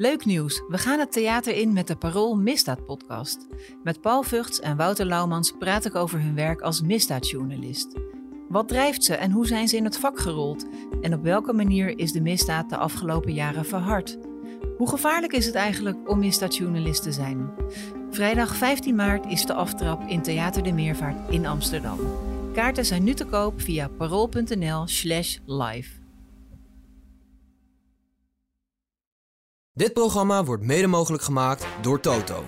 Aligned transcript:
Leuk 0.00 0.24
nieuws, 0.24 0.62
we 0.68 0.78
gaan 0.78 0.98
het 0.98 1.12
theater 1.12 1.54
in 1.54 1.72
met 1.72 1.86
de 1.86 1.96
Parool 1.96 2.36
Misdaad 2.36 2.84
podcast. 2.84 3.46
Met 3.82 4.00
Paul 4.00 4.22
Vugts 4.22 4.60
en 4.60 4.76
Wouter 4.76 5.06
Laumans 5.06 5.52
praat 5.58 5.84
ik 5.84 5.94
over 5.94 6.20
hun 6.20 6.34
werk 6.34 6.60
als 6.60 6.82
misdaadjournalist. 6.82 7.98
Wat 8.48 8.68
drijft 8.68 9.04
ze 9.04 9.14
en 9.14 9.30
hoe 9.30 9.46
zijn 9.46 9.68
ze 9.68 9.76
in 9.76 9.84
het 9.84 9.98
vak 9.98 10.20
gerold? 10.20 10.66
En 11.00 11.14
op 11.14 11.22
welke 11.22 11.52
manier 11.52 11.98
is 11.98 12.12
de 12.12 12.20
misdaad 12.20 12.70
de 12.70 12.76
afgelopen 12.76 13.32
jaren 13.32 13.64
verhard? 13.64 14.18
Hoe 14.76 14.88
gevaarlijk 14.88 15.32
is 15.32 15.46
het 15.46 15.54
eigenlijk 15.54 16.08
om 16.08 16.18
misdaadjournalist 16.18 17.02
te 17.02 17.12
zijn? 17.12 17.50
Vrijdag 18.10 18.56
15 18.56 18.94
maart 18.94 19.26
is 19.26 19.46
de 19.46 19.54
aftrap 19.54 20.02
in 20.08 20.22
Theater 20.22 20.62
de 20.62 20.72
Meervaart 20.72 21.30
in 21.30 21.46
Amsterdam. 21.46 21.98
Kaarten 22.52 22.86
zijn 22.86 23.04
nu 23.04 23.14
te 23.14 23.24
koop 23.24 23.60
via 23.60 23.88
parool.nl 23.88 24.86
slash 24.86 25.38
live. 25.46 25.99
Dit 29.80 29.92
programma 29.92 30.44
wordt 30.44 30.62
mede 30.62 30.86
mogelijk 30.86 31.22
gemaakt 31.22 31.66
door 31.80 32.00
Toto. 32.00 32.44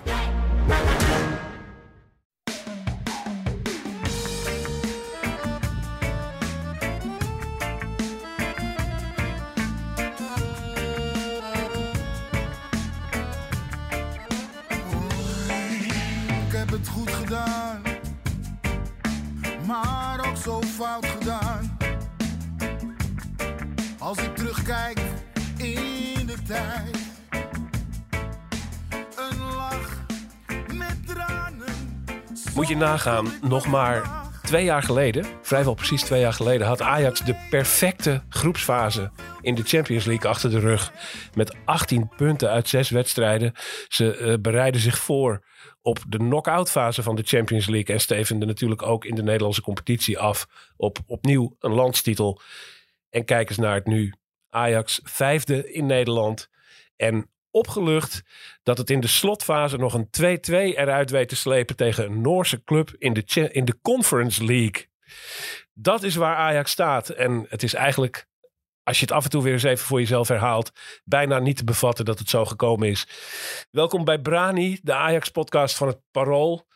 Ik 16.47 16.53
heb 16.53 16.71
het 16.71 16.89
goed 16.89 17.11
gedaan, 17.11 17.83
maar 19.67 20.29
ook 20.29 20.37
zo 20.37 20.61
fout 20.63 21.07
gedaan. 21.07 21.22
Nagaan, 32.77 33.33
nog 33.43 33.67
maar 33.67 34.31
twee 34.43 34.65
jaar 34.65 34.83
geleden, 34.83 35.27
vrijwel 35.43 35.75
precies 35.75 36.03
twee 36.03 36.21
jaar 36.21 36.33
geleden, 36.33 36.67
had 36.67 36.83
Ajax 36.83 37.21
de 37.21 37.35
perfecte 37.51 38.23
groepsfase 38.29 39.11
in 39.41 39.55
de 39.55 39.63
Champions 39.63 40.05
League 40.05 40.31
achter 40.31 40.51
de 40.51 40.59
rug. 40.59 40.93
Met 41.35 41.57
18 41.65 42.09
punten 42.17 42.51
uit 42.51 42.69
zes 42.69 42.91
wedstrijden. 42.91 43.53
Ze 43.89 44.17
eh, 44.17 44.35
bereiden 44.41 44.81
zich 44.81 44.99
voor 44.99 45.45
op 45.83 45.99
de 46.09 46.17
knock-out 46.19 46.71
fase 46.71 47.03
van 47.03 47.17
de 47.17 47.23
Champions 47.23 47.67
League. 47.67 47.95
En 47.95 48.01
stevenden 48.01 48.49
natuurlijk 48.49 48.83
ook 48.83 49.05
in 49.05 49.15
de 49.15 49.23
Nederlandse 49.23 49.63
competitie 49.63 50.19
af 50.19 50.47
op 50.77 50.99
opnieuw 51.07 51.57
een 51.59 51.73
landstitel. 51.73 52.41
En 53.11 53.25
kijk 53.25 53.49
eens 53.49 53.59
naar 53.59 53.75
het 53.75 53.87
nu. 53.87 54.15
Ajax 54.51 55.01
vijfde 55.03 55.73
in 55.73 55.87
Nederland. 55.87 56.49
En 56.97 57.31
opgelucht 57.53 58.23
dat 58.63 58.79
het 58.79 58.91
in 58.91 59.01
de 59.01 59.07
slotfase 59.07 59.77
nog 59.77 59.95
een 59.95 60.09
2-2 60.51 60.53
eruit 60.53 61.11
weet 61.11 61.29
te 61.29 61.37
slepen 61.37 61.77
tegen 61.77 62.05
een 62.05 62.21
Noorse 62.21 62.65
club 62.65 62.95
in 62.99 63.13
de, 63.13 63.49
in 63.53 63.65
de 63.65 63.79
Conference 63.83 64.45
League. 64.45 64.87
Dat 65.75 66.03
is 66.03 66.15
waar 66.15 66.37
Ajax 66.37 66.71
staat. 66.71 67.09
En 67.09 67.47
het 67.49 67.63
is 67.63 67.75
eigenlijk, 67.75 68.27
als 68.83 68.99
je 68.99 69.05
het 69.05 69.15
af 69.15 69.25
en 69.25 69.31
toe 69.31 69.43
weer 69.43 69.53
eens 69.53 69.63
even 69.63 69.87
voor 69.87 69.99
jezelf 69.99 70.29
herhaalt, 70.29 70.73
bijna 71.05 71.39
niet 71.39 71.57
te 71.57 71.65
bevatten 71.65 72.05
dat 72.05 72.19
het 72.19 72.29
zo 72.29 72.45
gekomen 72.45 72.89
is. 72.89 73.07
Welkom 73.71 74.05
bij 74.05 74.19
Brani, 74.19 74.79
de 74.83 74.95
Ajax-podcast 74.95 75.77
van 75.77 75.89
het 75.89 75.99
Parool. 76.11 76.67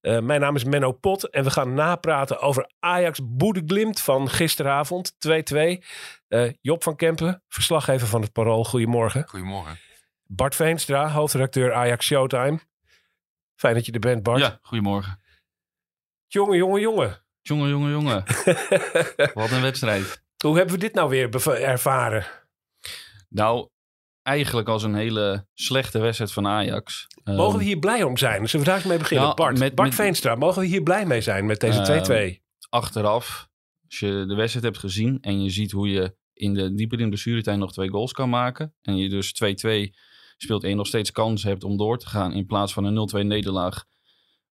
Eh, 0.00 0.18
mijn 0.18 0.40
naam 0.40 0.56
is 0.56 0.64
Menno 0.64 0.92
Pot 0.92 1.28
en 1.28 1.44
we 1.44 1.50
gaan 1.50 1.74
napraten 1.74 2.40
over 2.40 2.70
Ajax 2.78 3.20
Boedeglimt 3.22 4.00
van 4.00 4.30
gisteravond 4.30 5.12
2-2. 5.18 5.82
Eh, 6.28 6.52
Job 6.60 6.82
van 6.82 6.96
Kempen, 6.96 7.42
verslaggever 7.48 8.06
van 8.06 8.22
het 8.22 8.32
Parool. 8.32 8.64
Goedemorgen. 8.64 9.28
Goedemorgen. 9.28 9.89
Bart 10.32 10.54
Veenstra, 10.54 11.08
hoofdredacteur 11.10 11.72
Ajax 11.72 12.06
Showtime. 12.06 12.58
Fijn 13.54 13.74
dat 13.74 13.86
je 13.86 13.92
er 13.92 13.98
bent, 14.00 14.22
Bart. 14.22 14.40
Ja, 14.40 14.58
goedemorgen. 14.62 15.20
Jongen, 16.26 16.56
jongen, 16.56 16.80
jongen. 16.80 17.22
Jongen, 17.42 17.68
jongen, 17.68 17.90
jongen. 17.90 18.24
Wat 19.34 19.50
een 19.50 19.62
wedstrijd. 19.62 20.22
Hoe 20.44 20.56
hebben 20.56 20.74
we 20.74 20.80
dit 20.80 20.94
nou 20.94 21.08
weer 21.08 21.52
ervaren? 21.62 22.26
Nou, 23.28 23.68
eigenlijk 24.22 24.68
als 24.68 24.82
een 24.82 24.94
hele 24.94 25.46
slechte 25.54 25.98
wedstrijd 25.98 26.32
van 26.32 26.46
Ajax. 26.46 27.06
Mogen 27.24 27.52
we 27.52 27.58
Ehm, 27.58 27.66
hier 27.66 27.78
blij 27.78 28.02
om 28.02 28.16
zijn? 28.16 28.48
Zullen 28.48 28.66
we 28.66 28.72
daar 28.72 28.80
eens 28.80 28.88
mee 28.90 28.98
beginnen? 28.98 29.34
Bart, 29.34 29.58
met- 29.58 29.74
Bart 29.74 29.88
met- 29.88 29.96
Veenstra, 29.98 30.34
mogen 30.34 30.60
we 30.62 30.66
hier 30.68 30.82
blij 30.82 31.06
mee 31.06 31.20
zijn 31.20 31.46
met 31.46 31.60
deze 31.60 31.78
Ehm, 31.78 32.02
2-2? 32.02 32.42
Achteraf, 32.68 33.48
als 33.88 33.98
je 33.98 34.24
de 34.28 34.34
wedstrijd 34.34 34.64
hebt 34.64 34.78
gezien 34.78 35.18
en 35.20 35.42
je 35.42 35.50
ziet 35.50 35.70
hoe 35.70 35.88
je 35.88 36.16
in 36.32 36.54
de 36.54 36.74
dieper 36.74 36.98
in 36.98 37.04
de 37.04 37.10
blessuretijd 37.10 37.58
nog 37.58 37.72
twee 37.72 37.88
goals 37.88 38.12
kan 38.12 38.28
maken. 38.30 38.74
En 38.82 38.96
je 38.96 39.08
dus 39.08 39.32
2-2 39.32 39.94
speelt 40.42 40.62
je 40.62 40.74
nog 40.74 40.86
steeds 40.86 41.10
kans 41.10 41.42
hebt 41.42 41.64
om 41.64 41.76
door 41.76 41.98
te 41.98 42.06
gaan 42.08 42.32
in 42.32 42.46
plaats 42.46 42.72
van 42.72 42.84
een 42.84 43.08
0-2 43.24 43.26
nederlaag. 43.26 43.84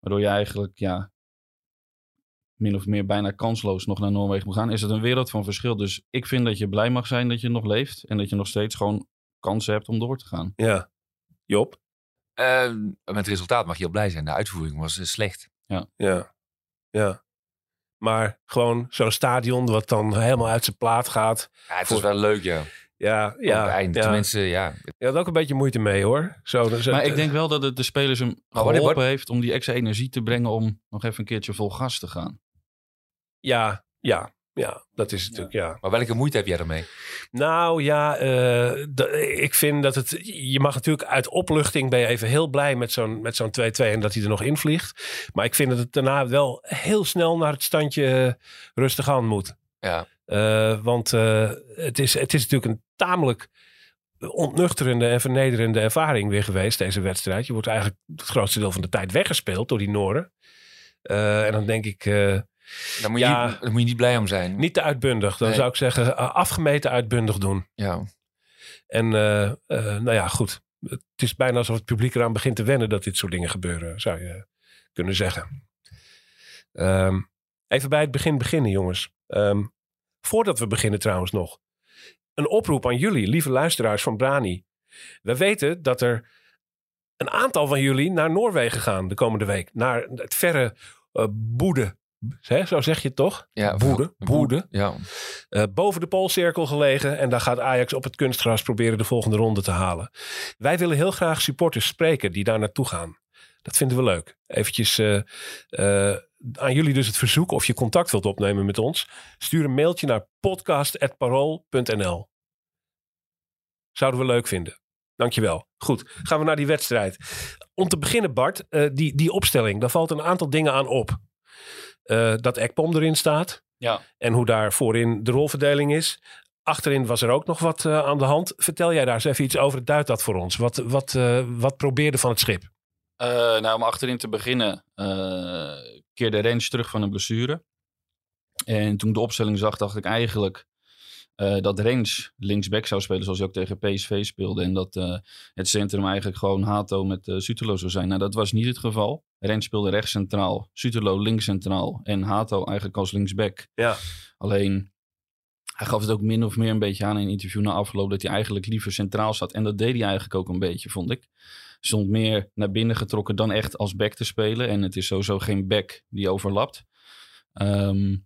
Waardoor 0.01 0.21
je 0.21 0.27
eigenlijk, 0.27 0.79
ja, 0.79 1.11
min 2.55 2.75
of 2.75 2.87
meer 2.87 3.07
bijna 3.07 3.31
kansloos 3.31 3.87
nog 3.87 3.99
naar 3.99 4.11
Noorwegen 4.13 4.47
moet 4.47 4.57
gaan. 4.57 4.71
Is 4.71 4.83
het 4.83 4.91
een 4.91 5.01
wereld 5.01 5.31
van 5.31 5.45
verschil. 5.45 5.77
Dus 5.77 6.03
ik 6.11 6.27
vind 6.27 6.45
dat 6.45 6.59
je 6.59 6.69
blij 6.69 6.91
mag 6.91 7.07
zijn 7.07 7.29
dat 7.29 7.41
je 7.41 7.49
nog 7.49 7.65
leeft. 7.65 8.05
En 8.05 8.17
dat 8.17 8.29
je 8.29 8.37
nog 8.37 8.47
steeds 8.47 8.75
gewoon 8.75 9.07
kansen 9.41 9.73
hebt 9.73 9.89
om 9.89 9.99
door 9.99 10.19
te 10.19 10.27
gaan. 10.27 10.53
Ja. 10.57 10.91
Job? 11.45 11.81
Eh, 12.35 12.73
met 13.05 13.17
het 13.17 13.27
resultaat 13.27 13.67
mag 13.67 13.77
je 13.77 13.83
heel 13.83 13.93
blij 13.93 14.11
zijn. 14.11 14.25
De 14.25 14.33
uitvoering 14.33 14.79
was 14.79 14.99
eh, 14.99 15.05
slecht. 15.05 15.49
Ja. 15.67 15.87
Ja. 16.91 17.25
Maar 17.97 18.41
gewoon 18.45 18.87
zo'n 18.89 19.11
stadion 19.11 19.67
wat 19.67 19.89
dan 19.89 20.17
helemaal 20.19 20.49
uit 20.49 20.65
zijn 20.65 20.77
plaat 20.77 21.09
gaat. 21.09 21.51
Ja, 21.69 21.77
het 21.77 21.87
Voor- 21.87 21.97
was 21.97 22.05
wel 22.11 22.21
leuk, 22.21 22.43
ja. 22.43 22.63
Ja, 22.99 23.35
Ja, 23.39 23.67
ja. 23.67 23.81
het 23.87 23.95
ja. 23.95 24.03
Tenminste, 24.03 24.41
ja. 24.41 24.73
Je 24.99 25.07
had 25.07 25.15
ook 25.17 25.27
een 25.27 25.33
beetje 25.33 25.55
moeite 25.55 25.79
mee 25.79 26.05
hoor. 26.05 26.41
Zo, 26.43 26.69
Maar 26.91 27.05
ik 27.05 27.15
denk 27.17 27.33
wel 27.33 27.49
dat 27.49 27.63
het 27.63 27.77
de 27.77 27.83
spelers 27.83 28.19
hem 28.19 28.35
wanneer- 28.49 28.75
geholpen 28.75 29.05
heeft 29.05 29.29
om 29.31 29.41
die 29.41 29.53
extra 29.53 29.73
energie 29.75 30.09
te 30.09 30.23
brengen 30.23 30.51
om 30.51 30.81
nog 30.91 31.05
even 31.05 31.19
een 31.19 31.25
keertje 31.25 31.53
vol 31.55 31.71
gas 31.71 31.99
te 31.99 32.07
gaan. 32.09 32.41
Ja, 33.41 33.85
ja, 34.01 34.35
ja. 34.53 34.85
Dat 34.95 35.13
is 35.13 35.25
natuurlijk, 35.29 35.53
ja. 35.55 35.79
Maar 35.81 35.91
welke 35.91 36.15
moeite 36.15 36.37
heb 36.37 36.47
jij 36.47 36.59
ermee? 36.59 36.85
Nou 37.31 37.83
ja, 37.83 38.17
eh, 38.17 39.43
ik 39.43 39.55
vind 39.55 39.83
dat 39.83 39.95
het. 39.95 40.11
Je 40.23 40.61
mag 40.61 40.75
natuurlijk 40.75 41.09
uit 41.09 41.29
opluchting 41.29 41.91
ben 41.91 41.99
je 41.99 42.07
even 42.07 42.29
heel 42.29 42.49
blij 42.49 42.77
met 42.77 42.93
zo'n 42.93 43.21
met 43.21 43.37
zo'n 43.37 43.51
2-2 43.51 43.93
en 43.93 44.01
dat 44.01 44.15
hij 44.15 44.23
er 44.23 44.29
nog 44.29 44.43
invliegt. 44.43 45.29
Maar 45.33 45.45
ik 45.45 45.55
vind 45.55 45.69
dat 45.71 45.79
het 45.79 45.93
daarna 45.93 46.29
wel 46.29 46.59
heel 46.63 47.05
snel 47.05 47.37
naar 47.37 47.53
het 47.53 47.63
standje 47.63 48.39
rustig 48.75 49.09
aan 49.09 49.27
moet. 49.27 49.55
Ja. 49.81 50.07
Eh, 50.27 50.79
want 50.83 51.13
eh, 51.13 51.51
het, 51.75 51.99
is, 51.99 52.15
het 52.15 52.35
is 52.35 52.43
natuurlijk 52.43 52.73
een 52.73 52.83
tamelijk 52.97 53.49
ontnuchterende 54.19 55.09
en 55.09 55.21
vernederende 55.21 55.81
ervaring 55.81 56.31
weer 56.31 56.45
geweest, 56.45 56.79
deze 56.79 57.01
wedstrijd. 57.01 57.47
Je 57.47 57.53
wordt 57.53 57.67
eigenlijk 57.69 57.99
het 58.17 58.23
grootste 58.23 58.59
deel 58.59 58.73
van 58.73 58.81
de 58.81 58.89
tijd 58.89 59.13
weggespeeld 59.13 59.69
door 59.69 59.79
die 59.79 59.91
Noren. 59.91 60.33
Eh, 61.03 61.47
en 61.47 61.53
dan 61.53 61.67
denk 61.67 61.85
ik, 61.85 62.05
Daar 63.01 63.11
moet, 63.11 63.21
je 63.21 63.27
Ja. 63.27 63.47
niet, 63.47 63.61
daar 63.61 63.71
moet 63.71 63.81
je 63.81 63.87
niet 63.87 63.97
blij 63.97 64.17
om 64.17 64.27
zijn. 64.27 64.57
niet 64.57 64.75
te 64.75 64.83
uitbundig. 64.83 65.37
Dan 65.37 65.49
Nee. 65.49 65.57
zou 65.57 65.69
ik 65.69 65.77
zeggen, 65.77 66.17
afgemeten 66.35 66.91
uitbundig 66.91 67.39
doen. 67.39 67.67
Ja. 67.75 68.03
En 68.87 69.09
nou 69.09 70.13
ja, 70.13 70.29
goed. 70.29 70.61
Het 70.89 71.01
is 71.17 71.35
bijna 71.35 71.59
alsof 71.59 71.77
het 71.77 71.85
publiek 71.85 72.15
eraan 72.15 72.33
begint 72.33 72.57
te 72.57 72.63
wennen 72.63 72.89
dat 72.89 73.05
dit 73.05 73.17
soort 73.17 73.33
dingen 73.33 73.51
gebeuren, 73.51 74.01
zou 74.01 74.21
je 74.21 74.47
kunnen 74.93 75.15
zeggen. 75.15 75.69
Ehm, 76.73 77.21
even 77.69 77.89
bij 77.89 78.01
het 78.01 78.11
begin 78.11 78.39
beginnen, 78.39 78.71
jongens. 78.71 79.11
Ehm, 79.27 79.63
voordat 80.27 80.59
we 80.59 80.67
beginnen 80.67 81.01
trouwens 81.01 81.31
nog. 81.31 81.59
Een 82.35 82.49
oproep 82.49 82.87
aan 82.87 82.97
jullie, 82.97 83.27
lieve 83.27 83.51
luisteraars 83.51 84.03
van 84.03 84.17
Brani. 84.17 84.65
We 85.23 85.37
weten 85.37 85.83
dat 85.83 86.01
er 86.01 86.31
een 87.17 87.31
aantal 87.31 87.67
van 87.67 87.81
jullie 87.81 88.11
naar 88.11 88.31
Noorwegen 88.31 88.81
gaan 88.81 89.09
de 89.09 89.15
komende 89.15 89.45
week. 89.45 89.71
Naar 89.73 90.03
het 90.03 90.35
verre 90.35 90.77
eh, 91.13 91.27
Boede. 91.31 91.97
Zo 92.41 92.81
zeg 92.81 93.03
je 93.03 93.09
het 93.09 93.17
toch? 93.17 93.49
ja 93.53 93.77
Boede. 93.77 94.15
Boede. 94.19 94.67
Ja. 94.71 94.95
Eh, 95.49 95.63
boven 95.75 96.01
de 96.01 96.07
Poolcirkel 96.07 96.67
gelegen. 96.67 97.19
En 97.19 97.29
daar 97.29 97.41
gaat 97.41 97.61
Ajax 97.61 97.93
op 97.93 98.05
het 98.05 98.17
kunstgras 98.17 98.63
proberen 98.63 98.99
de 98.99 99.05
volgende 99.05 99.37
ronde 99.37 99.63
te 99.63 99.71
halen. 99.71 100.11
Wij 100.59 100.79
willen 100.79 100.97
heel 100.97 101.11
graag 101.11 101.41
supporters 101.41 101.87
spreken 101.87 102.33
die 102.33 102.45
daar 102.45 102.59
naartoe 102.59 102.87
gaan. 102.87 103.19
Dat 103.67 103.77
vinden 103.77 103.97
we 103.97 104.03
leuk. 104.03 104.39
Eventjes 104.47 104.99
eh, 104.99 105.17
eh, 105.69 106.17
aan 106.53 106.75
jullie 106.75 106.95
dus 106.95 107.07
het 107.07 107.17
verzoek 107.17 107.51
of 107.51 107.65
je 107.67 107.75
contact 107.75 108.11
wilt 108.11 108.27
opnemen 108.27 108.67
met 108.67 108.79
ons. 108.79 109.09
Stuur 109.39 109.65
een 109.65 109.75
mailtje 109.75 110.07
naar 110.07 110.27
podcast.parool.nl 110.41 112.29
Zouden 113.93 114.21
we 114.21 114.27
leuk 114.27 114.47
vinden. 114.47 114.81
Dankjewel. 115.17 115.69
Goed, 115.79 116.03
gaan 116.07 116.39
we 116.39 116.45
naar 116.45 116.57
die 116.57 116.67
wedstrijd. 116.67 117.17
Om 117.75 117.89
te 117.89 117.99
beginnen, 117.99 118.35
Bart, 118.35 118.69
eh, 118.69 118.89
die, 118.93 119.15
die 119.15 119.31
opstelling. 119.33 119.81
Daar 119.81 119.91
valt 119.91 120.11
een 120.11 120.23
aantal 120.23 120.51
dingen 120.51 120.73
aan 120.73 120.87
op. 120.87 121.17
Dat 122.37 122.57
Ekpom 122.57 122.95
erin 122.95 123.17
staat. 123.17 123.65
Ja. 123.77 124.01
En 124.19 124.33
hoe 124.33 124.47
daar 124.47 124.73
voorin 124.73 125.23
de 125.23 125.31
rolverdeling 125.31 125.95
is. 125.95 126.23
Achterin 126.63 127.07
was 127.07 127.23
er 127.23 127.31
ook 127.31 127.47
nog 127.47 127.59
wat 127.59 127.87
aan 127.87 128.19
de 128.19 128.25
hand. 128.25 128.53
Vertel 128.57 128.93
jij 128.93 129.05
daar 129.05 129.15
eens 129.15 129.25
even 129.25 129.45
iets 129.45 129.57
over. 129.57 129.85
Duid 129.85 130.07
dat 130.07 130.23
voor 130.23 130.35
ons. 130.35 130.57
Wat, 130.57 130.77
wat, 130.77 131.13
wat 131.47 131.77
probeerde 131.77 132.19
van 132.19 132.31
het 132.31 132.41
schip? 132.41 132.75
Eh, 133.17 133.61
nou, 133.61 133.75
om 133.75 133.83
achterin 133.83 134.19
te 134.19 134.29
beginnen, 134.29 134.85
eh 134.95 135.75
keerde 136.15 136.39
Rens 136.39 136.69
terug 136.69 136.91
van 136.91 137.03
een 137.03 137.11
blessure. 137.11 137.65
En 138.65 138.97
toen 138.97 139.09
ik 139.09 139.15
de 139.15 139.21
opstelling 139.21 139.59
zag, 139.59 139.77
dacht 139.77 139.97
ik 139.97 140.05
eigenlijk 140.05 140.67
eh, 141.35 141.61
dat 141.61 141.79
Rens 141.79 142.33
linksback 142.37 142.87
zou 142.87 143.01
spelen 143.01 143.23
zoals 143.23 143.39
hij 143.39 143.47
ook 143.47 143.53
tegen 143.55 143.79
PSV 143.79 144.25
speelde. 144.25 144.63
En 144.63 144.73
dat 144.73 144.95
het 145.55 145.69
centrum 145.69 146.07
eigenlijk 146.07 146.39
gewoon 146.39 146.63
Hato 146.63 147.05
met 147.05 147.33
Suterlo 147.37 147.77
zou 147.77 147.91
zijn. 147.91 148.09
Nou, 148.09 148.21
dat 148.21 148.35
was 148.35 148.53
niet 148.53 148.67
het 148.67 148.79
geval. 148.79 149.25
Rens 149.39 149.65
speelde 149.65 149.91
rechts 149.91 150.11
centraal, 150.11 150.71
Suterlo 150.73 151.19
links 151.19 151.45
centraal 151.45 152.01
en 152.03 152.23
Hato 152.23 152.65
eigenlijk 152.65 152.97
als 152.97 153.13
linksback. 153.13 153.67
Ja. 153.75 153.97
Alleen, 154.37 154.93
hij 155.77 155.87
gaf 155.87 156.01
het 156.01 156.11
ook 156.11 156.21
min 156.21 156.45
of 156.45 156.57
meer 156.57 156.71
een 156.71 156.79
beetje 156.79 157.05
aan 157.05 157.19
in 157.19 157.25
een 157.25 157.31
interview 157.31 157.63
na 157.63 157.73
afloop 157.73 158.11
dat 158.11 158.23
hij 158.23 158.31
eigenlijk 158.31 158.67
liever 158.67 158.93
centraal 158.93 159.35
zat. 159.35 159.53
En 159.53 159.65
dat 159.65 159.79
deed 159.79 159.95
hij 159.95 160.03
eigenlijk 160.03 160.35
ook 160.35 160.49
een 160.49 160.59
beetje, 160.59 160.91
vond 160.91 161.11
ik. 161.11 161.29
Stond 161.87 162.09
meer 162.09 162.51
naar 162.55 162.71
binnen 162.71 162.97
getrokken 162.97 163.37
dan 163.37 163.53
echt 163.53 163.77
als 163.77 163.95
back 163.95 164.15
te 164.15 164.25
spelen. 164.25 164.69
En 164.69 164.83
het 164.83 164.97
is 164.97 165.07
sowieso 165.07 165.39
geen 165.39 165.69
back 165.69 166.03
die 166.09 166.31
overlapt. 166.31 166.85
Ehm, 167.53 168.17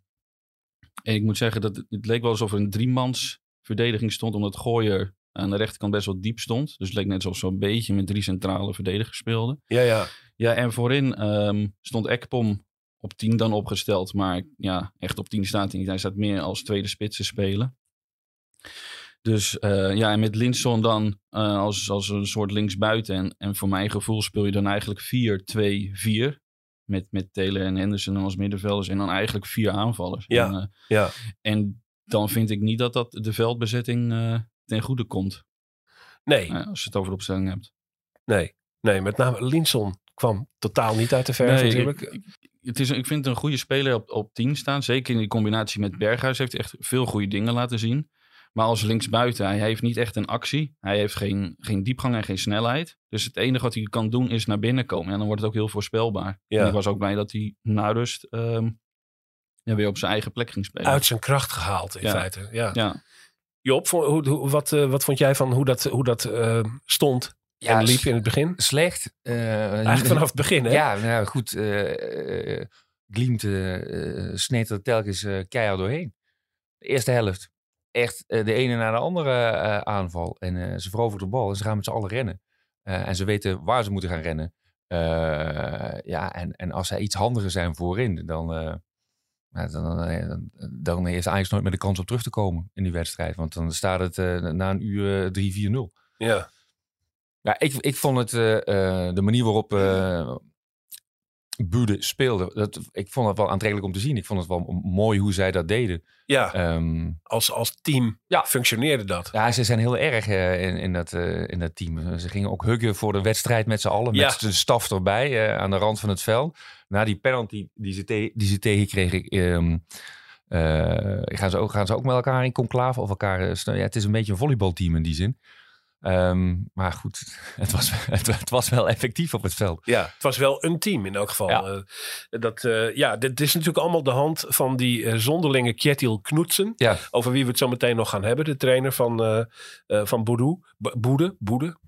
en 1.03 1.15
ik 1.15 1.23
moet 1.23 1.37
zeggen 1.37 1.61
dat 1.61 1.77
het, 1.77 2.07
leek 2.07 2.23
wel 2.23 2.31
alsof 2.31 2.53
er 2.53 2.59
een 2.59 2.71
driemans 2.71 3.41
verdediging 3.62 4.12
stond, 4.12 4.35
omdat 4.35 4.57
Gooier 4.57 5.15
aan 5.33 5.51
de 5.51 5.57
rechterkant 5.57 5.93
best 5.93 6.07
wel 6.07 6.21
diep 6.21 6.39
stond. 6.39 6.79
Dus 6.79 6.89
het 6.89 6.97
leek 6.97 7.07
net 7.07 7.25
alsof 7.25 7.37
zo'n 7.37 7.59
beetje 7.59 7.95
met 7.95 8.07
drie 8.07 8.23
centrale 8.23 8.75
verdedigers 8.75 9.17
speelden. 9.17 9.62
Ja, 9.67 9.81
ja. 9.81 10.07
Ja, 10.37 10.55
en 10.55 10.73
voorin 10.73 11.15
ehm, 11.15 11.67
stond 11.81 12.07
Ekpom 12.07 12.67
op 13.01 13.12
10 13.12 13.37
dan 13.37 13.53
opgesteld. 13.53 14.15
Maar 14.15 14.43
ja, 14.57 14.93
echt 14.99 15.19
op 15.19 15.29
10 15.29 15.45
staat 15.45 15.71
hij 15.71 15.81
niet. 15.81 15.89
Hij 15.89 15.99
staat 15.99 16.17
meer 16.17 16.41
als 16.41 16.62
tweede 16.62 16.89
spits 16.89 17.17
te 17.17 17.25
spelen. 17.25 17.77
Dus 19.22 19.58
eh, 19.58 19.96
ja, 19.96 20.12
en 20.12 20.20
met 20.20 20.34
Linson 20.34 20.81
dan 20.82 21.19
eh, 21.28 21.56
als, 21.58 21.90
als 21.90 22.08
een 22.08 22.26
soort 22.26 22.50
linksbuiten. 22.50 23.14
En, 23.17 23.34
en 23.38 23.56
voor 23.56 23.69
mijn 23.69 23.90
gevoel 23.90 24.22
speel 24.22 24.44
je 24.44 24.52
dan 24.52 24.67
eigenlijk 24.67 25.00
4-2-4. 26.34 26.37
Met, 26.84 27.06
met 27.11 27.32
Taylor 27.32 27.62
en 27.62 27.76
Henderson 27.76 28.17
als 28.17 28.37
middenvelders. 28.37 28.88
En 28.88 28.99
dan 28.99 29.11
eigenlijk 29.11 29.46
vier 29.46 29.70
aanvallers. 29.70 30.25
Ja, 30.28 30.46
En, 30.46 30.55
eh, 30.55 30.67
ja. 30.88 31.11
en 31.40 31.82
dan 32.05 32.28
vind 32.28 32.50
ik 32.50 32.61
niet 32.61 32.78
dat 32.78 32.93
dat 32.93 33.11
de 33.11 33.32
veldbezetting 33.32 34.08
ten 34.64 34.81
goede 34.81 35.05
komt. 35.05 35.44
Nee, 36.25 36.52
als 36.55 36.81
je 36.81 36.87
het 36.87 36.96
over 36.96 37.08
de 37.08 37.14
opstelling 37.16 37.49
hebt. 37.49 37.73
nee. 38.25 38.55
Nee, 38.81 39.00
met 39.00 39.16
name 39.16 39.44
Linson 39.46 39.94
kwam 40.14 40.49
totaal 40.58 40.94
niet 40.94 41.14
uit 41.14 41.26
de 41.26 41.32
verf 41.32 41.61
Nee, 41.62 41.64
natuurlijk. 41.64 42.00
ik- 42.00 42.12
ik- 42.12 42.49
het 42.61 42.81
is, 42.81 42.90
ik 42.90 43.06
vind 43.06 43.25
het 43.25 43.34
een 43.34 43.40
goede 43.40 43.56
speler 43.56 43.94
op, 43.94 44.11
op 44.11 44.34
10 44.34 44.56
staan. 44.56 44.82
Zeker 44.82 45.12
in 45.12 45.19
die 45.19 45.28
combinatie 45.28 45.81
met 45.81 45.99
Berghuis 45.99 46.38
heeft 46.38 46.52
hij 46.52 46.61
echt 46.61 46.75
veel 46.78 47.06
goede 47.06 47.26
dingen 47.26 47.52
laten 47.55 47.78
zien. 47.78 48.11
Maar 48.52 48.67
als 48.67 48.82
linksbuiten, 48.82 49.47
hij 49.47 49.58
heeft 49.58 49.82
niet 49.82 49.97
echt 49.97 50.17
een 50.17 50.26
actie. 50.26 50.76
Hij 50.81 50.97
heeft 50.99 51.14
geen, 51.14 51.55
geen 51.58 51.82
diepgang 51.82 52.14
en 52.14 52.23
geen 52.25 52.38
snelheid. 52.38 52.97
Dus 53.08 53.25
het 53.25 53.37
enige 53.37 53.64
wat 53.64 53.75
hij 53.75 53.82
kan 53.82 54.11
doen 54.11 54.31
is 54.31 54.47
naar 54.47 54.58
binnen 54.58 54.87
komen. 54.87 55.12
En 55.12 55.19
dan 55.19 55.26
wordt 55.26 55.43
het 55.43 55.50
ook 55.50 55.56
heel 55.56 55.69
voorspelbaar. 55.69 56.41
Ja. 56.47 56.61
En 56.61 56.67
ik 56.67 56.73
was 56.73 56.87
ook 56.87 56.99
blij 56.99 57.14
dat 57.14 57.32
hij 57.32 57.55
na 57.62 57.91
rust 57.93 58.25
ehm, 58.25 58.70
ja, 59.62 59.75
weer 59.75 59.88
op 59.88 59.99
zijn 59.99 60.12
eigen 60.12 60.32
plek 60.32 60.50
ging 60.50 60.64
spelen. 60.64 60.91
Uit 60.91 61.05
zijn 61.05 61.19
kracht 61.19 61.52
gehaald 61.52 61.97
in 61.97 62.02
Ja. 62.02 62.11
feite. 62.11 62.49
Ja. 62.52 62.70
Ja. 62.73 63.02
Job, 63.61 63.88
vo- 63.88 64.06
hoe, 64.08 64.29
hoe- 64.29 64.50
wat, 64.50 64.73
eh, 64.73 64.91
wat 64.91 65.05
vond 65.05 65.19
jij 65.19 65.35
van 65.35 65.52
hoe 65.52 65.64
dat, 65.64 65.85
hoe 65.85 66.05
dat 66.05 66.25
eh, 66.25 66.61
stond 66.85 67.35
en 67.58 67.82
liep 67.85 68.00
in 68.00 68.14
het 68.14 68.23
begin? 68.23 68.52
Slecht. 68.56 69.14
eh, 69.23 69.73
Eigenlijk 69.73 70.06
vanaf 70.06 70.23
het 70.26 70.35
begin, 70.35 70.64
hè? 70.64 70.70
Ja, 70.73 70.97
nou 70.97 71.26
goed. 71.26 71.50
Glimt 73.12 73.44
eh, 73.44 74.26
eh, 74.29 74.37
sneed 74.37 74.70
er 74.70 74.82
telkens 74.82 75.23
eh, 75.23 75.38
keihard 75.49 75.79
doorheen. 75.79 76.14
De 76.79 76.87
eerste 76.87 77.11
helft. 77.11 77.50
Echt 77.90 78.25
eh, 78.26 78.44
de 78.44 78.52
ene 78.52 78.76
na 78.76 78.90
de 78.90 78.96
andere 78.96 79.31
eh, 79.31 79.78
aanval. 79.78 80.37
En 80.38 80.56
eh, 80.56 80.78
ze 80.78 80.90
veroveren 80.90 81.25
de 81.25 81.31
bal 81.31 81.48
en 81.48 81.56
ze 81.56 81.64
gaan 81.64 81.76
met 81.76 81.84
z'n 81.84 81.90
allen 81.90 82.08
rennen. 82.08 82.40
En 82.82 83.16
ze 83.16 83.25
weten 83.25 83.64
waar 83.64 83.84
ze 83.84 83.90
moeten 83.90 84.10
gaan 84.10 84.20
rennen. 84.20 84.54
Ja, 86.04 86.32
en, 86.32 86.52
en 86.52 86.72
als 86.72 86.88
zij 86.88 86.98
iets 86.98 87.14
handiger 87.14 87.50
zijn 87.50 87.75
voorin, 87.75 88.26
dan, 88.26 88.46
dan, 89.50 89.70
dan, 89.70 90.50
dan 90.70 91.06
heeft 91.06 91.26
Ajax 91.26 91.50
nooit 91.50 91.62
meer 91.62 91.72
de 91.72 91.78
kans 91.78 91.98
om 91.98 92.04
terug 92.04 92.22
te 92.22 92.31
komen 92.31 92.70
in 92.75 92.82
die 92.82 92.92
wedstrijd. 92.92 93.37
Want 93.37 93.54
dan 93.54 93.72
staat 93.72 94.16
het 94.16 94.16
na 94.54 94.70
een 94.70 94.87
uur 94.87 95.32
eh, 95.37 95.88
3-4-0. 95.88 95.92
Ja. 96.16 96.50
Ja, 97.40 97.58
ik, 97.58 97.72
ik 97.72 97.96
vond 97.96 98.19
het 98.19 98.31
de 99.14 99.22
manier 99.22 99.44
waarop 99.44 99.72
Bude 101.69 101.97
speelde. 102.03 102.51
Dat, 102.55 102.81
ik 102.93 103.09
vond 103.09 103.29
het 103.29 103.37
wel 103.37 103.51
aantrekkelijk 103.51 103.87
om 103.89 103.93
te 103.95 104.01
zien. 104.01 104.17
Ik 104.17 104.27
vond 104.27 104.39
het 104.39 104.49
wel 104.49 104.81
mooi 104.83 105.19
hoe 105.19 105.33
zij 105.33 105.51
dat 105.51 105.69
deden. 105.69 106.03
Ja, 106.27 106.53
Ehm, 106.55 107.11
als, 107.23 107.53
als 107.53 107.75
team 107.83 108.19
Ja. 108.27 108.45
functioneerde 108.45 109.05
dat. 109.05 109.29
ja, 109.33 109.53
ze 109.53 109.65
zijn 109.65 109.79
heel 109.79 109.97
erg 109.99 110.27
eh, 110.29 110.62
in, 110.69 110.77
in, 110.77 110.93
dat, 110.93 111.12
eh, 111.12 111.49
in 111.49 111.59
dat 111.59 111.77
team. 111.77 112.19
Ze 112.19 112.29
gingen 112.29 112.51
ook 112.51 112.65
huggen 112.65 112.95
voor 112.95 113.12
de 113.12 113.21
wedstrijd 113.21 113.67
met 113.67 113.81
z'n 113.81 113.89
allen. 113.89 114.15
Ja. 114.15 114.27
Met 114.27 114.41
de 114.41 114.53
staf 114.53 114.91
erbij 114.91 115.49
eh, 115.49 115.59
aan 115.59 115.71
de 115.71 115.77
rand 115.77 116.01
van 116.01 116.09
het 116.09 116.23
veld. 116.23 116.59
Na 116.89 117.05
die 117.05 117.17
penalty 117.17 117.69
die 117.75 117.93
ze, 117.93 118.05
te- 118.05 118.31
die 118.35 118.49
ze 118.49 118.59
tegenkregen. 118.59 119.23
ehm, 119.25 119.79
eh, 120.49 121.23
gaan, 121.25 121.51
ze 121.51 121.59
ook, 121.59 121.71
gaan 121.71 121.87
ze 121.87 121.95
ook 121.95 122.03
met 122.05 122.15
elkaar 122.15 122.45
in 122.45 122.53
conclave 122.53 123.01
of 123.01 123.09
elkaar... 123.09 123.41
ja, 123.65 123.73
het 123.73 123.97
is 123.97 124.05
een 124.05 124.12
beetje 124.12 124.33
een 124.33 124.39
volleybalteam 124.39 124.97
in 124.97 125.03
die 125.03 125.15
zin. 125.15 125.39
Ehm, 126.00 126.56
maar 126.75 126.93
goed, 126.93 127.38
het 127.56 127.70
was, 127.70 127.91
het, 127.93 128.26
het 128.26 128.50
was 128.50 128.69
wel 128.69 128.88
effectief 128.88 129.35
op 129.35 129.43
het 129.43 129.55
veld. 129.55 129.81
Ja, 129.85 130.02
het 130.02 130.23
was 130.23 130.37
wel 130.37 130.64
een 130.64 130.79
team 130.79 131.06
in 131.06 131.14
elk 131.14 131.29
geval. 131.29 131.49
Ja. 131.49 131.62
Eh, 131.62 132.41
dat, 132.41 132.64
eh, 132.64 132.97
ja, 132.97 133.17
dit 133.17 133.41
is 133.41 133.52
natuurlijk 133.52 133.79
allemaal 133.82 134.02
de 134.02 134.11
hand 134.11 134.44
van 134.49 134.76
die 134.76 135.06
eh, 135.06 135.14
zonderlinge 135.17 135.73
Kjetil 135.75 136.20
Knutsen. 136.20 136.73
Ja, 136.76 136.97
Over 137.11 137.32
wie 137.32 137.43
we 137.43 137.49
het 137.49 137.58
zo 137.58 137.69
meteen 137.69 137.97
nog 137.97 138.08
gaan 138.11 138.25
hebben. 138.25 138.44
De 138.44 138.56
trainer 138.56 138.93
van, 138.93 139.23
eh 139.25 139.38
eh 139.87 140.06
van 140.06 140.25
Boedoe. 140.25 140.58
Boede. 140.79 141.37
Boede. 141.38 141.79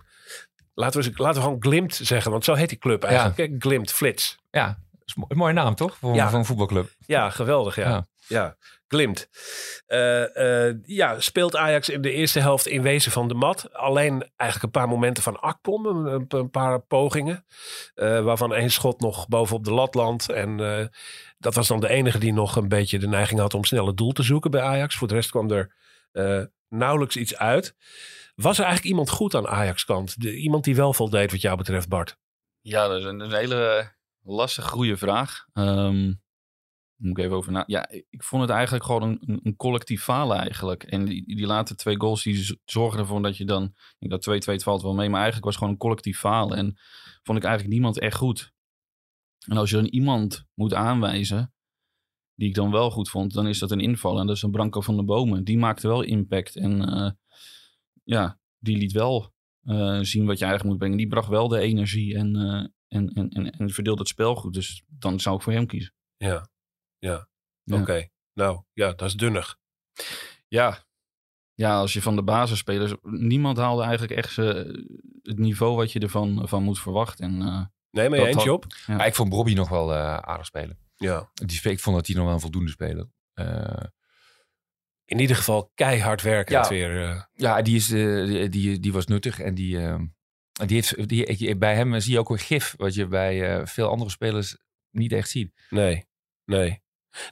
Laten 0.75 1.03
we, 1.03 1.12
laten 1.14 1.35
we 1.41 1.47
gewoon 1.47 1.62
Glimt 1.62 1.94
zeggen. 1.94 2.31
Want 2.31 2.44
zo 2.44 2.55
heet 2.55 2.69
die 2.69 2.79
club 2.79 3.05
eigenlijk. 3.05 3.37
hè? 3.37 3.56
Glimt, 3.59 3.93
Flits. 3.93 4.38
ja. 4.50 4.79
is 5.05 5.14
een 5.29 5.37
mooie 5.37 5.53
naam 5.53 5.75
toch? 5.75 5.97
Voor, 5.97 6.14
Ja. 6.14 6.29
voor 6.29 6.38
een 6.38 6.44
voetbalclub. 6.44 6.91
Ja, 7.06 7.31
geweldig. 7.31 7.76
Ja, 7.76 8.06
ja. 8.26 8.56
Glimt. 8.93 9.29
Eh, 9.87 10.67
eh, 10.69 10.77
ja, 10.83 11.21
speelt 11.21 11.56
Ajax 11.56 11.89
in 11.89 12.03
de 12.03 12.12
eerste 12.12 12.41
helft 12.41 12.67
in 12.67 12.83
wezen 12.83 13.12
van 13.12 13.29
de 13.29 13.35
mat. 13.35 13.73
Alleen 13.73 14.31
eigenlijk 14.37 14.62
een 14.62 14.81
paar 14.81 14.89
momenten 14.89 15.23
van 15.23 15.41
Akpom. 15.41 15.87
Een, 15.87 16.50
paar 16.50 16.81
pogingen. 16.81 17.44
eh, 17.94 18.21
waarvan 18.21 18.55
één 18.55 18.71
schot 18.71 19.00
nog 19.00 19.29
bovenop 19.29 19.65
de 19.65 19.73
lat 19.73 19.94
landt. 19.94 20.31
En 20.31 20.56
dat 21.38 21.55
was 21.55 21.69
dan 21.69 21.81
de 21.81 21.88
enige 21.88 22.19
die 22.19 22.33
nog 22.33 22.57
een 22.57 22.69
beetje 22.69 22.99
de 22.99 23.09
neiging 23.09 23.40
had 23.40 23.55
om 23.55 23.64
snel 23.64 23.87
het 23.87 23.97
doel 23.97 24.12
te 24.12 24.23
zoeken 24.23 24.50
bij 24.50 24.62
Ajax. 24.62 24.97
Voor 24.97 25.09
de 25.09 25.14
rest 25.14 25.31
kwam 25.31 25.50
er 25.50 25.75
nauwelijks 26.69 27.16
iets 27.16 27.37
uit. 27.37 27.76
Was 28.35 28.59
er 28.59 28.64
eigenlijk 28.64 28.95
iemand 28.95 29.11
goed 29.11 29.35
aan 29.35 29.49
Ajax 29.49 29.85
kant? 29.85 30.16
Iemand 30.25 30.64
die 30.64 30.76
wel 30.76 30.93
voldeed 30.93 31.31
wat 31.31 31.40
jou 31.40 31.57
betreft, 31.57 31.88
Bart? 31.88 32.16
Ja, 32.61 32.88
dat 32.88 32.99
is 32.99 33.05
een, 33.05 33.33
hele 33.33 33.93
lastige, 34.23 34.69
goede 34.69 34.97
vraag. 34.97 35.47
Ehm 35.52 36.12
moet 37.02 37.18
ik 37.18 37.25
even 37.25 37.37
over 37.37 37.52
na. 37.52 37.64
Ja, 37.66 37.88
ik 37.88 38.23
vond 38.23 38.42
het 38.42 38.50
eigenlijk 38.50 38.85
gewoon 38.85 39.02
een, 39.02 39.40
een, 39.42 39.56
collectief 39.56 40.02
falen 40.02 40.38
eigenlijk. 40.38 40.82
En 40.82 41.04
die, 41.04 41.37
die 41.37 41.47
laatste 41.47 41.76
twee 41.76 42.00
goals 42.00 42.23
die 42.23 42.61
zorgen 42.64 42.99
ervoor 42.99 43.23
dat 43.23 43.37
je 43.37 43.44
dan... 43.44 43.75
Ik 43.99 44.11
dat 44.11 44.28
2-2 44.30 44.32
het 44.32 44.62
valt 44.62 44.82
wel 44.82 44.94
mee, 44.94 45.09
maar 45.09 45.21
eigenlijk 45.21 45.44
was 45.44 45.54
het 45.54 45.62
gewoon 45.62 45.73
een 45.73 45.80
collectief 45.80 46.18
falen. 46.18 46.56
En 46.56 46.78
vond 47.23 47.38
ik 47.38 47.44
eigenlijk 47.44 47.75
niemand 47.75 47.99
echt 47.99 48.16
goed. 48.16 48.52
En 49.47 49.56
als 49.56 49.71
je 49.71 49.76
dan 49.76 49.85
iemand 49.85 50.47
moet 50.54 50.75
aanwijzen 50.75 51.54
die 52.35 52.49
ik 52.49 52.54
dan 52.54 52.71
wel 52.71 52.90
goed 52.90 53.11
vond, 53.11 53.32
dan 53.32 53.47
is 53.47 53.59
dat 53.59 53.71
een 53.71 53.80
inval. 53.80 54.21
En 54.21 54.26
dat 54.26 54.37
is 54.37 54.42
een 54.42 54.50
Branko 54.50 54.80
van 54.80 54.97
de 54.97 55.04
Bomen. 55.04 55.44
Die 55.44 55.59
maakte 55.59 55.88
wel 55.88 56.02
impact. 56.02 56.56
En 56.56 56.88
eh, 56.88 57.11
ja, 58.04 58.38
die 58.59 58.76
liet 58.76 58.92
wel 58.92 59.32
eh, 59.62 60.00
zien 60.00 60.26
wat 60.26 60.38
je 60.38 60.44
eigenlijk 60.44 60.64
moet 60.64 60.78
brengen. 60.78 60.97
Die 60.97 61.06
bracht 61.06 61.28
wel 61.28 61.49
de 61.49 61.59
energie 61.59 62.16
en, 62.16 62.37
eh, 62.37 62.99
en, 62.99 63.09
en, 63.09 63.28
en, 63.28 63.50
en 63.50 63.71
verdeelde 63.71 64.00
het 64.00 64.09
spel 64.09 64.35
goed. 64.35 64.54
Dus 64.54 64.85
dan 64.88 65.21
zou 65.21 65.37
ik 65.37 65.42
voor 65.42 65.52
hem 65.52 65.66
kiezen. 65.66 65.94
Ja, 66.16 66.50
ja. 67.09 67.28
Ja. 67.64 67.80
Oké. 67.80 68.09
Nou, 68.35 68.62
ja, 68.73 68.92
dat 68.92 69.09
is 69.09 69.14
dunnig. 69.14 69.59
Ja. 70.49 70.85
ja, 71.54 71.78
als 71.78 71.92
je 71.92 72.02
van 72.02 72.16
de 72.16 72.23
basisspelers... 72.23 72.94
Niemand 73.02 73.56
haalde 73.56 73.82
eigenlijk 73.82 74.12
echt 74.12 74.38
eh, 74.38 74.47
het 75.23 75.38
niveau 75.38 75.76
wat 75.76 75.92
je 75.92 76.00
ervan 76.00 76.49
van 76.49 76.62
moet 76.62 76.78
verwachten. 76.80 77.25
En, 77.25 77.42
eh, 77.42 77.64
Nee, 77.90 78.09
maar 78.09 78.18
had-? 78.35 78.44
Ja. 78.87 78.97
Maar 78.97 79.06
ik 79.06 79.14
vond 79.14 79.28
Bobby 79.28 79.54
nog 79.54 79.68
wel 79.68 79.92
eh, 79.94 80.16
aardig 80.16 80.47
spelen. 80.47 80.78
Ja. 80.97 81.30
Die, 81.35 81.56
spe- 81.56 81.71
ik 81.71 81.80
vond 81.80 81.97
dat 81.97 82.06
hij 82.06 82.16
nog 82.16 82.25
wel 82.25 82.35
een 82.35 82.40
voldoende 82.40 82.71
speler. 82.71 83.09
Eh, 83.32 83.85
In 85.04 85.18
ieder 85.18 85.37
geval 85.37 85.71
keihard 85.75 86.23
werken. 86.23 86.54
Ja. 86.54 86.61
het 86.61 86.68
weer. 86.68 87.02
eh. 87.09 87.23
ja, 87.32 87.62
die, 87.62 87.76
is, 87.76 87.87
die, 87.87 88.49
die, 88.49 88.80
die 88.80 88.92
was 88.92 89.06
nuttig. 89.06 89.38
En 89.40 89.54
die, 89.54 89.78
die 90.66 90.76
heeft, 90.76 91.09
die, 91.09 91.25
ik- 91.25 91.59
bij 91.59 91.75
hem 91.75 92.00
zie 92.00 92.12
je 92.12 92.18
ook 92.18 92.30
een 92.30 92.38
gif. 92.38 92.75
Wat 92.76 92.94
je 92.94 93.06
bij 93.06 93.56
eh, 93.59 93.66
veel 93.66 93.88
andere 93.88 94.11
spelers 94.11 94.56
niet 94.90 95.12
echt 95.12 95.30
ziet. 95.30 95.61
Nee, 95.71 96.06
nee. 96.44 96.82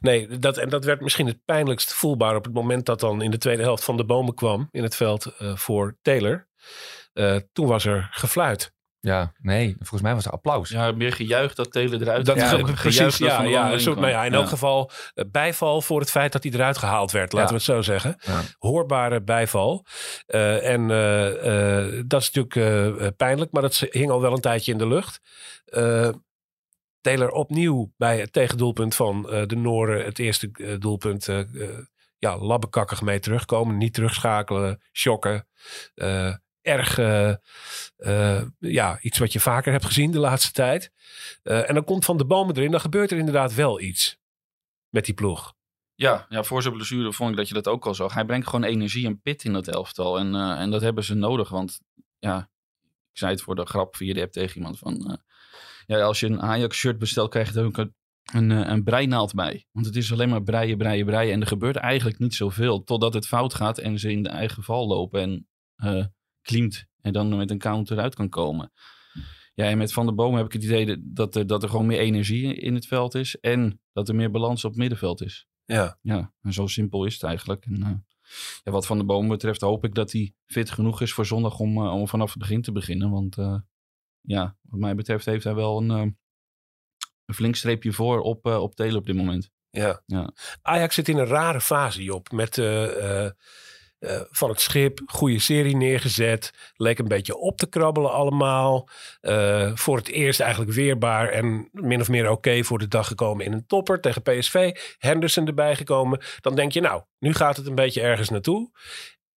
Nee, 0.01 0.39
dat, 0.39 0.57
en 0.57 0.69
dat 0.69 0.85
werd 0.85 1.01
misschien 1.01 1.27
het 1.27 1.45
pijnlijkst 1.45 1.93
voelbaar 1.95 2.37
op 2.37 2.45
het 2.45 2.55
moment 2.55 2.87
dat 2.87 3.01
dan 3.01 3.23
in 3.23 3.31
de 3.31 3.39
tweede 3.39 3.63
helft 3.63 3.85
van 3.85 3.97
de 3.97 4.05
bomen 4.05 4.35
kwam 4.35 4.69
in 4.71 4.83
het 4.83 4.97
veld 4.97 5.27
eh, 5.39 5.57
voor 5.57 5.97
Taylor. 6.03 6.49
Eh, 7.13 7.37
toen 7.53 7.67
was 7.67 7.85
er 7.85 8.09
gefluit. 8.11 8.73
Ja, 9.03 9.33
nee, 9.39 9.75
volgens 9.79 10.03
mij 10.03 10.15
was 10.15 10.25
het 10.25 10.33
applaus. 10.33 10.69
Ja, 10.69 10.93
meer 10.93 11.13
gejuicht 11.13 11.57
dat 11.57 11.73
Taylor 11.73 12.01
eruit 12.03 12.27
Dat 12.27 12.39
ge- 12.43 12.45
Gejuicht 12.47 12.81
precies, 12.81 13.19
dat 13.19 13.29
ja, 13.29 13.43
ja, 13.43 13.79
soort, 13.79 13.99
nou 13.99 14.11
ja, 14.11 14.25
in 14.25 14.35
elk 14.35 14.49
geval 14.49 14.91
eh, 15.15 15.25
bijval 15.31 15.81
voor 15.83 16.01
het 16.01 16.11
feit 16.11 16.33
dat 16.33 16.43
hij 16.43 16.53
eruit 16.53 16.79
gehaald 16.79 17.11
werd, 17.11 17.33
laten 17.33 17.57
Ja. 17.57 17.65
we 17.65 17.73
het 17.73 17.85
zo 17.85 17.93
zeggen. 17.93 18.17
Ja. 18.21 18.41
Hoorbare 18.59 19.23
bijval. 19.23 19.87
Eh, 20.27 20.69
en 20.73 20.89
dat 22.07 22.21
is 22.21 22.31
natuurlijk 22.31 23.17
pijnlijk, 23.17 23.53
maar 23.53 23.63
dat 23.63 23.87
hing 23.91 24.11
al 24.11 24.21
wel 24.21 24.33
een 24.33 24.41
tijdje 24.41 24.73
in 24.73 24.79
de 24.79 24.89
lucht. 24.89 25.21
Taylor 27.01 27.31
opnieuw 27.31 27.93
bij 27.97 28.21
het 28.21 28.33
tegendoelpunt 28.33 28.95
van 28.95 29.31
eh, 29.31 29.47
de 29.47 29.57
Noren, 29.57 30.05
het 30.05 30.19
eerste 30.19 30.51
eh, 30.53 30.79
doelpunt, 30.79 31.29
eh, 31.29 31.41
ja, 32.19 32.39
labbekakkig 32.39 33.03
mee 33.03 33.21
terugkomen. 33.21 33.77
Niet 33.77 33.95
terugschakelen, 33.95 34.83
shocken. 34.93 35.47
Erg, 36.63 36.97
ja, 38.59 39.01
iets 39.01 39.19
wat 39.19 39.33
je 39.33 39.41
vaker 39.41 39.73
hebt 39.73 39.85
gezien 39.85 40.11
de 40.11 40.19
laatste 40.19 40.53
tijd. 40.53 40.93
En 41.43 41.75
dan 41.75 41.85
komt 41.85 42.05
Van 42.05 42.17
de 42.17 42.25
Bomen 42.25 42.57
erin, 42.57 42.71
dan 42.71 42.81
gebeurt 42.81 43.11
er 43.11 43.19
inderdaad 43.19 43.55
wel 43.55 43.81
iets 43.81 44.19
met 44.89 45.05
die 45.05 45.15
ploeg. 45.15 45.55
Ja, 45.95 46.27
ja, 46.29 46.43
voor 46.43 46.63
zijn 46.63 46.75
blessure 46.75 47.13
vond 47.13 47.31
ik 47.31 47.37
dat 47.37 47.49
je 47.49 47.55
dat 47.55 47.69
ook 47.69 47.87
al 47.87 47.95
zag. 47.95 48.15
Hij 48.15 48.25
brengt 48.25 48.47
gewoon 48.47 48.65
energie 48.65 49.07
en 49.07 49.21
pit 49.21 49.45
in 49.45 49.53
dat 49.53 49.69
elftal. 49.69 50.19
En, 50.19 50.35
en 50.35 50.71
dat 50.71 50.81
hebben 50.81 51.05
ze 51.05 51.15
nodig. 51.15 51.49
Want 51.49 51.81
ja, 52.19 52.51
ik 53.13 53.19
zei 53.19 53.33
het 53.33 53.43
voor 53.43 53.55
de 53.55 53.67
grap 53.67 53.97
via 53.97 54.15
de 54.15 54.23
app 54.23 54.33
tegen 54.33 54.57
iemand 54.57 54.79
van... 54.79 55.21
ja, 55.99 56.05
als 56.05 56.21
je 56.21 56.27
een 56.27 56.43
Ajax-shirt 56.43 56.99
bestelt, 56.99 57.31
krijg 57.31 57.53
je 57.53 57.59
er 57.59 57.67
ook 57.67 57.77
een, 57.77 57.95
een, 58.33 58.51
eh, 58.51 58.71
een 58.73 58.85
breinaald 58.85 59.35
bij. 59.35 59.67
Want 59.73 59.87
het 59.87 59.97
is 59.97 60.13
alleen 60.13 60.29
maar 60.29 60.43
breien, 60.43 60.79
breien, 60.79 61.07
breien. 61.07 61.33
En 61.33 61.41
er 61.41 61.47
gebeurt 61.47 61.77
eigenlijk 61.77 62.19
niet 62.19 62.35
zoveel. 62.35 62.85
Totdat 62.85 63.15
het 63.15 63.27
fout 63.27 63.55
gaat 63.55 63.79
en 63.79 63.99
ze 63.99 64.11
in 64.11 64.23
de 64.23 64.29
eigen 64.29 64.63
val 64.63 64.87
lopen. 64.87 65.21
En 65.21 65.49
eh 65.77 66.05
klimt. 66.43 66.87
En 67.01 67.13
dan 67.13 67.37
met 67.37 67.51
een 67.51 67.59
counter 67.59 67.99
uit 67.99 68.15
kan 68.15 68.29
komen. 68.29 68.73
Ja, 69.55 69.65
en 69.65 69.79
met 69.79 69.93
Van 69.93 70.07
der 70.07 70.15
Boom 70.15 70.35
heb 70.35 70.47
ik 70.47 70.53
het 70.53 70.63
idee 70.63 71.13
dat 71.13 71.35
er, 71.35 71.47
dat 71.47 71.63
er 71.63 71.69
gewoon 71.69 71.87
meer 71.87 71.99
energie 71.99 72.55
in 72.55 72.75
het 72.75 72.87
veld 72.87 73.15
is. 73.15 73.37
En 73.37 73.81
dat 73.93 74.09
er 74.09 74.15
meer 74.15 74.31
balans 74.31 74.65
op 74.65 74.71
het 74.71 74.81
middenveld 74.81 75.23
is. 75.23 75.47
Ja, 75.65 75.99
Ja, 76.03 76.33
en 76.41 76.53
zo 76.53 76.67
simpel 76.67 77.05
is 77.05 77.15
het 77.15 77.23
eigenlijk. 77.23 77.65
En, 77.65 77.83
eh, 77.83 77.91
ja, 78.63 78.73
wat 78.73 78.87
Van 78.87 78.99
de 78.99 79.05
Boom 79.05 79.29
betreft 79.29 79.61
hoop 79.61 79.85
ik 79.85 79.95
dat 79.95 80.13
hij 80.13 80.33
fit 80.47 80.71
genoeg 80.71 81.01
is 81.01 81.13
voor 81.13 81.27
zondag 81.27 81.59
om, 81.59 81.79
om 81.79 82.09
vanaf 82.09 82.31
het 82.31 82.39
begin 82.39 82.63
te 82.63 82.73
beginnen. 82.73 83.11
Want 83.11 83.37
ja, 84.31 84.57
wat 84.63 84.81
mij 84.81 84.95
betreft 84.95 85.25
heeft 85.27 85.45
hij 85.45 85.55
wel 85.55 85.79
een, 85.79 85.91
eh, 85.91 86.07
een 87.25 87.35
flink 87.35 87.57
streepje 87.57 87.93
voor 87.93 88.21
op, 88.21 88.47
eh, 88.47 88.63
op 88.63 88.75
Taylor 88.75 88.99
op 88.99 89.07
dit 89.07 89.17
moment. 89.17 89.51
ja. 89.71 90.03
Ja. 90.07 90.33
Ajax 90.63 90.95
zit 90.95 91.09
in 91.09 91.19
een 91.19 91.27
rare 91.27 91.61
fase, 91.61 92.03
Job. 92.03 92.33
Met 92.33 92.59
eh, 92.59 93.31
van 94.31 94.49
het 94.49 94.61
schip, 94.61 95.01
goede 95.07 95.39
serie 95.39 95.77
neergezet. 95.77 96.73
Leek 96.77 96.99
een 96.99 97.09
beetje 97.09 97.37
op 97.37 97.57
te 97.57 97.69
krabbelen 97.69 98.13
allemaal. 98.13 98.89
Voor 99.75 99.97
het 99.97 100.09
eerst 100.09 100.41
eigenlijk 100.41 100.73
weerbaar 100.73 101.29
en 101.29 101.69
min 101.73 102.01
of 102.01 102.09
meer 102.09 102.31
oké 102.31 102.65
voor 102.65 102.79
de 102.79 102.89
dag 102.89 103.07
gekomen 103.07 103.45
in 103.45 103.53
een 103.53 103.67
topper 103.67 104.01
tegen 104.01 104.23
PSV. 104.23 104.77
Henderson 104.99 105.47
erbij 105.47 105.77
gekomen. 105.77 106.21
Dan 106.41 106.55
denk 106.55 106.73
je, 106.73 106.81
nou, 106.81 107.03
nu 107.19 107.35
gaat 107.35 107.57
het 107.57 107.67
een 107.67 107.75
beetje 107.75 108.01
ergens 108.01 108.29
naartoe. 108.29 108.71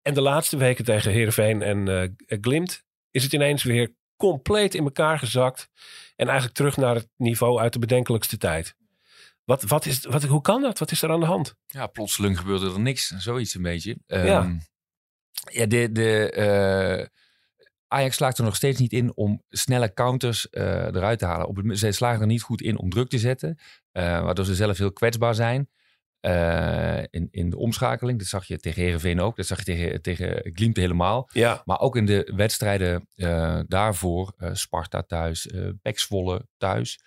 En 0.01 0.13
de 0.13 0.21
laatste 0.21 0.57
weken 0.57 0.85
tegen 0.85 1.11
Heerenveen 1.11 1.61
en 1.61 1.87
eh 1.87 2.37
Glimt 2.41 2.83
is 3.11 3.23
het 3.23 3.33
ineens 3.33 3.63
weer 3.63 3.95
compleet 4.31 4.75
in 4.75 4.83
elkaar 4.83 5.19
gezakt. 5.19 5.69
En 6.15 6.25
eigenlijk 6.27 6.57
terug 6.57 6.77
naar 6.77 6.95
het 6.95 7.09
niveau 7.17 7.59
uit 7.59 7.73
de 7.73 7.79
bedenkelijkste 7.79 8.37
tijd. 8.37 8.75
Wat, 9.43 9.63
wat 9.63 9.85
is, 9.85 10.05
wat, 10.05 10.23
hoe 10.23 10.41
kan 10.41 10.61
dat? 10.61 10.79
Wat 10.79 10.91
is 10.91 11.01
er 11.01 11.11
aan 11.11 11.19
de 11.19 11.25
hand? 11.25 11.55
Ja, 11.67 11.87
plotseling 11.87 12.37
gebeurde 12.39 12.71
er 12.73 12.79
niks. 12.79 13.07
Zoiets 13.07 13.55
een 13.55 13.61
beetje. 13.61 13.97
Ehm, 14.07 14.25
Ja. 14.25 14.57
ja, 15.51 15.65
de, 15.65 15.91
de, 15.91 16.29
eh, 16.31 17.05
Ajax 17.87 18.15
slaagt 18.15 18.37
er 18.37 18.43
nog 18.43 18.55
steeds 18.55 18.79
niet 18.79 18.91
in 18.93 19.15
om 19.15 19.43
snelle 19.49 19.93
counters 19.93 20.49
eh, 20.49 20.63
eruit 20.85 21.19
te 21.19 21.25
halen. 21.25 21.47
Op 21.47 21.55
het, 21.55 21.79
zij 21.79 21.91
slagen 21.91 22.21
er 22.21 22.27
niet 22.27 22.41
goed 22.41 22.61
in 22.61 22.77
om 22.77 22.89
druk 22.89 23.09
te 23.09 23.19
zetten. 23.19 23.59
eh, 23.91 24.21
waardoor 24.23 24.45
ze 24.45 24.55
zelf 24.55 24.77
heel 24.77 24.93
kwetsbaar 24.93 25.35
zijn. 25.35 25.69
Eh, 26.23 27.03
in, 27.09 27.27
in 27.31 27.49
de 27.49 27.57
omschakeling. 27.57 28.19
Dat 28.19 28.27
zag 28.27 28.45
je 28.45 28.59
tegen 28.59 28.81
Herenveen 28.83 29.19
ook. 29.21 29.35
Dat 29.35 29.45
zag 29.45 29.57
je 29.57 29.63
tegen, 29.63 30.01
tegen 30.01 30.51
Glimt 30.53 30.75
helemaal. 30.77 31.29
Ja, 31.33 31.61
Maar 31.65 31.79
ook 31.79 31.95
in 31.95 32.05
de 32.05 32.31
wedstrijden 32.35 33.07
eh, 33.15 33.59
daarvoor. 33.67 34.33
eh, 34.37 34.49
Sparta 34.53 35.01
thuis. 35.01 35.49
Zwolle 35.83 36.47
thuis. 36.57 36.99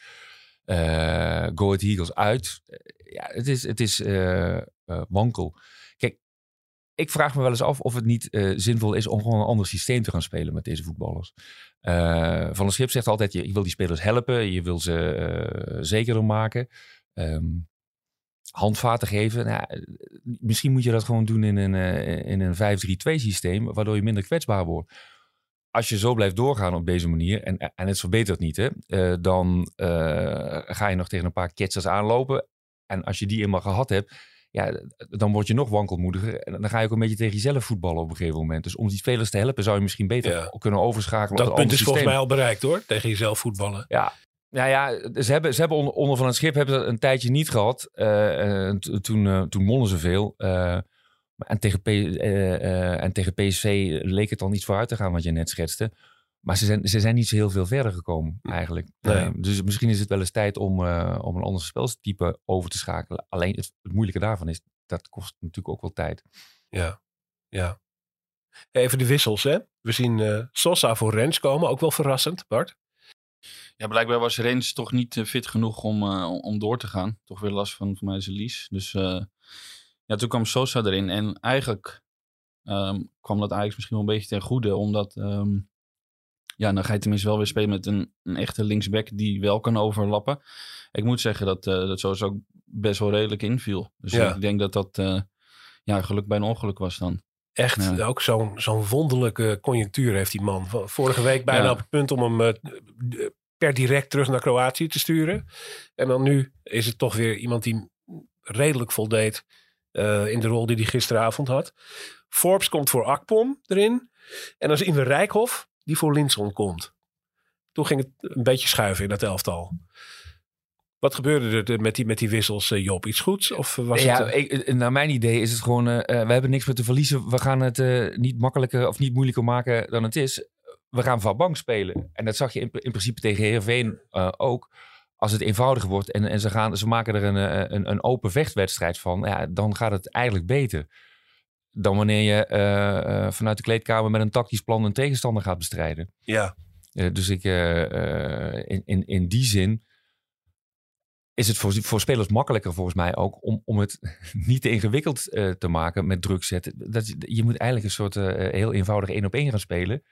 eh 0.65 1.47
Go 1.55 1.67
Ahead 1.67 1.83
Eagles 1.83 2.15
uit. 2.15 2.61
Ja, 3.05 3.25
het 3.33 3.49
is, 3.49 3.63
het 3.63 3.81
is 3.81 4.03
wankel. 5.09 5.55
Kijk, 5.97 6.19
ik 6.95 7.11
vraag 7.11 7.35
me 7.35 7.41
wel 7.43 7.51
eens 7.51 7.63
af 7.63 7.81
of 7.81 7.95
het 7.95 8.05
niet 8.05 8.29
zinvol 8.57 8.95
is 8.95 9.07
om 9.07 9.23
gewoon 9.23 9.41
een 9.41 9.47
ander 9.47 9.67
systeem 9.67 10.03
te 10.03 10.11
gaan 10.11 10.23
spelen 10.23 10.55
met 10.55 10.65
deze 10.65 10.83
voetballers. 10.83 11.33
Van 12.57 12.65
der 12.67 12.73
Schip 12.73 12.91
zegt 12.91 13.07
altijd, 13.07 13.33
je, 13.33 13.47
je 13.47 13.53
wil 13.53 13.63
die 13.63 13.71
spelers 13.71 14.03
helpen. 14.03 14.53
Je 14.53 14.63
wil 14.63 14.79
ze 14.81 15.79
zekerder 15.81 16.25
maken. 16.25 16.69
Ehm, 17.13 17.45
handvaten 18.59 19.09
geven. 19.09 19.47
Nou, 19.47 19.65
misschien 20.23 20.73
moet 20.73 20.83
je 20.83 20.91
dat 20.91 21.05
gewoon 21.05 21.25
doen 21.25 21.45
in 21.45 21.57
een, 21.57 21.75
eh, 21.75 22.31
in 22.31 22.41
een 22.41 22.55
5-3-2 22.55 23.19
systeem, 23.19 23.73
waardoor 23.73 23.97
je 23.97 24.03
minder 24.03 24.23
kwetsbaar 24.23 24.65
wordt. 24.65 24.93
Als 25.71 25.89
je 25.89 25.99
zo 25.99 26.15
blijft 26.15 26.37
doorgaan 26.37 26.75
op 26.75 26.87
deze 26.87 27.09
manier, 27.09 27.43
en, 27.43 27.57
en 27.75 27.87
het 27.87 28.01
verbetert 28.01 28.39
niet, 28.39 28.57
hè, 28.57 28.69
eh, 28.87 29.17
dan 29.21 29.71
eh, 29.77 30.61
ga 30.65 30.89
je 30.89 30.97
nog 30.97 31.09
tegen 31.09 31.27
een 31.27 31.33
paar 31.33 31.53
ketsers 31.53 31.87
aanlopen. 31.87 32.47
En 32.87 33.05
als 33.05 33.19
je 33.19 33.27
die 33.27 33.43
eenmaal 33.43 33.61
gehad 33.61 33.89
hebt, 33.89 34.15
ja, 34.51 34.81
dan 34.97 35.33
word 35.33 35.47
je 35.47 35.55
nog 35.55 35.69
wankelmoediger. 35.69 36.41
En 36.41 36.61
dan 36.61 36.71
ga 36.71 36.79
je 36.79 36.87
ook 36.87 36.93
een 36.93 36.99
beetje 36.99 37.17
tegen 37.17 37.35
jezelf 37.35 37.65
voetballen 37.65 38.03
op 38.03 38.11
een 38.11 38.17
gegeven 38.17 38.39
moment. 38.39 38.65
Dus 38.65 38.77
om 38.77 38.89
die 38.89 38.97
spelers 38.97 39.31
te 39.31 39.39
helpen, 39.39 39.63
zou 39.63 39.77
je 39.77 39.83
misschien 39.83 40.07
beter 40.07 40.33
Ja. 40.33 40.53
kunnen 40.59 40.81
overschakelen. 40.81 41.45
dat 41.45 41.55
punt 41.55 41.73
is 41.73 41.83
volgens 41.83 42.05
mij 42.05 42.17
al 42.17 42.27
bereikt 42.27 42.63
hoor. 42.63 42.85
Tegen 42.87 43.09
jezelf 43.09 43.39
voetballen. 43.39 43.85
Ja, 43.89 44.13
nou 44.51 44.69
ja, 44.69 45.11
ze 45.23 45.33
hebben, 45.33 45.55
ze 45.55 45.61
hebben 45.61 45.79
onder, 45.79 45.95
onder 45.95 46.17
van 46.17 46.27
het 46.27 46.35
schip 46.37 46.55
hebben 46.55 46.75
ze 46.81 46.87
een 46.87 46.99
tijdje 46.99 47.31
niet 47.31 47.51
gehad. 47.51 47.89
Eh, 47.93 48.69
eh, 48.69 48.77
t- 48.77 49.05
toen, 49.05 49.27
eh, 49.27 49.43
toen 49.43 49.67
wonnen 49.67 49.89
ze 49.89 49.99
veel. 49.99 50.35
En, 51.37 51.59
tegen 51.59 51.83
P, 51.83 51.87
en 51.89 53.13
tegen 53.13 53.35
PSV 53.35 53.99
leek 54.03 54.31
het 54.31 54.39
dan 54.39 54.51
niet 54.51 54.65
vooruit 54.65 54.89
te 54.89 54.97
gaan 54.97 55.13
wat 55.13 55.23
je 55.23 55.31
net 55.31 55.49
schetste. 55.49 55.93
Maar 56.41 56.57
ze 56.57 56.65
zijn, 56.65 56.89
ze 56.89 57.01
zijn 57.01 57.15
niet 57.15 57.29
zo 57.29 57.37
heel 57.37 57.51
veel 57.51 57.67
verder 57.67 57.93
gekomen 57.93 58.39
eigenlijk. 58.43 58.89
Nee. 59.01 59.41
Dus 59.41 59.63
misschien 59.63 59.89
is 59.89 60.01
het 60.01 60.09
wel 60.09 60.19
eens 60.19 60.31
tijd 60.31 60.57
om, 60.57 60.73
om 61.19 61.37
een 61.37 61.43
ander 61.43 61.63
spelstype 61.63 62.39
over 62.45 62.71
te 62.71 62.79
schakelen. 62.79 63.27
Alleen 63.29 63.55
het, 63.57 63.73
het 63.83 63.93
moeilijke 63.93 64.21
daarvan 64.21 64.49
is, 64.49 64.61
dat 64.87 65.09
kost 65.09 65.35
natuurlijk 65.41 65.69
ook 65.69 65.81
wel 65.81 65.93
tijd. 65.93 66.23
Ja, 66.69 67.01
ja. 67.49 67.81
Even 68.73 68.99
de 68.99 69.07
wissels 69.07 69.43
hè. 69.43 69.59
We 69.81 69.93
zien 69.93 70.21
eh, 70.21 70.45
Sosa 70.53 70.95
voor 70.95 71.15
Rens 71.15 71.39
komen. 71.41 71.69
Ook 71.69 71.81
wel 71.81 71.91
verrassend, 71.91 72.45
Bart. 72.49 72.77
Ja, 73.77 73.87
blijkbaar 73.87 74.19
was 74.19 74.37
Rens 74.39 74.73
toch 74.73 74.93
niet 74.93 75.17
eh, 75.17 75.25
fit 75.25 75.47
genoeg 75.47 75.83
om, 75.83 76.03
eh, 76.03 76.31
om 76.41 76.59
door 76.59 76.79
te 76.79 76.87
gaan. 76.87 77.19
Toch 77.25 77.41
weer 77.41 77.51
last 77.51 77.75
van, 77.75 77.97
van 77.97 78.09
mij 78.09 78.21
zijn 78.21 78.37
lies. 78.37 78.67
Dus 78.71 78.95
eh, 78.95 79.21
ja, 80.05 80.17
toen 80.17 80.29
kwam 80.29 80.45
Sosa 80.45 80.85
erin. 80.85 81.09
En 81.11 81.35
eigenlijk 81.41 82.03
ehm, 82.63 83.03
kwam 83.21 83.41
dat 83.41 83.53
Ajax 83.53 83.75
misschien 83.77 83.97
wel 83.97 84.07
een 84.07 84.15
beetje 84.15 84.29
ten 84.29 84.41
goede. 84.43 84.77
Omdat, 84.77 85.17
ehm, 85.17 85.59
ja, 86.57 86.73
dan 86.73 86.85
ga 86.85 86.93
je 86.93 86.99
tenminste 86.99 87.29
wel 87.29 87.37
weer 87.37 87.47
spelen 87.47 87.69
met 87.69 87.87
een, 87.87 88.13
een 88.23 88.37
echte 88.37 88.65
linksback 88.65 89.09
die 89.13 89.41
wel 89.41 89.61
kan 89.61 89.77
overlappen. 89.77 90.41
Ik 90.93 91.05
moet 91.05 91.21
zeggen 91.21 91.47
dat, 91.47 91.65
dat 91.65 92.01
Sosa 92.01 92.27
ook 92.27 92.37
best 92.65 92.99
wel 92.99 93.11
redelijk 93.11 93.43
inviel. 93.43 93.93
Dus 93.99 94.13
Ja. 94.13 94.35
ik 94.35 94.41
denk 94.41 94.59
dat 94.59 94.73
dat 94.73 94.99
eh, 94.99 95.21
ja, 95.85 96.03
geluk 96.03 96.27
bij 96.27 96.37
een 96.37 96.43
ongeluk 96.43 96.79
was 96.79 96.99
dan. 96.99 97.23
Echt 97.57 97.85
Ja. 97.97 98.05
ook 98.05 98.23
zo'n 98.23 98.53
zo'n 98.61 98.87
wonderlijke 98.87 99.59
conjunctuur 99.63 100.15
heeft 100.15 100.33
die 100.33 100.41
man. 100.41 100.67
Vorige 100.85 101.23
week 101.23 101.45
bijna 101.45 101.65
Ja. 101.65 101.71
op 101.71 101.79
het 101.79 101.89
punt 101.89 102.11
om 102.11 102.23
hem 102.23 102.41
eh, 102.41 103.27
per 103.59 103.75
direct 103.75 104.11
terug 104.11 104.29
naar 104.29 104.41
Kroatië 104.41 104.87
te 104.89 104.99
sturen. 104.99 105.47
En 105.95 106.09
dan 106.09 106.23
nu 106.23 106.53
is 106.63 106.87
het 106.87 106.99
toch 106.99 107.15
weer 107.15 107.37
iemand 107.37 107.63
die 107.63 107.91
redelijk 108.41 108.93
voldeed 108.93 109.45
eh, 109.91 110.29
in 110.29 110.41
de 110.41 110.47
rol 110.49 110.67
die 110.67 110.77
hij 110.77 110.85
gisteravond 110.85 111.49
had. 111.49 111.73
Forbes 112.29 112.69
komt 112.69 112.91
voor 112.91 113.05
Akpom 113.05 113.61
erin. 113.67 114.11
En 114.59 114.69
dan 114.69 114.77
zien 114.77 114.95
we 114.95 115.03
Rijkhoff 115.03 115.69
die 115.85 115.99
voor 115.99 116.13
Linson 116.13 116.53
komt. 116.53 116.95
Toen 117.73 117.87
ging 117.87 118.01
het 118.01 118.11
een 118.35 118.43
beetje 118.43 118.69
schuiven 118.69 119.05
in 119.05 119.11
dat 119.11 119.23
elftal. 119.23 119.73
Wat 120.99 121.15
gebeurde 121.15 121.73
er 121.73 121.81
met 121.81 121.95
die, 121.95 122.07
met 122.07 122.19
die 122.19 122.29
wissels, 122.29 122.71
eh, 122.71 122.85
Job? 122.85 123.07
Iets 123.07 123.21
goeds? 123.21 123.53
Of 123.53 123.77
was 123.77 124.03
ja, 124.03 124.25
het... 124.25 124.33
eh, 124.33 124.39
ik- 124.41 124.53
eh, 124.53 124.75
naar 124.75 124.93
mijn 124.93 125.11
idee 125.11 125.41
is 125.41 125.51
het 125.53 125.61
gewoon, 125.63 125.89
eh, 125.89 126.21
eh, 126.21 126.27
we 126.27 126.33
hebben 126.33 126.51
niks 126.51 126.67
meer 126.67 126.75
te 126.75 126.85
verliezen. 126.85 127.29
We 127.31 127.39
gaan 127.39 127.61
het 127.61 127.79
eh, 127.79 128.17
niet 128.17 128.39
makkelijker 128.39 128.89
of 128.89 128.99
niet 128.99 129.13
moeilijker 129.15 129.45
maken 129.45 129.91
dan 129.91 130.03
het 130.03 130.17
is. 130.17 130.49
We 130.91 131.03
gaan 131.03 131.21
van 131.21 131.37
bank 131.37 131.57
spelen. 131.57 132.11
En 132.13 132.25
dat 132.25 132.37
zag 132.37 132.53
je 132.53 132.61
in, 132.61 132.69
in 132.73 132.91
principe 132.91 133.21
tegen 133.21 133.45
Heerenveen 133.45 133.99
eh, 134.11 134.29
ook. 134.37 134.71
Als 135.17 135.33
het 135.33 135.41
eenvoudiger 135.41 135.89
wordt 135.89 136.13
en, 136.13 136.25
en 136.25 136.41
ze, 136.41 136.51
gaan, 136.51 136.77
ze 136.77 136.87
maken 136.87 137.15
er 137.15 137.25
een, 137.25 137.37
eh, 137.37 137.77
een, 137.77 137.91
een 137.91 138.03
open 138.05 138.31
vechtwedstrijd 138.31 138.99
van, 138.99 139.21
ja, 139.21 139.47
dan 139.47 139.77
gaat 139.77 139.91
het 139.93 140.11
eigenlijk 140.13 140.47
beter. 140.47 140.87
Dan 141.71 141.97
wanneer 141.97 142.23
je 142.37 142.47
eh, 142.47 143.25
eh, 143.27 143.33
vanuit 143.33 143.57
de 143.57 143.63
kleedkamer 143.63 144.11
met 144.11 144.21
een 144.21 144.31
tactisch 144.31 144.61
plan 144.61 144.85
een 144.85 144.93
tegenstander 144.93 145.43
gaat 145.43 145.59
bestrijden. 145.59 146.13
ja, 146.21 146.57
Eh, 146.93 147.07
dus 147.13 147.29
ik, 147.29 147.45
eh, 147.45 147.83
eh, 148.55 148.63
in, 148.67 148.83
in, 148.85 149.07
in 149.07 149.29
die 149.29 149.45
zin 149.45 149.85
is 151.37 151.49
het 151.49 151.57
voor, 151.57 151.73
voor 151.73 152.01
spelers 152.01 152.29
makkelijker 152.29 152.75
volgens 152.75 152.97
mij 152.97 153.17
ook 153.17 153.45
om, 153.45 153.63
om 153.65 153.79
het 153.79 153.99
niet 154.47 154.63
te 154.63 154.71
ingewikkeld 154.71 155.29
eh, 155.31 155.51
te 155.51 155.69
maken 155.69 156.07
met 156.07 156.23
druk 156.23 156.45
zetten. 156.45 156.73
Dat, 156.77 157.07
je- 157.07 157.45
moet 157.45 157.57
eigenlijk 157.57 157.85
een 157.85 157.95
soort 157.95 158.17
eh, 158.17 158.53
heel 158.53 158.73
eenvoudig 158.73 159.09
één 159.11 159.25
op 159.25 159.35
één 159.35 159.51
gaan 159.51 159.61
spelen. 159.61 160.03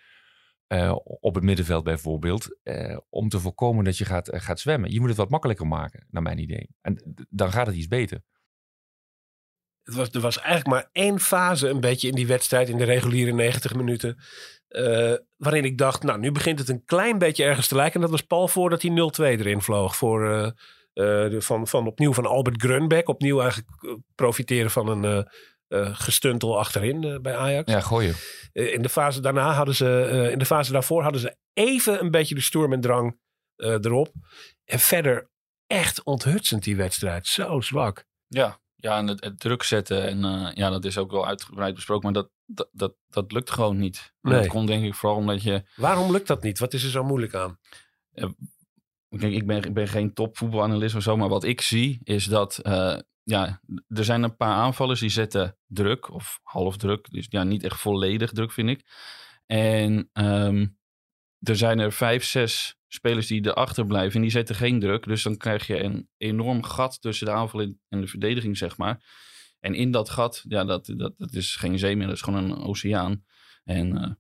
eh, 0.67 0.97
op 1.05 1.35
het 1.35 1.45
middenveld 1.45 1.85
bijvoorbeeld. 1.85 2.49
om 3.09 3.29
te 3.29 3.41
voorkomen 3.41 3.85
dat 3.85 3.99
je 3.99 4.05
gaat, 4.05 4.31
gaat 4.33 4.61
zwemmen. 4.61 4.91
Je 4.91 5.01
moet 5.01 5.09
het 5.09 5.19
wat 5.19 5.31
makkelijker 5.31 5.67
maken, 5.67 6.07
naar 6.11 6.23
mijn 6.23 6.39
idee. 6.39 6.69
En 6.81 7.15
dan 7.31 7.53
gaat 7.53 7.67
het 7.67 7.77
iets 7.77 7.89
beter. 7.89 8.23
Het 9.83 9.95
was, 9.95 10.09
er 10.11 10.21
was 10.21 10.39
eigenlijk 10.39 10.69
maar 10.69 10.89
één 10.93 11.21
fase 11.21 11.69
een 11.69 11.81
beetje 11.81 12.09
in 12.09 12.15
die 12.15 12.27
wedstrijd, 12.27 12.69
in 12.69 12.77
de 12.79 12.85
reguliere 12.85 13.33
90 13.33 13.75
minuten. 13.75 14.17
waarin 15.37 15.65
ik 15.65 15.79
dacht, 15.79 16.03
nou 16.03 16.19
nu 16.19 16.33
begint 16.33 16.59
het 16.59 16.69
een 16.69 16.85
klein 16.85 17.19
beetje 17.19 17.45
ergens 17.45 17.69
te 17.69 17.75
lijken. 17.75 17.95
En 17.95 18.01
dat 18.01 18.11
was 18.11 18.23
Paul 18.23 18.49
voordat 18.49 18.83
hij 18.83 18.91
0-2 18.91 19.41
erin 19.41 19.61
vloog. 19.61 19.97
Voor, 19.97 20.53
de, 20.95 21.37
van, 21.41 21.67
van 21.67 21.87
opnieuw 21.87 22.13
van 22.13 22.27
Albert 22.27 22.63
Grunbeck. 22.63 23.09
Opnieuw 23.09 23.41
eigenlijk 23.41 23.83
eh, 23.83 23.93
profiteren 24.15 24.71
van 24.71 24.89
een 24.89 25.05
eh, 25.05 25.33
eh, 25.81 25.91
gestuntel 25.99 26.59
achterin 26.59 27.05
eh, 27.05 27.19
bij 27.21 27.37
Ajax. 27.37 27.73
Ja, 27.73 27.81
gooien. 27.81 28.15
Eh, 28.53 28.73
in 28.73 28.83
de 28.83 28.89
fase 28.89 29.21
daarna 29.21 29.53
hadden 29.53 29.75
ze, 29.75 30.01
eh, 30.01 30.31
in 30.31 30.39
de 30.39 30.47
fase 30.47 30.73
daarvoor 30.73 31.03
hadden 31.03 31.21
ze 31.21 31.37
even 31.53 32.01
een 32.01 32.11
beetje 32.11 32.35
de 32.35 32.41
stoerm 32.41 32.73
en 32.73 32.81
drang 32.81 33.19
eh, 33.57 33.71
erop. 33.71 34.13
En 34.65 34.79
verder 34.79 35.31
echt 35.67 36.03
onthutsend 36.03 36.65
die 36.65 36.77
wedstrijd. 36.77 37.27
Zo 37.27 37.61
zwak. 37.61 38.05
Ja, 38.27 38.61
ja 38.77 38.99
en 38.99 39.07
het, 39.07 39.25
het 39.25 39.41
druk 39.41 39.63
zetten. 39.63 40.03
En 40.03 40.25
eh, 40.25 40.55
ja, 40.55 40.71
dat 40.71 40.85
is 40.85 40.99
ook 40.99 41.11
wel 41.11 41.27
uitgebreid 41.27 41.75
besproken. 41.75 42.13
Maar 42.13 42.23
dat, 42.23 42.31
dat, 42.47 42.69
dat, 42.73 42.95
dat 43.09 43.33
lukt 43.33 43.51
gewoon 43.51 43.77
niet. 43.77 44.15
Nee. 44.21 44.35
Dat 44.39 44.47
komt 44.47 44.67
denk 44.67 44.85
ik 44.85 44.95
vooral 44.95 45.19
omdat 45.19 45.43
je... 45.43 45.63
Waarom 45.77 46.13
lukt 46.13 46.27
dat 46.27 46.43
niet? 46.43 46.59
Wat 46.59 46.73
is 46.75 46.85
er 46.85 46.91
zo 46.91 47.05
moeilijk 47.05 47.35
aan? 47.35 47.59
Ik 49.33 49.47
ben, 49.47 49.65
ik 49.65 49.75
ben 49.75 49.89
geen 49.89 50.13
topvoetbalanalist 50.13 50.95
of 50.95 51.03
zo. 51.03 51.17
Maar 51.17 51.29
wat 51.29 51.45
ik 51.45 51.61
zie 51.61 52.01
is 52.03 52.25
dat... 52.25 52.59
eh, 52.59 52.99
ja, 53.23 53.61
er 53.89 54.05
zijn 54.05 54.23
een 54.23 54.37
paar 54.37 54.55
aanvallers 54.55 55.01
die 55.01 55.09
zetten 55.09 55.57
druk. 55.67 56.11
Of 56.13 56.41
half 56.43 56.77
druk. 56.77 57.11
Dus 57.11 57.27
ja, 57.29 57.43
niet 57.43 57.65
echt 57.65 57.81
volledig 57.81 58.33
druk 58.33 58.53
vind 58.53 58.69
ik. 58.69 58.83
En 59.47 60.09
ehm, 60.13 60.67
er 61.41 61.57
zijn 61.57 61.79
er 61.79 61.93
vijf, 61.93 62.25
zes 62.25 62.77
spelers 62.87 63.27
die 63.27 63.47
erachter 63.47 63.87
blijven. 63.87 64.15
En 64.15 64.21
die 64.23 64.31
zetten 64.31 64.55
geen 64.55 64.81
druk. 64.81 65.05
Dus 65.05 65.23
dan 65.23 65.37
krijg 65.37 65.67
je 65.67 65.83
een 65.83 66.09
enorm 66.17 66.63
gat 66.63 67.01
tussen 67.01 67.27
de 67.27 67.33
aanval 67.33 67.61
en- 67.61 67.81
en 67.89 68.01
de 68.01 68.07
verdediging, 68.07 68.57
zeg 68.57 68.77
maar. 68.77 69.05
En 69.61 69.75
in 69.75 69.91
dat 69.91 70.11
gat, 70.11 70.45
ja, 70.49 70.65
dat, 70.65 70.87
dat, 70.97 71.15
dat 71.17 71.33
is 71.33 71.57
geen 71.57 71.79
zee 71.79 71.97
meer. 71.97 72.07
Dat 72.07 72.17
is 72.17 72.23
gewoon 72.23 72.51
een 72.51 72.59
oceaan. 72.63 73.25
En 73.65 73.97
eh, 74.03 74.11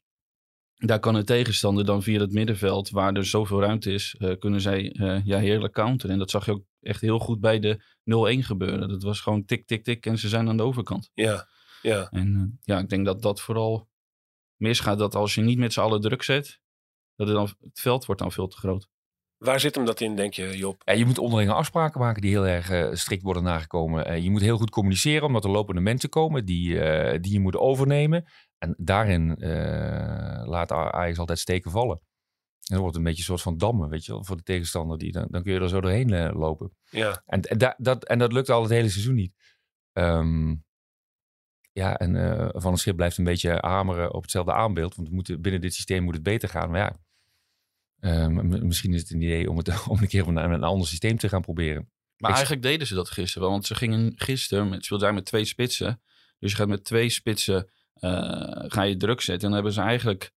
daar 0.86 1.00
kan 1.00 1.14
een 1.14 1.24
tegenstander 1.24 1.84
dan 1.84 2.02
via 2.02 2.20
het 2.20 2.32
middenveld, 2.32 2.90
waar 2.90 3.12
er 3.12 3.26
zoveel 3.26 3.60
ruimte 3.60 3.92
is, 3.92 4.14
eh, 4.18 4.38
kunnen 4.38 4.60
zij 4.60 4.92
eh, 4.92 5.24
ja, 5.24 5.38
heerlijk 5.38 5.72
counteren. 5.72 6.12
En 6.12 6.18
dat 6.18 6.30
zag 6.30 6.44
je 6.44 6.52
ook 6.52 6.64
echt 6.80 7.00
heel 7.00 7.18
goed 7.18 7.40
bij 7.40 7.58
de 7.58 7.80
0-1 8.04 8.42
gebeuren. 8.42 8.88
Dat 8.88 9.02
was 9.02 9.20
gewoon 9.20 9.44
tik, 9.44 9.66
tik, 9.66 9.84
tik 9.84 10.06
en 10.06 10.18
ze 10.18 10.28
zijn 10.28 10.48
aan 10.48 10.56
de 10.56 10.62
overkant. 10.62 11.10
Ja, 11.14 11.48
ja. 11.82 12.08
En 12.10 12.34
eh, 12.34 12.74
ja, 12.74 12.78
ik 12.82 12.88
denk 12.88 13.04
dat 13.04 13.22
dat 13.22 13.40
vooral 13.40 13.88
misgaat. 14.56 14.98
Dat 14.98 15.14
als 15.14 15.34
je 15.34 15.40
niet 15.40 15.58
met 15.58 15.72
z'n 15.72 15.80
allen 15.80 16.00
druk 16.00 16.22
zet, 16.22 16.60
dat 17.16 17.26
het, 17.26 17.36
dan, 17.36 17.48
het 17.60 17.80
veld 17.80 18.04
wordt 18.04 18.20
dan 18.20 18.32
veel 18.32 18.48
te 18.48 18.56
groot. 18.56 18.88
Waar 19.44 19.60
zit 19.60 19.74
hem 19.74 19.84
dat 19.84 20.00
in, 20.00 20.16
denk 20.16 20.34
je, 20.34 20.56
Job? 20.56 20.82
Ja, 20.84 20.92
je 20.92 21.04
moet 21.04 21.18
onderlinge 21.18 21.52
afspraken 21.52 22.00
maken 22.00 22.22
die 22.22 22.30
heel 22.30 22.46
erg 22.46 22.70
eh, 22.70 22.88
strikt 22.92 23.22
worden 23.22 23.42
nagekomen. 23.42 24.06
Eh, 24.06 24.22
je 24.22 24.30
moet 24.30 24.40
heel 24.40 24.56
goed 24.56 24.70
communiceren, 24.70 25.26
omdat 25.26 25.44
er 25.44 25.50
lopende 25.50 25.80
mensen 25.80 26.08
komen 26.08 26.44
die, 26.44 26.80
eh, 26.80 27.20
die 27.20 27.32
je 27.32 27.40
moet 27.40 27.56
overnemen. 27.56 28.24
En 28.58 28.74
daarin 28.78 29.36
laat 30.48 30.72
Ajax 30.72 31.18
altijd 31.18 31.38
steken 31.38 31.70
vallen. 31.70 31.96
En 31.96 32.74
dat 32.74 32.78
wordt 32.78 32.96
een 32.96 33.02
beetje 33.02 33.18
een 33.18 33.24
soort 33.24 33.42
van 33.42 33.58
dammen, 33.58 33.88
weet 33.88 34.04
je 34.04 34.12
wel, 34.12 34.24
voor 34.24 34.36
de 34.36 34.42
tegenstander. 34.42 34.98
Die, 34.98 35.12
dan, 35.12 35.26
dan 35.30 35.42
kun 35.42 35.52
je 35.52 35.60
er 35.60 35.68
zo 35.68 35.80
doorheen 35.80 36.32
lopen. 36.32 36.72
Ja, 36.90 37.22
En, 37.26 37.40
en, 37.42 37.58
da- 37.58 37.74
dat, 37.78 38.04
en 38.04 38.18
dat 38.18 38.32
lukt 38.32 38.50
al 38.50 38.62
het 38.62 38.70
hele 38.70 38.88
seizoen 38.88 39.14
niet. 39.14 39.34
Ehm, 39.92 40.54
ja, 41.72 41.96
en 41.96 42.12
Van 42.52 42.70
der 42.70 42.78
Schip 42.80 42.96
blijft 42.96 43.18
een 43.18 43.24
beetje 43.24 43.58
hameren 43.60 44.14
op 44.14 44.22
hetzelfde 44.22 44.52
aanbeeld. 44.52 44.94
Want 44.96 45.40
binnen 45.42 45.60
dit 45.60 45.74
systeem 45.74 46.02
moet 46.02 46.14
het 46.14 46.22
beter 46.22 46.48
gaan. 46.48 46.70
Maar 46.70 46.80
ja, 46.80 46.96
m- 48.08 48.66
misschien 48.66 48.92
is 48.92 49.00
het 49.00 49.10
een 49.10 49.22
idee 49.22 49.50
om, 49.50 49.56
het, 49.56 49.86
om 49.88 49.98
een 50.00 50.08
keer 50.08 50.28
een, 50.28 50.36
een 50.36 50.62
ander 50.62 50.86
systeem 50.88 51.16
te 51.16 51.28
gaan 51.28 51.40
proberen. 51.42 51.90
Maar 52.16 52.30
Ik- 52.30 52.36
eigenlijk 52.36 52.66
deden 52.66 52.86
ze 52.86 52.94
dat 52.94 53.10
gisteren 53.10 53.42
wel. 53.42 53.50
Want 53.50 53.66
ze 53.66 53.74
gingen 53.74 54.12
gisteren, 54.16 54.68
met, 54.68 54.84
speelden 54.84 55.06
daar 55.06 55.16
met 55.16 55.24
twee 55.24 55.44
spitsen. 55.44 56.02
Dus 56.38 56.50
je 56.50 56.56
gaat 56.56 56.68
met 56.68 56.84
twee 56.84 57.08
spitsen, 57.08 57.70
eh, 57.94 58.10
ga 58.66 58.82
je 58.82 58.96
druk 58.96 59.20
zetten. 59.20 59.34
En 59.34 59.40
dan 59.40 59.52
hebben 59.54 59.72
ze 59.72 59.80
eigenlijk 59.80 60.32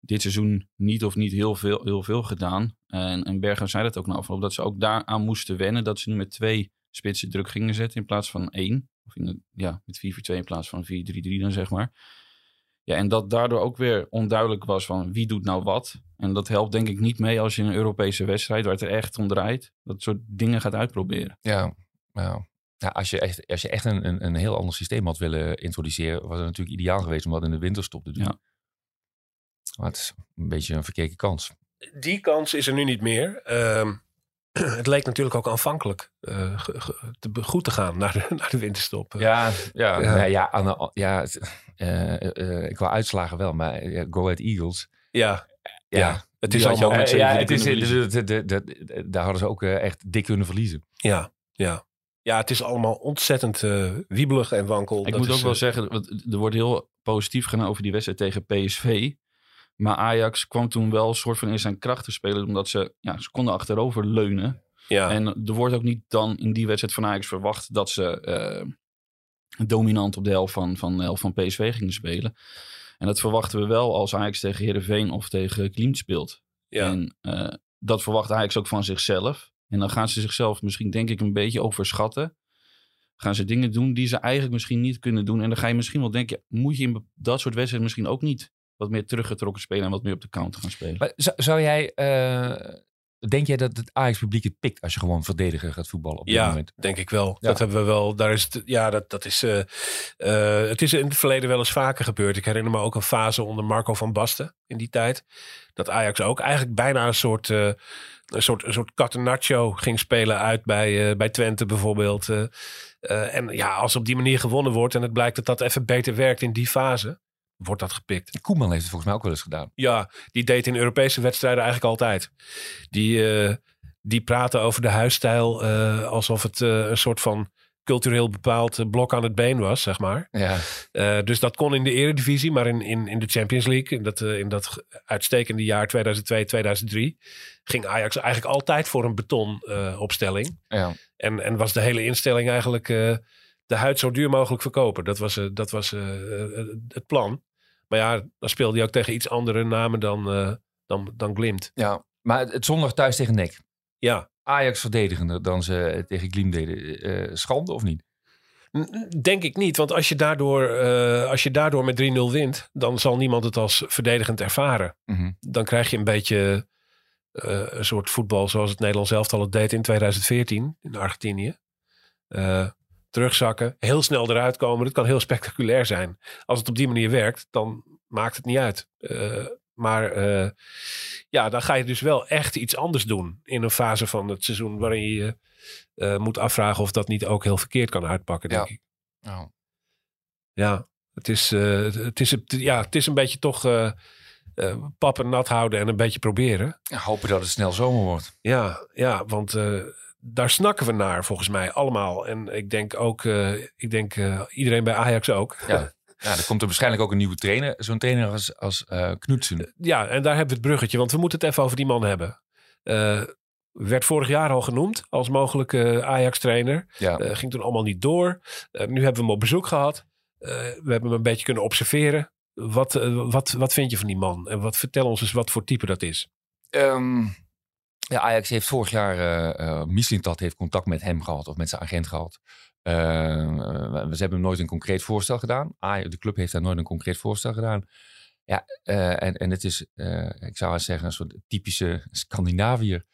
dit 0.00 0.20
seizoen 0.20 0.68
niet 0.76 1.04
of 1.04 1.14
niet 1.16 1.32
heel 1.32 1.54
veel, 1.54 1.80
heel 1.84 2.02
veel 2.02 2.22
gedaan. 2.22 2.76
En, 2.86 3.22
en 3.22 3.40
Bergen 3.40 3.68
zei 3.68 3.82
dat 3.82 3.96
ook 3.98 4.06
nou 4.06 4.24
van, 4.24 4.40
dat 4.40 4.52
ze 4.52 4.62
ook 4.62 4.80
daaraan 4.80 5.22
moesten 5.22 5.56
wennen. 5.56 5.84
Dat 5.84 5.98
ze 5.98 6.10
nu 6.10 6.16
met 6.16 6.30
twee 6.30 6.72
spitsen 6.90 7.30
druk 7.30 7.48
gingen 7.48 7.74
zetten 7.74 8.00
in 8.00 8.06
plaats 8.06 8.30
van 8.30 8.48
één. 8.50 8.90
Of 9.06 9.16
in 9.16 9.24
de, 9.24 9.40
ja, 9.50 9.82
met 9.84 9.98
4-4-2 9.98 10.36
in 10.36 10.44
plaats 10.44 10.68
van 10.68 10.84
4-3-3 10.84 11.40
dan 11.40 11.52
zeg 11.52 11.70
maar. 11.70 11.92
Ja, 12.84 12.96
en 12.96 13.08
dat 13.08 13.30
daardoor 13.30 13.60
ook 13.60 13.76
weer 13.76 14.06
onduidelijk 14.10 14.64
was 14.64 14.86
van 14.86 15.12
wie 15.12 15.26
doet 15.26 15.44
nou 15.44 15.62
wat. 15.62 15.94
En 16.16 16.32
dat 16.32 16.48
helpt 16.48 16.72
denk 16.72 16.88
ik 16.88 17.00
niet 17.00 17.18
mee 17.18 17.40
als 17.40 17.56
je 17.56 17.62
in 17.62 17.68
een 17.68 17.74
Europese 17.74 18.24
wedstrijd, 18.24 18.64
waar 18.64 18.72
het 18.72 18.82
er 18.82 18.90
echt 18.90 19.18
om 19.18 19.28
draait, 19.28 19.72
dat 19.82 20.02
soort 20.02 20.18
dingen 20.26 20.60
gaat 20.60 20.74
uitproberen. 20.74 21.38
Ja, 21.40 21.74
nou, 22.12 22.44
ja, 22.76 22.88
als 22.88 23.10
je 23.10 23.20
echt, 23.20 23.46
als 23.46 23.62
je 23.62 23.68
echt 23.68 23.84
een, 23.84 24.06
een, 24.06 24.24
een 24.24 24.34
heel 24.34 24.56
ander 24.56 24.74
systeem 24.74 25.06
had 25.06 25.18
willen 25.18 25.56
introduceren, 25.56 26.28
was 26.28 26.36
het 26.36 26.46
natuurlijk 26.46 26.78
ideaal 26.78 27.00
geweest 27.02 27.26
om 27.26 27.32
dat 27.32 27.44
in 27.44 27.50
de 27.50 27.58
winterstop 27.58 28.04
te 28.04 28.12
doen. 28.12 28.24
Ja. 28.24 28.38
Maar 29.78 29.86
het 29.88 29.96
is 29.96 30.12
een 30.36 30.48
beetje 30.48 30.74
een 30.74 30.84
verkeken 30.84 31.16
kans. 31.16 31.50
die 32.00 32.20
kans 32.20 32.54
is 32.54 32.66
er 32.66 32.74
nu 32.74 32.84
niet 32.84 33.00
meer. 33.00 33.42
Ehm, 33.42 33.92
het 34.76 34.86
leek 34.86 35.04
natuurlijk 35.06 35.36
ook 35.36 35.48
aanvankelijk 35.48 36.12
eh, 36.20 36.58
ge- 36.60 36.80
ge- 36.80 37.14
te, 37.18 37.30
goed 37.42 37.64
te 37.64 37.70
gaan 37.70 37.98
naar 37.98 38.12
de, 38.12 38.26
naar 38.38 38.50
de 38.50 38.58
winterstop. 38.58 39.12
Ja, 39.18 39.46
ja, 39.72 40.00
Ja. 40.00 40.16
ja. 40.16 40.24
ja, 40.24 40.50
aan 40.50 40.64
de- 40.64 40.90
ja 40.92 41.20
het- 41.20 41.62
eh, 41.80 42.36
eh, 42.62 42.70
ik 42.70 42.78
wou 42.78 42.92
uitslagen 42.92 43.38
wel, 43.38 43.52
maar 43.52 43.80
Go 44.10 44.22
Ahead 44.24 44.38
Eagles. 44.40 44.88
ja, 45.10 45.46
Ja, 45.88 45.98
Ja, 45.98 46.24
het 46.38 46.54
is 46.54 46.66
allemaal... 46.66 46.90
met 46.90 47.12
Eh, 47.12 47.18
ja, 47.18 47.28
het 47.28 47.50
is, 47.50 47.62
kunnen 47.62 47.80
verliezen. 47.88 48.10
de- 48.26 48.44
de- 48.44 48.44
de- 48.64 48.84
de- 48.84 49.08
daar 49.08 49.22
hadden 49.22 49.40
ze 49.40 49.48
ook 49.48 49.62
eh, 49.62 49.82
echt 49.82 50.12
dik 50.12 50.24
kunnen 50.24 50.46
verliezen. 50.46 50.84
Ja, 50.94 51.32
ja. 51.52 51.84
ja, 52.22 52.36
het 52.36 52.50
is 52.50 52.62
allemaal 52.62 52.94
ontzettend 52.94 53.62
eh, 53.62 53.90
wiebelig 54.08 54.52
en 54.52 54.66
wankel. 54.66 54.98
Ik 55.06 55.10
Dat 55.12 55.20
moet 55.20 55.28
is, 55.28 55.34
ook 55.34 55.40
wel 55.42 55.52
eh, 55.52 55.56
zeggen, 55.58 55.88
want 55.88 56.24
er 56.32 56.38
wordt 56.38 56.54
heel 56.54 56.90
positief 57.02 57.46
gedaan 57.46 57.66
over 57.66 57.82
die 57.82 57.92
wedstrijd 57.92 58.18
tegen 58.18 58.44
PSV. 58.44 59.12
Maar 59.76 59.96
Ajax 59.96 60.46
kwam 60.46 60.68
toen 60.68 60.90
wel 60.90 61.08
een 61.08 61.14
soort 61.14 61.38
van 61.38 61.48
in 61.48 61.58
zijn 61.58 61.78
kracht 61.78 62.04
te 62.04 62.12
spelen. 62.12 62.46
Omdat 62.46 62.68
ze, 62.68 62.94
ja, 63.00 63.18
ze 63.18 63.30
konden 63.30 63.54
achterover 63.54 64.06
leunen. 64.06 64.62
Ja, 64.88 65.10
En 65.10 65.26
er 65.26 65.52
wordt 65.52 65.74
ook 65.74 65.82
niet 65.82 66.02
dan 66.08 66.36
in 66.36 66.52
die 66.52 66.66
wedstrijd 66.66 66.94
van 66.94 67.06
Ajax 67.06 67.26
verwacht 67.26 67.74
dat 67.74 67.90
ze 67.90 68.20
eh, 68.20 68.66
dominant 69.66 70.16
op 70.16 70.24
de 70.24 70.30
helft 70.30 70.52
van, 70.52 70.76
van 70.76 70.96
de 70.96 71.02
helft 71.02 71.20
van 71.20 71.32
PSV 71.32 71.74
gingen 71.74 71.92
spelen. 71.92 72.34
En 72.98 73.06
dat 73.06 73.20
verwachten 73.20 73.60
we 73.60 73.66
wel 73.66 73.94
als 73.94 74.14
Ajax 74.14 74.40
tegen 74.40 74.64
Heerenveen 74.64 75.10
of 75.10 75.28
tegen 75.28 75.70
Klimt 75.70 75.96
speelt. 75.96 76.42
ja. 76.68 76.90
En 76.90 77.16
eh, 77.20 77.54
dat 77.78 78.02
verwacht 78.02 78.30
Ajax 78.30 78.56
ook 78.56 78.66
van 78.66 78.84
zichzelf. 78.84 79.52
En 79.68 79.78
dan 79.78 79.90
gaan 79.90 80.08
ze 80.08 80.20
zichzelf 80.20 80.62
misschien 80.62 80.90
denk 80.90 81.10
ik 81.10 81.20
een 81.20 81.32
beetje 81.32 81.62
overschatten. 81.62 82.36
Gaan 83.16 83.34
ze 83.34 83.44
dingen 83.44 83.72
doen 83.72 83.94
die 83.94 84.06
ze 84.06 84.16
eigenlijk 84.16 84.52
misschien 84.52 84.80
niet 84.80 84.98
kunnen 84.98 85.24
doen. 85.24 85.42
En 85.42 85.48
dan 85.48 85.58
ga 85.58 85.66
je 85.66 85.74
misschien 85.74 86.00
wel 86.00 86.10
denken, 86.10 86.42
moet 86.48 86.76
je 86.76 86.82
in 86.82 87.08
dat 87.14 87.40
soort 87.40 87.54
wedstrijden 87.54 87.82
misschien 87.82 88.06
ook 88.06 88.22
niet 88.22 88.52
wat 88.76 88.90
meer 88.90 89.06
teruggetrokken 89.06 89.62
spelen 89.62 89.84
en 89.84 89.90
wat 89.90 90.02
meer 90.02 90.14
op 90.14 90.20
de 90.20 90.28
counter 90.28 90.60
gaan 90.60 90.70
spelen. 90.70 90.96
Maar 90.98 91.12
zou, 91.16 91.42
zou 91.42 91.60
jij, 91.60 91.92
eh, 91.94 92.74
denk 93.28 93.46
jij 93.46 93.56
dat 93.56 93.76
het 93.76 93.90
Ajax-publiek 93.92 94.44
het 94.44 94.58
pikt 94.60 94.80
als 94.80 94.94
je 94.94 95.00
gewoon 95.00 95.24
verdediger 95.24 95.72
gaat 95.72 95.88
voetballen 95.88 96.18
op 96.18 96.26
dit 96.26 96.34
Ja, 96.34 96.48
moment? 96.48 96.72
denk 96.76 96.96
ik 96.96 97.10
wel. 97.10 97.36
Ja. 97.40 97.48
Dat 97.48 97.58
hebben 97.58 97.76
we 97.76 97.82
wel. 97.82 98.14
Daar 98.14 98.32
is 98.32 98.42
het, 98.42 98.62
ja, 98.64 98.90
dat, 98.90 99.10
dat 99.10 99.24
is. 99.24 99.42
eh, 99.42 99.58
eh, 100.16 100.68
het 100.68 100.82
is 100.82 100.92
in 100.92 101.04
het 101.04 101.16
verleden 101.16 101.48
wel 101.48 101.58
eens 101.58 101.72
vaker 101.72 102.04
gebeurd. 102.04 102.36
Ik 102.36 102.44
herinner 102.44 102.72
me 102.72 102.78
ook 102.78 102.94
een 102.94 103.02
fase 103.02 103.42
onder 103.42 103.64
Marco 103.64 103.94
van 103.94 104.12
Basten 104.12 104.54
in 104.66 104.76
die 104.76 104.88
tijd. 104.88 105.24
Dat 105.72 105.90
Ajax 105.90 106.20
ook 106.20 106.40
eigenlijk 106.40 106.74
bijna 106.74 107.06
een 107.06 107.14
soort. 107.14 107.50
eh, 107.50 107.70
een 108.30 108.42
soort, 108.42 108.64
een 108.66 108.72
soort 108.72 108.94
catenaccio 108.94 109.70
ging 109.72 109.98
spelen 109.98 110.38
uit 110.38 110.64
bij, 110.64 111.10
eh, 111.10 111.16
bij 111.16 111.28
Twente 111.28 111.66
bijvoorbeeld. 111.66 112.28
Eh, 112.28 112.42
eh, 113.00 113.34
en 113.34 113.48
ja, 113.48 113.74
als 113.74 113.96
op 113.96 114.04
die 114.04 114.16
manier 114.16 114.38
gewonnen 114.38 114.72
wordt 114.72 114.94
en 114.94 115.02
het 115.02 115.12
blijkt 115.12 115.36
dat 115.36 115.44
dat 115.46 115.60
even 115.60 115.84
beter 115.84 116.14
werkt 116.14 116.42
in 116.42 116.52
die 116.52 116.66
fase, 116.66 117.20
wordt 117.62 117.80
dat 117.80 117.92
gepikt. 117.92 118.40
Koeman 118.40 118.70
heeft 118.70 118.80
het 118.80 118.90
volgens 118.90 119.04
mij 119.04 119.14
ook 119.14 119.22
wel 119.22 119.32
eens 119.32 119.42
gedaan. 119.42 119.70
Ja, 119.74 120.10
die 120.32 120.44
deed 120.44 120.66
in 120.66 120.76
Europese 120.76 121.20
wedstrijden 121.20 121.62
eigenlijk 121.62 121.90
altijd. 121.90 122.30
Die, 122.90 123.44
eh, 123.46 123.54
die 124.02 124.20
praten 124.20 124.60
over 124.60 124.82
de 124.82 124.88
huisstijl 124.88 125.64
eh, 125.64 126.04
alsof 126.06 126.42
het 126.42 126.60
eh, 126.60 126.68
een 126.68 126.98
soort 126.98 127.20
van 127.20 127.50
cultureel 127.84 128.28
bepaald 128.28 128.90
blok 128.90 129.14
aan 129.14 129.22
het 129.22 129.34
been 129.34 129.58
was, 129.58 129.82
zeg 129.82 129.98
maar. 129.98 130.28
Ja, 130.30 131.22
dus 131.22 131.40
dat 131.40 131.56
kon 131.56 131.74
in 131.74 131.84
de 131.84 131.92
eredivisie, 131.92 132.52
maar 132.52 132.66
in, 132.66 132.80
in, 132.80 133.08
in 133.08 133.18
de 133.18 133.26
Champions 133.26 133.66
League, 133.66 133.98
in 133.98 134.04
dat, 134.04 134.20
in 134.20 134.48
dat 134.48 134.84
uitstekende 135.04 135.64
jaar 135.64 135.86
2002, 135.86 136.44
2003, 136.44 137.18
ging 137.64 137.86
Ajax 137.86 138.16
eigenlijk 138.16 138.54
altijd 138.54 138.88
voor 138.88 139.04
een 139.04 139.14
betonopstelling. 139.14 139.98
opstelling 139.98 140.58
ja. 140.68 140.92
en, 141.16 141.40
en 141.40 141.56
was 141.56 141.72
de 141.72 141.80
hele 141.80 142.04
instelling 142.04 142.48
eigenlijk 142.48 142.88
de 143.70 143.76
huid 143.76 143.98
zo 143.98 144.10
duur 144.10 144.30
mogelijk 144.30 144.62
verkopen. 144.62 145.04
Dat 145.04 145.18
was, 145.18 145.36
eh, 145.36 145.44
dat 145.52 145.70
was 145.70 145.92
eh, 145.92 146.08
het 146.88 147.06
plan. 147.06 147.42
Maar 147.90 147.98
ja, 147.98 148.22
dan 148.38 148.48
speelde 148.48 148.76
hij 148.76 148.86
ook 148.86 148.92
tegen 148.92 149.12
iets 149.12 149.28
andere 149.28 149.64
namen 149.64 150.00
dan, 150.00 150.30
eh, 150.30 150.52
dan, 150.86 151.12
dan 151.16 151.34
Glimt. 151.34 151.70
ja. 151.74 152.04
Maar 152.20 152.38
het, 152.38 152.52
het 152.52 152.64
zondag 152.64 152.92
thuis 152.94 153.16
tegen 153.16 153.34
NEC. 153.34 153.60
Ja, 153.98 154.30
Ajax 154.42 154.80
verdedigender 154.80 155.42
dan 155.42 155.62
ze 155.62 156.04
tegen 156.06 156.32
Gleam 156.32 156.50
deden. 156.50 157.00
Eh, 157.00 157.34
schande 157.34 157.72
of 157.72 157.82
niet? 157.82 158.04
Denk 159.20 159.42
ik 159.42 159.56
niet, 159.56 159.76
want 159.76 159.92
als 159.92 160.08
je 160.08 160.14
daardoor, 160.14 160.62
eh, 160.68 161.30
als 161.30 161.42
je 161.42 161.50
daardoor 161.50 161.84
met 161.84 161.96
3-0 161.96 162.30
wint, 162.30 162.68
dan 162.72 162.98
zal 162.98 163.16
niemand 163.16 163.44
het 163.44 163.56
als 163.56 163.84
verdedigend 163.86 164.40
ervaren. 164.40 164.96
Mhm. 165.04 165.30
Dan 165.40 165.64
krijg 165.64 165.90
je 165.90 165.96
een 165.96 166.04
beetje 166.04 166.68
eh, 167.32 167.66
een 167.68 167.84
soort 167.84 168.10
voetbal 168.10 168.48
zoals 168.48 168.70
het 168.70 168.78
Nederlands 168.78 169.10
elftal 169.10 169.40
het 169.40 169.52
deed 169.52 169.72
in 169.72 169.82
2014 169.82 170.76
in 170.80 170.96
Argentinië. 170.96 171.56
Eh, 172.28 172.66
terugzakken, 173.10 173.76
heel 173.78 174.02
snel 174.02 174.30
eruit 174.30 174.56
komen. 174.56 174.84
Dat 174.84 174.94
kan 174.94 175.04
heel 175.04 175.20
spectaculair 175.20 175.86
zijn. 175.86 176.18
Als 176.44 176.58
het 176.58 176.68
op 176.68 176.76
die 176.76 176.86
manier 176.86 177.10
werkt, 177.10 177.46
dan 177.50 177.84
maakt 178.06 178.36
het 178.36 178.44
niet 178.44 178.56
uit. 178.58 178.88
Eh, 178.98 179.46
maar 179.74 180.12
eh, 180.12 180.50
ja, 181.28 181.48
dan 181.48 181.62
ga 181.62 181.74
je 181.74 181.84
dus 181.84 182.00
wel 182.00 182.26
echt 182.26 182.56
iets 182.56 182.76
anders 182.76 183.04
doen 183.04 183.40
in 183.44 183.62
een 183.62 183.70
fase 183.70 184.06
van 184.06 184.28
het 184.28 184.44
seizoen 184.44 184.78
waarin 184.78 185.02
je 185.02 185.36
eh, 185.94 186.16
moet 186.16 186.38
afvragen 186.38 186.82
of 186.82 186.90
dat 186.90 187.08
niet 187.08 187.26
ook 187.26 187.44
heel 187.44 187.58
verkeerd 187.58 187.90
kan 187.90 188.06
uitpakken, 188.06 188.48
denk 188.48 188.68
Ja. 188.68 188.74
ik. 188.74 188.80
Oh. 189.28 189.44
Ja, 190.52 190.88
het 191.14 191.28
is, 191.28 191.50
het 191.50 192.20
is, 192.20 192.34
ja, 192.46 192.80
het 192.80 192.94
is 192.94 193.06
een 193.06 193.14
beetje 193.14 193.38
toch 193.38 193.62
pappen 194.98 195.28
nat 195.28 195.48
houden 195.48 195.80
en 195.80 195.88
een 195.88 195.96
beetje 195.96 196.18
proberen. 196.18 196.80
Ja, 196.82 196.98
hopen 196.98 197.28
dat 197.28 197.40
het 197.40 197.50
snel 197.50 197.72
zomer 197.72 198.02
wordt. 198.02 198.36
Ja, 198.40 198.86
ja 198.92 199.24
want 199.26 199.52
daar 200.20 200.50
snakken 200.50 200.86
we 200.86 200.92
naar 200.92 201.24
volgens 201.24 201.48
mij 201.48 201.72
allemaal. 201.72 202.26
En 202.26 202.48
ik 202.48 202.70
denk 202.70 203.00
ook, 203.00 203.24
eh, 203.24 203.52
ik 203.76 203.90
denk 203.90 204.16
eh, 204.16 204.40
iedereen 204.48 204.84
bij 204.84 204.94
Ajax 204.94 205.30
ook. 205.30 205.56
Ja. 205.66 205.92
Ja, 206.22 206.36
er 206.36 206.44
komt 206.46 206.60
er 206.60 206.66
waarschijnlijk 206.66 207.02
ook 207.02 207.10
een 207.10 207.16
nieuwe 207.16 207.34
trainer. 207.34 207.74
Zo'n 207.76 207.98
trainer 207.98 208.28
als, 208.28 208.56
als 208.56 208.84
eh 208.84 209.12
Knutsen. 209.18 209.74
Ja, 209.76 210.06
en 210.06 210.22
daar 210.22 210.36
hebben 210.36 210.48
we 210.48 210.60
het 210.60 210.68
bruggetje, 210.68 210.98
want 210.98 211.12
we 211.12 211.18
moeten 211.18 211.38
het 211.38 211.48
even 211.48 211.62
over 211.62 211.76
die 211.76 211.86
man 211.86 212.04
hebben. 212.04 212.40
Eh, 212.82 213.22
werd 213.72 214.04
vorig 214.04 214.28
jaar 214.28 214.50
al 214.50 214.62
genoemd 214.62 215.02
als 215.08 215.28
mogelijke 215.28 216.04
Ajax-trainer. 216.04 216.86
Ja. 216.98 217.18
Eh, 217.18 217.36
ging 217.36 217.52
toen 217.52 217.62
allemaal 217.62 217.82
niet 217.82 218.00
door. 218.00 218.40
Eh, 218.70 218.86
nu 218.86 219.02
hebben 219.02 219.12
we 219.14 219.20
hem 219.20 219.30
op 219.30 219.40
bezoek 219.40 219.66
gehad. 219.66 220.06
Eh, 220.38 220.50
we 220.58 220.90
hebben 220.90 221.02
hem 221.02 221.12
een 221.12 221.22
beetje 221.22 221.44
kunnen 221.44 221.62
observeren. 221.62 222.32
Wat, 222.54 222.92
wat, 223.12 223.50
wat 223.50 223.72
vind 223.72 223.90
je 223.90 223.96
van 223.96 224.06
die 224.06 224.16
man? 224.16 224.48
En 224.48 224.60
wat, 224.60 224.76
vertel 224.76 225.06
ons 225.06 225.20
eens 225.20 225.32
wat 225.32 225.50
voor 225.50 225.64
type 225.64 225.86
dat 225.86 226.02
is. 226.02 226.28
Ehm, 226.70 227.26
ja, 228.08 228.20
Ajax 228.20 228.48
heeft 228.48 228.66
vorig 228.66 228.90
jaar, 228.90 229.88
Mislintat 229.88 230.40
heeft 230.40 230.56
contact 230.56 230.86
met 230.86 231.02
hem 231.02 231.22
gehad 231.22 231.48
of 231.48 231.56
met 231.56 231.68
zijn 231.68 231.82
agent 231.82 232.06
gehad. 232.06 232.40
Eh, 232.82 232.94
ze 234.10 234.16
hebben 234.16 234.30
hem 234.30 234.40
nooit 234.40 234.58
een 234.58 234.66
concreet 234.66 235.02
voorstel 235.02 235.38
gedaan. 235.38 235.74
Aj- 235.78 236.08
de 236.08 236.18
club 236.18 236.36
heeft 236.36 236.52
daar 236.52 236.62
nooit 236.62 236.78
een 236.78 236.84
concreet 236.84 237.16
voorstel 237.16 237.52
gedaan. 237.52 237.84
Ja, 238.44 238.64
en, 238.82 239.34
en 239.34 239.50
het 239.50 239.64
is, 239.64 239.86
ik 240.38 240.56
zou 240.56 240.78
zeggen, 240.78 241.06
een 241.06 241.12
soort 241.12 241.34
typische 241.46 242.06
Scandinaviër. 242.10 243.04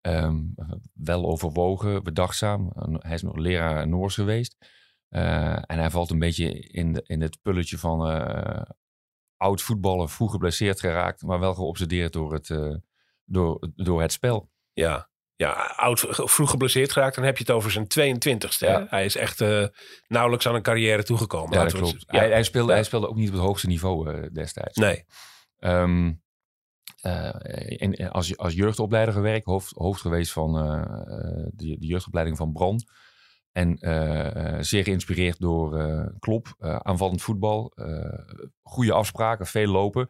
Ehm, 0.00 0.40
wel 0.92 1.26
overwogen, 1.26 2.02
bedachtzaam. 2.02 2.72
Hij 2.98 3.14
is 3.14 3.22
nog 3.22 3.36
leraar 3.36 3.88
Noors 3.88 4.14
geweest. 4.14 4.56
En 5.08 5.78
hij 5.78 5.90
valt 5.90 6.10
een 6.10 6.18
beetje 6.18 6.60
in, 6.60 6.92
de, 6.92 7.02
in 7.06 7.20
het 7.20 7.38
pulletje 7.42 7.78
van 7.78 8.00
oud 9.36 9.62
voetballer, 9.62 10.08
vroeg 10.08 10.30
geblesseerd 10.30 10.80
geraakt, 10.80 11.22
maar 11.22 11.40
wel 11.40 11.54
geobsedeerd 11.54 12.12
door 12.12 12.32
het, 12.32 12.48
door, 13.30 13.68
door 13.76 14.00
het 14.02 14.12
spel. 14.12 14.50
Ja, 14.72 15.08
ja 15.36 15.52
oud, 15.76 16.04
vroeg 16.08 16.50
geblesseerd 16.50 16.92
geraakt. 16.92 17.14
Dan 17.14 17.24
heb 17.24 17.36
je 17.36 17.42
het 17.42 17.52
over 17.52 17.70
zijn 17.70 17.84
22ste. 17.86 18.58
hè? 18.58 18.66
Ja. 18.66 18.86
Hij 18.88 19.04
is 19.04 19.16
echt 19.16 19.40
eh, 19.40 19.64
nauwelijks 20.08 20.46
aan 20.46 20.54
een 20.54 20.62
carrière 20.62 21.02
toegekomen. 21.02 21.58
Ja, 21.58 21.64
klopt. 21.66 21.92
het- 21.92 22.04
Hij, 22.06 22.30
hij, 22.30 22.42
speelde, 22.42 22.72
hij 22.72 22.84
speelde 22.84 23.08
ook 23.08 23.16
niet 23.16 23.28
op 23.28 23.34
het 23.34 23.42
hoogste 23.42 23.66
niveau 23.66 24.10
eh, 24.14 24.26
destijds. 24.32 24.76
Nee, 24.76 25.04
Ehm, 25.58 26.12
eh, 27.00 27.82
en, 27.82 27.92
en 27.92 28.10
als, 28.10 28.36
als 28.36 28.54
jeugdopleider 28.54 29.14
gewerkt, 29.14 29.44
hoofd, 29.44 29.72
hoofd 29.76 30.00
geweest 30.00 30.32
van 30.32 30.52
de, 31.56 31.76
de 31.78 31.86
jeugdopleiding 31.86 32.36
van 32.36 32.52
Bran. 32.52 32.80
En 33.52 33.78
zeer 34.64 34.84
geïnspireerd 34.84 35.38
door 35.40 35.78
Klop, 36.18 36.54
aanvallend 36.58 37.22
voetbal, 37.22 37.72
goede 38.62 38.92
afspraken, 38.92 39.46
veel 39.46 39.66
lopen. 39.70 40.08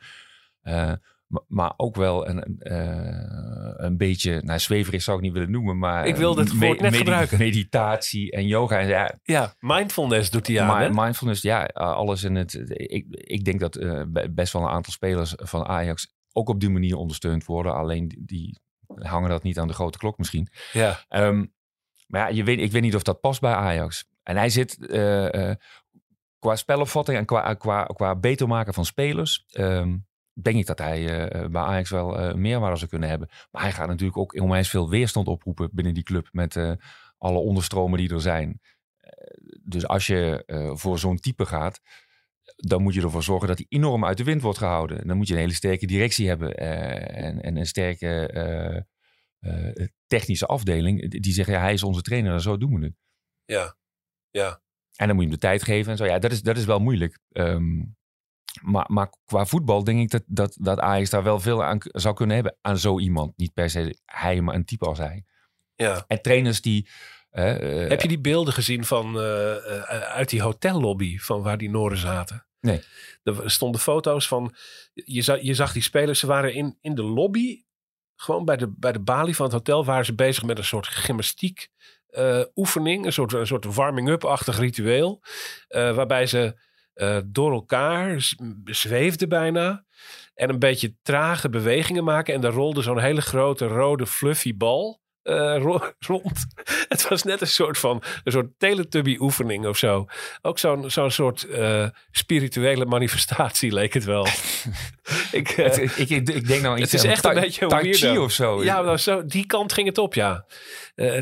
Eh, 1.30 1.36
ma- 1.36 1.44
maar 1.48 1.72
ook 1.76 1.96
wel 1.96 2.28
een, 2.28 2.58
eh, 2.58 3.84
een 3.86 3.96
beetje, 3.96 4.40
nou 4.44 4.58
zweverig 4.58 5.02
zou 5.02 5.16
ik 5.16 5.22
niet 5.22 5.32
willen 5.32 5.50
noemen, 5.50 5.78
maar 5.78 6.06
Ik 6.06 6.16
wilde 6.16 6.40
het 6.40 6.58
woord 6.58 6.80
net 6.80 6.96
gebruiken. 6.96 7.38
meditatie 7.38 8.30
en 8.32 8.46
yoga. 8.46 8.78
En 8.78 8.86
ja, 8.88 9.18
ja, 9.22 9.54
mindfulness 9.60 10.30
doet 10.30 10.46
hij 10.46 10.60
aan. 10.60 10.94
Mindfulness, 10.94 11.42
ja, 11.42 11.62
uh, 11.62 11.68
alles 11.94 12.22
in 12.24 12.34
het. 12.34 12.54
Ik, 12.68 13.06
ik 13.10 13.44
denk 13.44 13.60
dat 13.60 13.76
uh, 13.76 14.02
be- 14.08 14.30
best 14.30 14.52
wel 14.52 14.62
een 14.62 14.68
aantal 14.68 14.92
spelers 14.92 15.34
van 15.36 15.64
Ajax 15.66 16.14
ook 16.32 16.48
op 16.48 16.60
die 16.60 16.70
manier 16.70 16.96
ondersteund 16.96 17.44
worden. 17.44 17.74
Alleen 17.74 18.18
die, 18.24 18.58
hangen 18.94 19.30
dat 19.30 19.42
niet 19.42 19.58
aan 19.58 19.68
de 19.68 19.74
grote 19.74 19.98
klok 19.98 20.18
misschien. 20.18 20.48
Ja, 20.72 21.04
Ehm, 21.08 21.44
maar 22.06 22.20
ja, 22.20 22.28
je 22.36 22.44
weet, 22.44 22.58
ik 22.60 22.72
weet 22.72 22.82
niet 22.82 22.94
of 22.94 23.02
dat 23.02 23.20
past 23.20 23.40
bij 23.40 23.52
Ajax. 23.54 24.04
En 24.22 24.36
hij 24.36 24.48
zit 24.48 24.86
eh, 24.86 25.50
eh, 25.50 25.56
qua 26.38 26.56
spelopvatting 26.56 27.18
en 27.18 27.24
qua, 27.24 27.54
qua, 27.54 27.84
qua 27.84 28.16
beter 28.16 28.48
maken 28.48 28.74
van 28.74 28.84
spelers. 28.84 29.44
ehm, 29.50 29.96
denk 30.42 30.56
ik 30.56 30.66
dat 30.66 30.78
hij 30.78 31.28
eh, 31.28 31.48
bij 31.48 31.62
Ajax 31.62 31.90
wel 31.90 32.18
eh, 32.18 32.34
meerwaarde 32.34 32.76
zou 32.76 32.90
kunnen 32.90 33.08
hebben. 33.08 33.28
Maar 33.50 33.62
hij 33.62 33.72
gaat 33.72 33.88
natuurlijk 33.88 34.18
ook 34.18 34.40
onwijs 34.40 34.70
veel 34.70 34.88
weerstand 34.90 35.26
oproepen 35.26 35.68
binnen 35.72 35.94
die 35.94 36.02
club. 36.02 36.28
Met 36.32 36.56
eh, 36.56 36.72
alle 37.18 37.38
onderstromen 37.38 37.98
die 37.98 38.12
er 38.12 38.20
zijn. 38.20 38.60
Eh, 39.00 39.10
dus 39.62 39.86
als 39.86 40.06
je 40.06 40.42
eh, 40.46 40.70
voor 40.76 40.98
zo'n 40.98 41.16
type 41.16 41.46
gaat, 41.46 41.80
dan 42.56 42.82
moet 42.82 42.94
je 42.94 43.02
ervoor 43.02 43.22
zorgen 43.22 43.48
dat 43.48 43.56
hij 43.58 43.66
enorm 43.68 44.04
uit 44.04 44.16
de 44.16 44.24
wind 44.24 44.42
wordt 44.42 44.58
gehouden. 44.58 45.06
Dan 45.06 45.16
moet 45.16 45.28
je 45.28 45.34
een 45.34 45.40
hele 45.40 45.52
sterke 45.54 45.86
directie 45.86 46.28
hebben 46.28 46.54
eh, 46.54 47.24
en, 47.24 47.42
en 47.42 47.56
een 47.56 47.66
sterke 47.66 48.26
eh, 48.26 48.76
eh, 49.38 49.88
technische 50.06 50.46
afdeling. 50.46 51.10
Die 51.20 51.32
zeggen, 51.32 51.54
ja, 51.54 51.60
hij 51.60 51.72
is 51.72 51.82
onze 51.82 52.02
trainer 52.02 52.32
en 52.32 52.40
zo 52.40 52.56
doen 52.56 52.80
we 52.80 52.84
het. 52.84 52.94
ja, 53.44 53.76
ja. 54.30 54.60
En 54.96 55.06
dan 55.06 55.16
moet 55.16 55.24
je 55.24 55.30
hem 55.30 55.40
de 55.40 55.46
tijd 55.46 55.62
geven 55.62 55.90
en 55.90 55.96
zo. 55.96 56.04
Ja, 56.04 56.18
dat 56.18 56.32
is, 56.32 56.42
dat 56.42 56.56
is 56.56 56.64
wel 56.64 56.78
moeilijk. 56.78 57.18
Ehm, 57.32 57.82
maar, 58.62 58.86
maar 58.88 59.12
qua 59.24 59.44
voetbal 59.46 59.84
denk 59.84 60.00
ik 60.00 60.10
dat, 60.10 60.22
dat, 60.26 60.56
dat 60.60 60.78
Ajax 60.78 61.10
daar 61.10 61.22
wel 61.22 61.40
veel 61.40 61.64
aan 61.64 61.78
zou 61.80 62.14
kunnen 62.14 62.34
hebben. 62.34 62.56
Aan 62.60 62.78
zo 62.78 62.98
iemand. 62.98 63.36
Niet 63.36 63.52
per 63.54 63.70
se 63.70 63.98
hij, 64.04 64.40
maar 64.40 64.54
een 64.54 64.64
type 64.64 64.84
als 64.86 64.98
hij. 64.98 65.24
ja. 65.74 66.04
En 66.06 66.22
trainers 66.22 66.60
die... 66.60 66.88
eh, 67.30 67.82
eh, 67.82 67.88
Heb 67.88 68.00
je 68.00 68.08
die 68.08 68.20
beelden 68.20 68.54
gezien 68.54 68.84
van, 68.84 69.18
eh, 69.20 69.56
eh, 69.56 70.00
uit 70.00 70.28
die 70.28 70.42
hotellobby 70.42 71.18
van 71.18 71.42
waar 71.42 71.58
die 71.58 71.70
Noren 71.70 71.98
zaten? 71.98 72.46
Nee. 72.60 72.82
Er 73.22 73.50
stonden 73.50 73.80
foto's 73.80 74.28
van, 74.28 74.54
je 74.92 75.22
zag, 75.22 75.40
je 75.40 75.54
zag 75.54 75.72
die 75.72 75.82
spelers, 75.82 76.18
ze 76.18 76.26
waren 76.26 76.54
in, 76.54 76.78
in 76.80 76.94
de 76.94 77.02
lobby, 77.02 77.62
gewoon 78.16 78.44
bij 78.44 78.56
de, 78.56 78.72
bij 78.76 78.92
de 78.92 79.00
balie 79.00 79.36
van 79.36 79.44
het 79.44 79.54
hotel, 79.54 79.84
waren 79.84 80.04
ze 80.04 80.14
bezig 80.14 80.42
met 80.44 80.58
een 80.58 80.64
soort 80.64 80.86
gymnastiek 80.86 81.68
eh, 82.06 82.42
oefening, 82.54 83.04
een 83.06 83.12
soort, 83.12 83.32
een 83.32 83.46
soort 83.46 83.64
warming-up-achtig 83.74 84.58
ritueel, 84.58 85.22
eh, 85.68 85.94
waarbij 85.94 86.26
ze 86.26 86.68
eh, 86.94 87.18
door 87.26 87.52
elkaar 87.52 88.20
z- 88.20 88.34
zweefden 88.64 89.28
bijna 89.28 89.84
en 90.34 90.48
een 90.48 90.58
beetje 90.58 90.94
trage 91.02 91.48
bewegingen 91.48 92.04
maken 92.04 92.34
en 92.34 92.40
daar 92.40 92.52
rolde 92.52 92.82
zo'n 92.82 92.98
hele 93.00 93.20
grote 93.20 93.66
rode 93.66 94.06
fluffy 94.06 94.56
bal 94.56 95.00
eh, 95.22 95.56
ro- 95.58 95.92
rond. 96.06 96.46
Het 96.88 97.08
was 97.08 97.22
net 97.22 97.40
een 97.40 97.46
soort 97.46 97.78
van 97.78 98.02
een 98.24 98.32
soort 98.32 98.50
teletubby 98.58 99.16
oefening 99.18 99.66
of 99.66 99.76
zo. 99.76 100.06
Ook 100.42 100.58
zo'n 100.58 100.90
zo'n 100.90 101.10
soort 101.10 101.42
eh, 101.44 101.88
spirituele 102.10 102.84
manifestatie 102.86 103.72
leek 103.72 103.94
het 103.94 104.04
wel. 104.04 104.26
ik, 105.32 105.48
ik, 105.50 105.96
ik, 105.96 106.10
ik 106.28 106.46
denk 106.46 106.62
nou 106.62 106.78
iets 106.80 106.92
het 106.92 107.04
is 107.04 107.10
echt 107.10 107.24
een 107.24 107.34
beetje 107.40 107.66
Tai 107.66 107.82
Chi 107.94 108.18
of 108.18 108.32
zo. 108.32 108.64
ja, 108.64 108.80
nou, 108.82 108.96
zo, 108.96 109.26
die 109.26 109.46
kant 109.46 109.72
ging 109.72 109.86
het 109.86 109.98
op, 109.98 110.14
ja. 110.14 110.46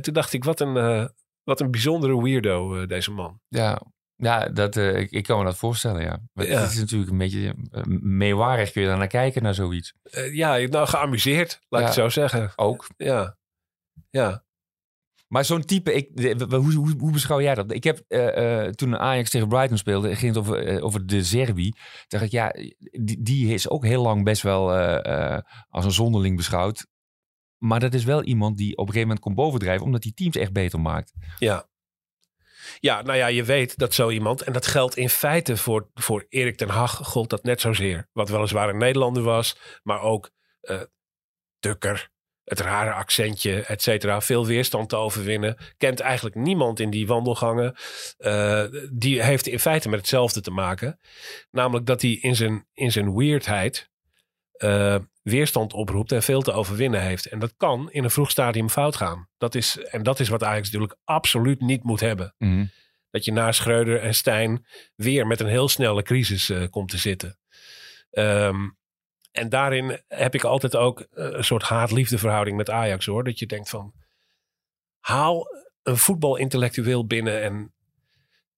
Toen 0.00 0.14
dacht 0.14 0.32
ik, 0.32 0.44
wat 0.44 0.60
een, 0.60 1.10
wat 1.44 1.60
een 1.60 1.70
bijzondere 1.70 2.22
weirdo, 2.22 2.86
deze 2.86 3.10
man. 3.10 3.40
Ja, 3.48 3.82
ja 4.18 4.48
dat, 4.48 4.76
eh, 4.76 4.98
ik, 4.98 5.10
ik 5.10 5.24
kan 5.24 5.38
me 5.38 5.44
dat 5.44 5.56
voorstellen, 5.56 6.02
ja. 6.02 6.20
Maar 6.32 6.46
Ja. 6.46 6.60
Het 6.60 6.70
is 6.70 6.78
natuurlijk 6.78 7.10
een 7.10 7.18
beetje 7.18 7.54
uh, 7.72 7.82
meewarig 8.00 8.72
kun 8.72 8.82
je 8.82 8.88
daar 8.88 8.98
naar 8.98 9.06
kijken, 9.06 9.42
naar 9.42 9.54
zoiets. 9.54 9.94
Eh, 10.02 10.34
ja, 10.34 10.56
nou 10.56 10.86
geamuseerd, 10.88 11.60
laat 11.68 11.80
ik 11.80 11.86
het 11.86 11.96
zo 11.96 12.08
zeggen. 12.08 12.52
Ook. 12.56 12.86
Ja, 12.96 13.36
ja. 14.10 14.44
Maar 15.28 15.44
zo'n 15.44 15.64
type, 15.64 15.92
ik, 15.94 16.16
de- 16.16 16.56
hoe, 16.56 16.74
hoe, 16.74 16.94
hoe 16.98 17.12
beschouw 17.12 17.40
jij 17.40 17.54
dat? 17.54 17.72
Ik 17.72 17.84
heb 17.84 17.98
toen 18.76 18.98
Ajax 18.98 19.30
tegen 19.30 19.48
Brighton 19.48 19.78
speelde, 19.78 20.16
ging 20.16 20.34
het 20.34 20.44
over, 20.44 20.82
over 20.82 21.06
de 21.06 21.22
Zerbi. 21.24 21.72
Dacht 22.08 22.24
ik, 22.24 22.30
ja, 22.30 22.52
die, 23.00 23.22
die 23.22 23.54
is 23.54 23.68
ook 23.68 23.84
heel 23.84 24.02
lang 24.02 24.24
best 24.24 24.42
wel 24.42 24.72
als 25.68 25.84
een 25.84 25.90
zonderling 25.92 26.36
beschouwd. 26.36 26.86
Maar 27.58 27.80
dat 27.80 27.94
is 27.94 28.04
wel 28.04 28.22
iemand 28.22 28.56
die 28.56 28.70
op 28.72 28.78
een 28.78 28.84
gegeven 28.86 29.00
moment 29.06 29.20
komt 29.20 29.34
bovendrijven, 29.36 29.84
omdat 29.86 30.02
die 30.02 30.14
teams 30.14 30.36
echt 30.36 30.52
beter 30.52 30.80
maakt. 30.80 31.12
Ja. 31.38 31.68
Ja, 32.80 33.02
nou 33.02 33.18
ja, 33.18 33.26
je 33.26 33.44
weet 33.44 33.78
dat 33.78 33.94
zo 33.94 34.10
iemand, 34.10 34.42
en 34.42 34.52
dat 34.52 34.66
geldt 34.66 34.96
in 34.96 35.08
feite 35.08 35.56
voor, 35.56 35.90
voor 35.94 36.26
Erik 36.28 36.56
ten 36.56 36.68
Hag, 36.68 37.00
gold 37.02 37.30
dat 37.30 37.42
net 37.42 37.60
zozeer. 37.60 38.08
Wat 38.12 38.28
weliswaar 38.28 38.68
een 38.68 38.78
Nederlander 38.78 39.22
was, 39.22 39.56
maar 39.82 40.00
ook 40.00 40.30
eh 40.60 40.80
Tukker, 41.60 42.10
het 42.44 42.60
rare 42.60 42.92
accentje, 42.92 43.62
et 43.62 43.82
cetera. 43.82 44.20
Veel 44.20 44.46
weerstand 44.46 44.88
te 44.88 44.96
overwinnen. 44.96 45.56
Kent 45.76 46.00
eigenlijk 46.00 46.36
niemand 46.36 46.80
in 46.80 46.90
die 46.90 47.06
wandelgangen. 47.06 47.76
Eh, 48.16 48.64
die 48.92 49.22
heeft 49.22 49.46
in 49.46 49.58
feite 49.58 49.88
met 49.88 49.98
hetzelfde 49.98 50.40
te 50.40 50.50
maken. 50.50 50.98
Namelijk 51.50 51.86
dat 51.86 52.02
hij 52.02 52.10
in 52.10 52.36
zijn, 52.36 52.66
in 52.72 52.92
zijn 52.92 53.16
weirdheid 53.16 53.90
eh, 54.58 54.96
weerstand 55.22 55.72
oproept 55.72 56.12
en 56.12 56.22
veel 56.22 56.42
te 56.42 56.52
overwinnen 56.52 57.00
heeft. 57.00 57.26
En 57.26 57.38
dat 57.38 57.54
kan 57.56 57.90
in 57.90 58.04
een 58.04 58.10
vroeg 58.10 58.30
stadium 58.30 58.68
fout 58.68 58.96
gaan. 58.96 59.28
Dat 59.38 59.54
is, 59.54 59.78
en 59.78 60.02
dat 60.02 60.20
is 60.20 60.28
wat 60.28 60.44
Ajax 60.44 60.66
natuurlijk 60.66 60.98
absoluut 61.04 61.60
niet 61.60 61.82
moet 61.82 62.00
hebben. 62.00 62.34
Mhm. 62.38 62.64
Dat 63.10 63.24
je 63.24 63.32
na 63.32 63.52
Schreuder 63.52 64.00
en 64.00 64.14
Stijn 64.14 64.66
weer 64.94 65.26
met 65.26 65.40
een 65.40 65.46
heel 65.46 65.68
snelle 65.68 66.02
crisis 66.02 66.50
eh, 66.50 66.62
komt 66.70 66.90
te 66.90 66.98
zitten. 66.98 67.38
Ehm, 68.10 68.68
en 69.32 69.48
daarin 69.48 70.02
heb 70.08 70.34
ik 70.34 70.44
altijd 70.44 70.76
ook 70.76 71.00
eh, 71.00 71.06
een 71.30 71.44
soort 71.44 71.62
haat-liefde 71.62 72.18
verhouding 72.18 72.56
met 72.56 72.70
Ajax 72.70 73.06
hoor. 73.06 73.24
Dat 73.24 73.38
je 73.38 73.46
denkt 73.46 73.68
van, 73.68 73.92
haal 75.00 75.46
een 75.82 75.96
voetbalintellectueel 75.96 77.06
binnen 77.06 77.42
en 77.42 77.72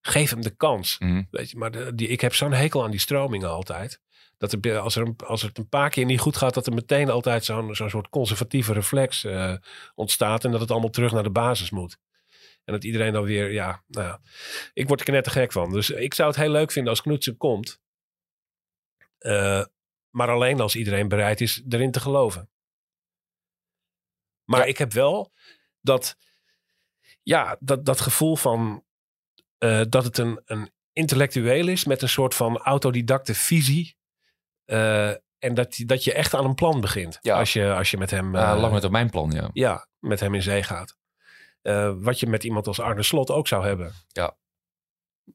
geef 0.00 0.30
hem 0.30 0.42
de 0.42 0.56
kans. 0.56 0.98
Mhm. 0.98 1.22
Weet 1.30 1.50
je, 1.50 1.56
maar 1.56 1.70
de, 1.70 1.94
die, 1.94 2.08
ik 2.08 2.20
heb 2.20 2.34
zo'n 2.34 2.52
hekel 2.52 2.84
aan 2.84 2.90
die 2.90 3.00
stromingen 3.00 3.50
altijd. 3.50 4.00
Dat 4.40 4.52
er, 4.52 4.78
als, 4.78 4.96
er 4.96 5.14
als 5.26 5.42
het 5.42 5.58
een 5.58 5.68
paar 5.68 5.90
keer 5.90 6.04
niet 6.04 6.20
goed 6.20 6.36
gaat, 6.36 6.54
dat 6.54 6.66
er 6.66 6.74
meteen 6.74 7.10
altijd 7.10 7.44
zo'n 7.44 7.74
zo'n 7.74 7.90
soort 7.90 8.08
conservatieve 8.08 8.72
reflex 8.72 9.24
eh, 9.24 9.54
ontstaat. 9.94 10.44
En 10.44 10.50
dat 10.50 10.60
het 10.60 10.70
allemaal 10.70 10.90
terug 10.90 11.12
naar 11.12 11.22
de 11.22 11.30
basis 11.30 11.70
moet. 11.70 11.98
En 12.64 12.72
dat 12.72 12.84
iedereen 12.84 13.12
dan 13.12 13.24
weer, 13.24 13.52
ja, 13.52 13.82
nou 13.86 14.06
ja. 14.06 14.20
Ik 14.72 14.88
word 14.88 15.00
er 15.00 15.06
knettergek 15.06 15.52
van. 15.52 15.72
Dus 15.72 15.90
ik 15.90 16.14
zou 16.14 16.28
het 16.28 16.38
heel 16.38 16.50
leuk 16.50 16.72
vinden 16.72 16.90
als 16.90 17.02
Knutsen 17.02 17.36
komt. 17.36 17.80
Eh, 19.18 19.64
maar 20.10 20.28
alleen 20.28 20.60
als 20.60 20.76
iedereen 20.76 21.08
bereid 21.08 21.40
is 21.40 21.62
erin 21.68 21.90
te 21.90 22.00
geloven. 22.00 22.50
Maar 24.44 24.68
ik 24.68 24.78
heb 24.78 24.92
wel 24.92 25.32
dat, 25.80 26.16
ja, 27.22 27.56
dat, 27.60 27.84
dat 27.84 28.00
gevoel 28.00 28.36
van 28.36 28.84
eh, 29.58 29.82
dat 29.88 30.04
het 30.04 30.18
een, 30.18 30.40
een 30.44 30.70
intellectueel 30.92 31.68
is 31.68 31.84
met 31.84 32.02
een 32.02 32.08
soort 32.08 32.34
van 32.34 32.58
autodidacte 32.58 33.34
visie. 33.34 33.98
Eh, 34.70 35.08
en 35.38 35.54
dat, 35.54 35.76
je- 35.76 35.84
dat 35.84 36.04
je 36.04 36.12
echt 36.12 36.34
aan 36.34 36.44
een 36.44 36.54
plan 36.54 36.80
begint. 36.80 37.18
Ja. 37.20 37.38
Als, 37.38 37.52
je, 37.52 37.72
als 37.74 37.90
je 37.90 37.96
met 37.98 38.10
hem, 38.10 38.34
eh, 38.34 38.56
lang 38.60 38.72
met 38.72 38.84
op 38.84 38.90
mijn 38.90 39.10
plan, 39.10 39.30
ja. 39.30 39.50
ja, 39.52 39.86
met 39.98 40.20
hem 40.20 40.34
in 40.34 40.42
zee 40.42 40.62
gaat. 40.62 40.96
Eh, 41.62 41.92
wat 41.96 42.20
je 42.20 42.26
met 42.26 42.44
iemand 42.44 42.66
als 42.66 42.80
Arne 42.80 43.02
Slot 43.02 43.30
ook 43.30 43.48
zou 43.48 43.66
hebben. 43.66 43.92
Ja. 44.08 44.36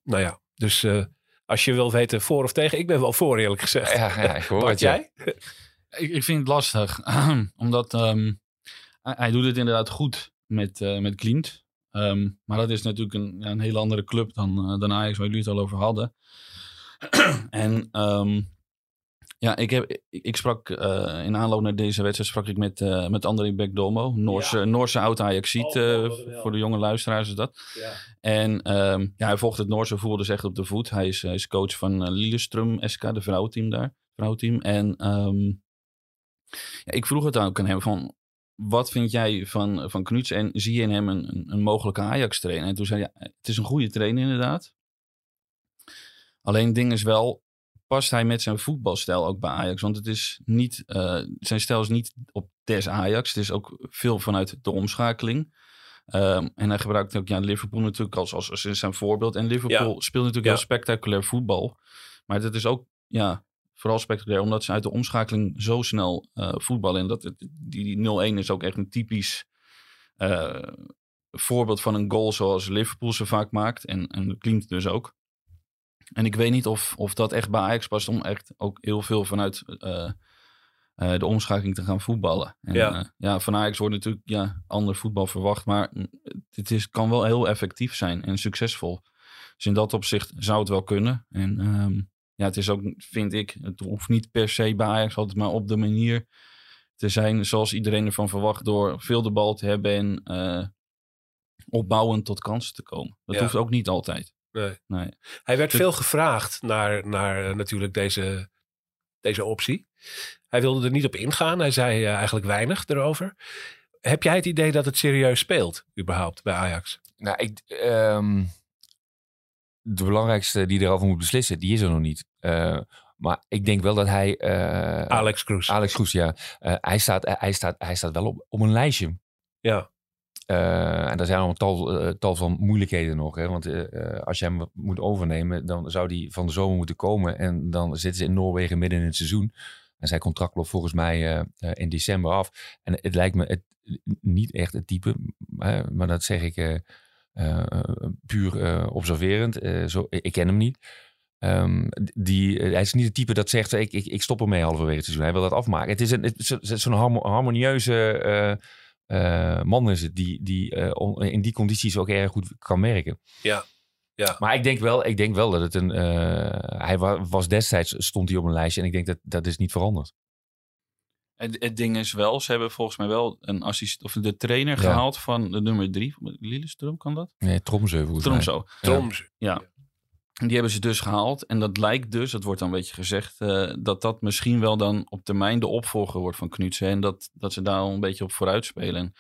Nou 0.04 0.22
ja, 0.22 0.40
dus 0.56 0.84
eh, 0.84 1.04
als 1.46 1.66
je 1.66 1.74
wil 1.74 1.92
weten 1.92 2.22
voor 2.22 2.44
of 2.44 2.52
tegen. 2.54 2.78
Ik 2.80 2.88
ben 2.88 3.00
wel 3.00 3.14
voor 3.14 3.38
eerlijk 3.38 3.62
gezegd. 3.62 3.92
Ja, 3.94 4.22
ja, 4.22 4.36
ik 4.36 4.44
hoor 4.44 4.60
Bart, 4.66 4.72
het, 4.72 4.80
ja. 4.80 4.96
jij? 4.96 5.12
Ik, 5.98 6.10
ik 6.12 6.24
vind 6.24 6.40
het 6.40 6.48
lastig. 6.48 7.00
Omdat 7.58 7.94
ehm, 7.94 8.34
hij, 9.02 9.14
hij 9.18 9.32
doet 9.32 9.46
het 9.46 9.58
inderdaad 9.58 9.90
goed 9.90 10.32
met, 10.46 10.82
eh 10.82 10.98
met 11.00 11.16
Klient. 11.16 11.64
Ehm, 11.92 12.30
maar 12.46 12.58
dat 12.58 12.70
is 12.70 12.82
natuurlijk 12.82 13.14
een, 13.14 13.36
ja, 13.40 13.50
een 13.50 13.60
hele 13.60 13.80
andere 13.80 14.04
club 14.04 14.34
dan, 14.34 14.58
eh, 14.72 14.80
dan 14.80 14.94
Ajax, 14.94 15.18
waar 15.18 15.28
jullie 15.28 15.42
het 15.44 15.52
al 15.52 15.60
over 15.60 15.78
hadden. 15.78 16.14
en 17.50 17.88
ehm, 17.92 18.42
ja, 19.46 19.56
ik, 19.56 19.70
heb, 19.70 19.92
ik, 19.92 20.02
ik 20.10 20.36
sprak 20.36 20.70
eh, 20.70 21.26
in 21.26 21.36
aanloop 21.36 21.62
naar 21.62 21.76
deze 21.76 22.04
wedstrijd 22.04 22.30
sprak 22.30 22.48
ik 22.48 22.58
met, 22.58 22.82
eh 22.82 23.08
met 23.08 23.26
André 23.26 23.54
Bekdomo, 23.54 24.14
Noorse, 24.16 24.66
Noorse 24.66 25.00
oud 25.00 25.20
Ajaxiet. 25.20 25.76
Oh, 25.76 26.06
eh, 26.06 26.12
voor 26.42 26.52
de 26.52 26.58
jonge 26.58 26.78
luisteraars 26.78 27.28
is 27.28 27.36
dat. 27.36 27.60
Ja. 27.74 27.92
En 28.20 28.62
ehm, 28.62 29.08
ja, 29.18 29.28
hij 29.28 29.38
volgt 29.38 29.58
het 29.58 29.68
Noorse 29.68 29.98
voetbal 29.98 30.18
dus 30.18 30.30
echt 30.30 30.44
op 30.44 30.56
de 30.56 30.66
voet. 30.66 30.90
Hij 30.90 31.08
is, 31.08 31.22
hij 31.22 31.34
is 31.34 31.48
coach 31.48 31.78
van 31.78 32.12
Lillestrøm 32.12 32.78
SK, 32.80 33.14
de 33.14 33.22
vrouwenteam 33.22 33.70
daar. 33.70 33.96
Vrouwenteam. 34.16 34.62
En 34.62 34.96
ehm, 34.96 35.46
ja, 36.84 36.92
ik 36.92 37.06
vroeg 37.06 37.24
het 37.24 37.38
ook 37.38 37.60
aan 37.60 37.68
hem 37.68 37.82
van... 37.82 38.14
Wat 38.56 38.92
vind 38.92 39.12
jij 39.12 39.46
van, 39.46 39.90
van 39.90 40.04
Knuts 40.04 40.32
en 40.32 40.50
zie 40.54 40.76
je 40.76 40.82
in 40.82 40.92
hem 40.92 41.10
een, 41.10 41.44
een, 41.48 41.62
mogelijke 41.62 42.02
Ajax-trainer? 42.02 42.68
En 42.68 42.76
toen 42.76 42.86
zei 42.86 43.02
hij, 43.02 43.12
ja, 43.14 43.30
het 43.38 43.48
is 43.48 43.58
een 43.58 43.64
goede 43.64 43.90
trainer 43.90 44.24
inderdaad. 44.24 44.74
Alleen 46.42 46.74
ding 46.74 46.92
is 46.92 47.04
wel, 47.04 47.44
past 47.88 48.12
hij 48.12 48.26
met 48.26 48.42
zijn 48.42 48.60
voetbalstijl 48.60 49.26
ook 49.26 49.40
bij 49.40 49.50
Ajax? 49.50 49.82
Want 49.82 49.96
het 49.96 50.08
is 50.08 50.40
niet, 50.46 50.84
eh, 50.86 51.22
zijn 51.40 51.60
stijl 51.60 51.82
is 51.82 51.88
niet 51.90 52.14
op 52.32 52.50
des 52.64 52.90
Ajax. 52.90 53.34
Het 53.34 53.44
is 53.44 53.52
ook 53.52 53.78
veel 53.80 54.20
vanuit 54.20 54.58
de 54.62 54.72
omschakeling. 54.72 55.54
Ehm, 56.06 56.48
en 56.56 56.70
hij 56.70 56.80
gebruikt 56.80 57.16
ook 57.16 57.28
ja, 57.28 57.40
Liverpool 57.40 57.80
natuurlijk 57.80 58.16
als, 58.16 58.34
als, 58.34 58.52
als 58.52 58.62
zijn 58.62 58.94
voorbeeld. 58.94 59.36
En 59.36 59.46
Liverpool 59.46 60.02
speelt 60.02 60.26
natuurlijk 60.26 60.46
Ja. 60.46 60.52
heel 60.52 60.62
spectaculair 60.62 61.24
voetbal. 61.24 61.78
Maar 62.26 62.42
dat 62.42 62.56
is 62.56 62.66
ook 62.66 62.86
ja, 63.08 63.44
vooral 63.74 64.00
spectaculair 64.00 64.42
omdat 64.42 64.64
ze 64.64 64.72
uit 64.72 64.84
de 64.84 64.92
omschakeling 64.92 65.62
zo 65.62 65.82
snel 65.82 66.26
eh, 66.34 66.54
voetballen. 66.56 67.02
En 67.02 67.08
dat, 67.08 67.32
die, 67.38 67.50
die 67.84 67.98
0-1 68.34 68.38
is 68.38 68.50
ook 68.52 68.64
echt 68.64 68.78
een 68.78 68.90
typisch 68.90 69.46
eh, 70.16 70.62
voorbeeld 71.32 71.82
van 71.82 71.96
een 71.96 72.12
goal 72.12 72.32
zoals 72.32 72.68
Liverpool 72.68 73.14
ze 73.14 73.26
vaak 73.26 73.52
maakt. 73.52 73.86
En, 73.86 74.08
en 74.08 74.28
dat 74.28 74.38
klinkt 74.38 74.70
dus 74.70 74.88
ook. 74.88 75.16
En 76.14 76.26
ik 76.26 76.36
weet 76.36 76.52
niet 76.52 76.66
of, 76.68 76.94
of 76.98 77.14
dat 77.14 77.32
echt 77.32 77.50
bij 77.50 77.62
Ajax 77.62 77.88
past 77.88 78.08
om 78.08 78.22
echt 78.22 78.54
ook 78.58 78.78
heel 78.82 79.02
veel 79.02 79.26
vanuit 79.26 79.64
eh, 79.78 80.12
eh, 80.96 81.20
de 81.20 81.26
omschakeling 81.26 81.76
te 81.76 81.84
gaan 81.84 82.02
voetballen. 82.02 82.58
En, 82.62 82.74
Ja. 82.74 82.94
ja. 82.94 83.14
ja, 83.18 83.40
van 83.40 83.56
Ajax 83.56 83.78
wordt 83.78 83.94
natuurlijk 83.94 84.24
ja, 84.26 84.64
ander 84.68 84.96
voetbal 84.96 85.28
verwacht, 85.28 85.66
maar 85.66 85.90
mm, 85.92 86.08
het 86.50 86.72
is, 86.72 86.90
kan 86.90 87.10
wel 87.10 87.24
heel 87.24 87.48
effectief 87.48 87.96
zijn 87.96 88.24
en 88.24 88.38
succesvol. 88.38 89.02
Dus 89.56 89.66
in 89.66 89.74
dat 89.74 89.94
opzicht 89.94 90.32
zou 90.36 90.60
het 90.60 90.70
wel 90.70 90.84
kunnen. 90.84 91.26
En 91.30 91.60
ehm, 91.60 92.02
ja, 92.36 92.46
het 92.46 92.58
is 92.58 92.70
ook, 92.70 92.82
vind 92.98 93.34
ik, 93.34 93.58
het 93.62 93.80
hoeft 93.80 94.10
niet 94.10 94.32
per 94.32 94.50
se 94.50 94.76
bij 94.76 94.88
Ajax 94.88 95.16
altijd 95.16 95.38
maar 95.38 95.50
op 95.50 95.68
de 95.68 95.78
manier 95.78 96.28
te 96.96 97.10
zijn 97.10 97.46
zoals 97.46 97.74
iedereen 97.74 98.06
ervan 98.06 98.30
verwacht 98.30 98.66
door 98.66 99.02
veel 99.02 99.22
de 99.22 99.32
bal 99.32 99.54
te 99.54 99.66
hebben 99.66 99.92
en 99.92 100.22
eh, 100.24 100.68
opbouwend 101.70 102.26
tot 102.26 102.40
kansen 102.40 102.74
te 102.74 102.84
komen. 102.84 103.18
Dat 103.26 103.36
Ja. 103.36 103.42
hoeft 103.42 103.56
ook 103.56 103.70
niet 103.70 103.88
altijd. 103.88 104.34
Nee. 104.56 104.80
Nee. 104.88 105.10
Hij 105.44 105.58
werd 105.58 105.72
veel 105.72 105.92
gevraagd 105.92 106.62
naar, 106.62 107.08
naar 107.08 107.50
eh, 107.50 107.56
natuurlijk 107.56 107.94
deze, 107.94 108.50
deze 109.22 109.44
optie. 109.46 109.88
Hij 110.48 110.62
wilde 110.62 110.86
er 110.86 110.92
niet 110.92 111.06
op 111.06 111.16
ingaan. 111.16 111.60
Hij 111.60 111.72
zei 111.72 112.06
eh, 112.06 112.14
eigenlijk 112.14 112.46
weinig 112.46 112.88
erover. 112.88 113.36
Heb 114.02 114.24
jij 114.24 114.36
het 114.36 114.46
idee 114.46 114.72
dat 114.72 114.86
het 114.86 114.98
serieus 114.98 115.40
speelt, 115.40 115.86
überhaupt, 116.00 116.44
bij 116.44 116.54
Ajax? 116.54 117.00
Nou, 117.18 117.38
ik, 117.38 117.60
ehm, 117.66 118.44
de 119.82 120.04
belangrijkste 120.04 120.66
die 120.66 120.80
erover 120.80 121.08
moet 121.08 121.18
beslissen, 121.18 121.60
die 121.60 121.74
is 121.74 121.82
er 121.82 121.90
nog 121.90 122.00
niet. 122.00 122.26
Eh, 122.40 122.80
maar 123.16 123.44
ik 123.48 123.66
denk 123.66 123.82
wel 123.82 123.94
dat 123.94 124.08
hij... 124.08 124.38
eh, 124.38 125.06
Alex 125.06 125.44
Kroes. 125.44 125.70
Alex 125.72 125.94
Kroes, 125.94 126.12
ja. 126.12 126.36
Eh, 126.60 126.76
hij, 126.80 126.98
staat, 126.98 127.36
hij, 127.40 127.52
staat, 127.52 127.76
hij 127.78 127.96
staat 127.96 128.14
wel 128.14 128.26
op, 128.26 128.46
op 128.50 128.60
een 128.60 128.72
lijstje. 128.72 129.18
ja. 129.60 129.94
Eh, 130.46 131.10
en 131.12 131.18
daar 131.18 131.26
zijn 131.26 131.40
al 131.40 131.50
een 131.50 131.56
tal, 131.56 132.00
eh, 132.00 132.10
tal 132.10 132.36
van 132.36 132.58
moeilijkheden 132.60 133.16
nog. 133.18 133.36
Hè? 133.36 133.48
Want 133.48 133.66
eh, 133.66 134.20
als 134.20 134.40
je 134.40 134.46
hem 134.46 134.66
moet 134.74 135.00
overnemen, 135.00 135.66
dan 135.66 135.92
zou 135.92 136.08
die 136.08 136.34
van 136.34 136.46
de 136.46 136.52
zomer 136.52 136.78
moeten 136.78 136.96
komen. 136.96 137.38
En 137.40 137.70
dan 137.70 137.96
zitten 137.98 138.20
ze 138.22 138.28
in 138.28 138.34
Noorwegen 138.34 138.78
midden 138.78 139.00
in 139.00 139.06
het 139.06 139.16
seizoen. 139.16 139.54
En 139.98 140.08
zijn 140.08 140.20
contract 140.20 140.56
loopt 140.56 140.70
volgens 140.70 140.94
mij 140.94 141.46
in 141.74 141.90
december 141.90 142.32
af. 142.32 142.78
En 142.84 142.94
het 143.02 143.16
lijkt 143.16 143.36
me 143.36 143.44
het, 143.46 143.62
niet 144.22 144.52
echt 144.54 144.74
het 144.74 144.88
type, 144.88 145.16
hè, 145.58 145.92
maar 145.92 146.08
dat 146.08 146.24
zeg 146.24 146.42
ik 146.42 146.82
puur 148.26 148.88
observerend. 148.92 149.60
Zo, 149.92 150.06
ik 150.10 150.32
ken 150.32 150.48
hem 150.48 150.58
niet. 150.58 150.78
Ehm, 151.40 151.88
die, 152.14 152.60
hij 152.60 152.82
is 152.82 152.94
niet 152.94 153.06
het 153.06 153.14
type 153.14 153.34
dat 153.34 153.50
zegt, 153.50 153.74
ik, 153.74 153.92
ik, 153.92 154.06
ik 154.06 154.22
stop 154.22 154.42
ermee 154.42 154.62
halverwege 154.62 154.96
het 154.96 155.04
seizoen. 155.06 155.24
Hij 155.26 155.34
wil 155.34 155.42
dat 155.42 155.52
afmaken. 155.52 155.90
Het 155.90 156.02
is 156.02 156.12
een- 156.12 156.24
het 156.24 156.40
is 156.40 156.48
zo- 156.48 156.76
zo'n 156.76 156.94
harmo- 156.94 157.30
harmonieuze 157.30 158.60
eh, 159.06 159.52
eh, 159.60 159.64
man 159.64 159.90
is 159.90 160.02
het, 160.02 160.16
die, 160.16 160.44
die 160.44 160.72
eh, 160.76 160.92
on- 160.94 161.22
in 161.24 161.42
die 161.42 161.54
condities 161.54 161.98
ook 161.98 162.10
erg 162.10 162.32
goed 162.32 162.56
kan 162.58 162.80
merken. 162.80 163.20
Ja. 163.42 163.64
Ja. 164.16 164.36
Maar 164.40 164.56
ik 164.56 164.64
denk 164.64 164.80
wel, 164.80 165.06
ik 165.06 165.18
denk 165.18 165.36
wel 165.36 165.50
dat 165.52 165.62
het 165.62 165.74
een... 165.74 165.92
eh, 165.92 166.80
hij 166.88 166.98
wa- 166.98 167.22
was 167.26 167.48
destijds, 167.48 167.96
stond 167.98 168.30
hij 168.30 168.38
op 168.38 168.46
een 168.46 168.54
lijstje 168.54 168.82
en 168.82 168.88
ik 168.88 168.94
denk 168.94 169.06
dat 169.06 169.18
dat 169.22 169.48
is 169.48 169.58
niet 169.58 169.72
veranderd. 169.72 170.14
Het, 171.36 171.56
het 171.60 171.78
ding 171.78 171.98
is 171.98 172.12
wel, 172.14 172.40
ze 172.40 172.52
hebben 172.52 172.72
volgens 172.72 172.98
mij 172.98 173.08
wel 173.08 173.38
een 173.42 173.62
assist 173.62 174.04
of 174.04 174.12
de 174.14 174.36
trainer 174.36 174.76
Ja. 174.76 174.82
gehaald 174.82 175.18
van 175.18 175.52
de 175.52 175.62
nummer 175.62 175.92
drie. 175.92 176.16
Lillestrøm 176.40 176.98
kan 176.98 177.14
dat? 177.16 177.32
Nee, 177.38 177.62
Tromsø 177.62 178.06
mij. 178.06 178.22
Tromso. 178.22 178.66
Die 180.36 180.54
hebben 180.54 180.72
ze 180.72 180.80
dus 180.80 181.00
gehaald. 181.00 181.46
En 181.46 181.60
dat 181.60 181.78
lijkt 181.78 182.12
dus, 182.12 182.32
dat 182.32 182.44
wordt 182.44 182.60
dan 182.60 182.70
een 182.70 182.76
beetje 182.76 182.94
gezegd, 182.94 183.42
eh, 183.42 183.74
dat 183.80 184.02
dat 184.02 184.22
misschien 184.22 184.60
wel 184.60 184.78
dan 184.78 185.06
op 185.10 185.24
termijn 185.24 185.60
de 185.60 185.68
opvolger 185.68 186.20
wordt 186.20 186.38
van 186.38 186.50
Knutsen. 186.50 186.88
En 186.88 187.00
dat, 187.00 187.30
dat 187.34 187.54
ze 187.54 187.62
daar 187.62 187.80
al 187.80 187.94
een 187.94 188.00
beetje 188.00 188.24
op 188.24 188.32
vooruit 188.32 188.66
spelen. 188.66 188.96
En 188.96 189.14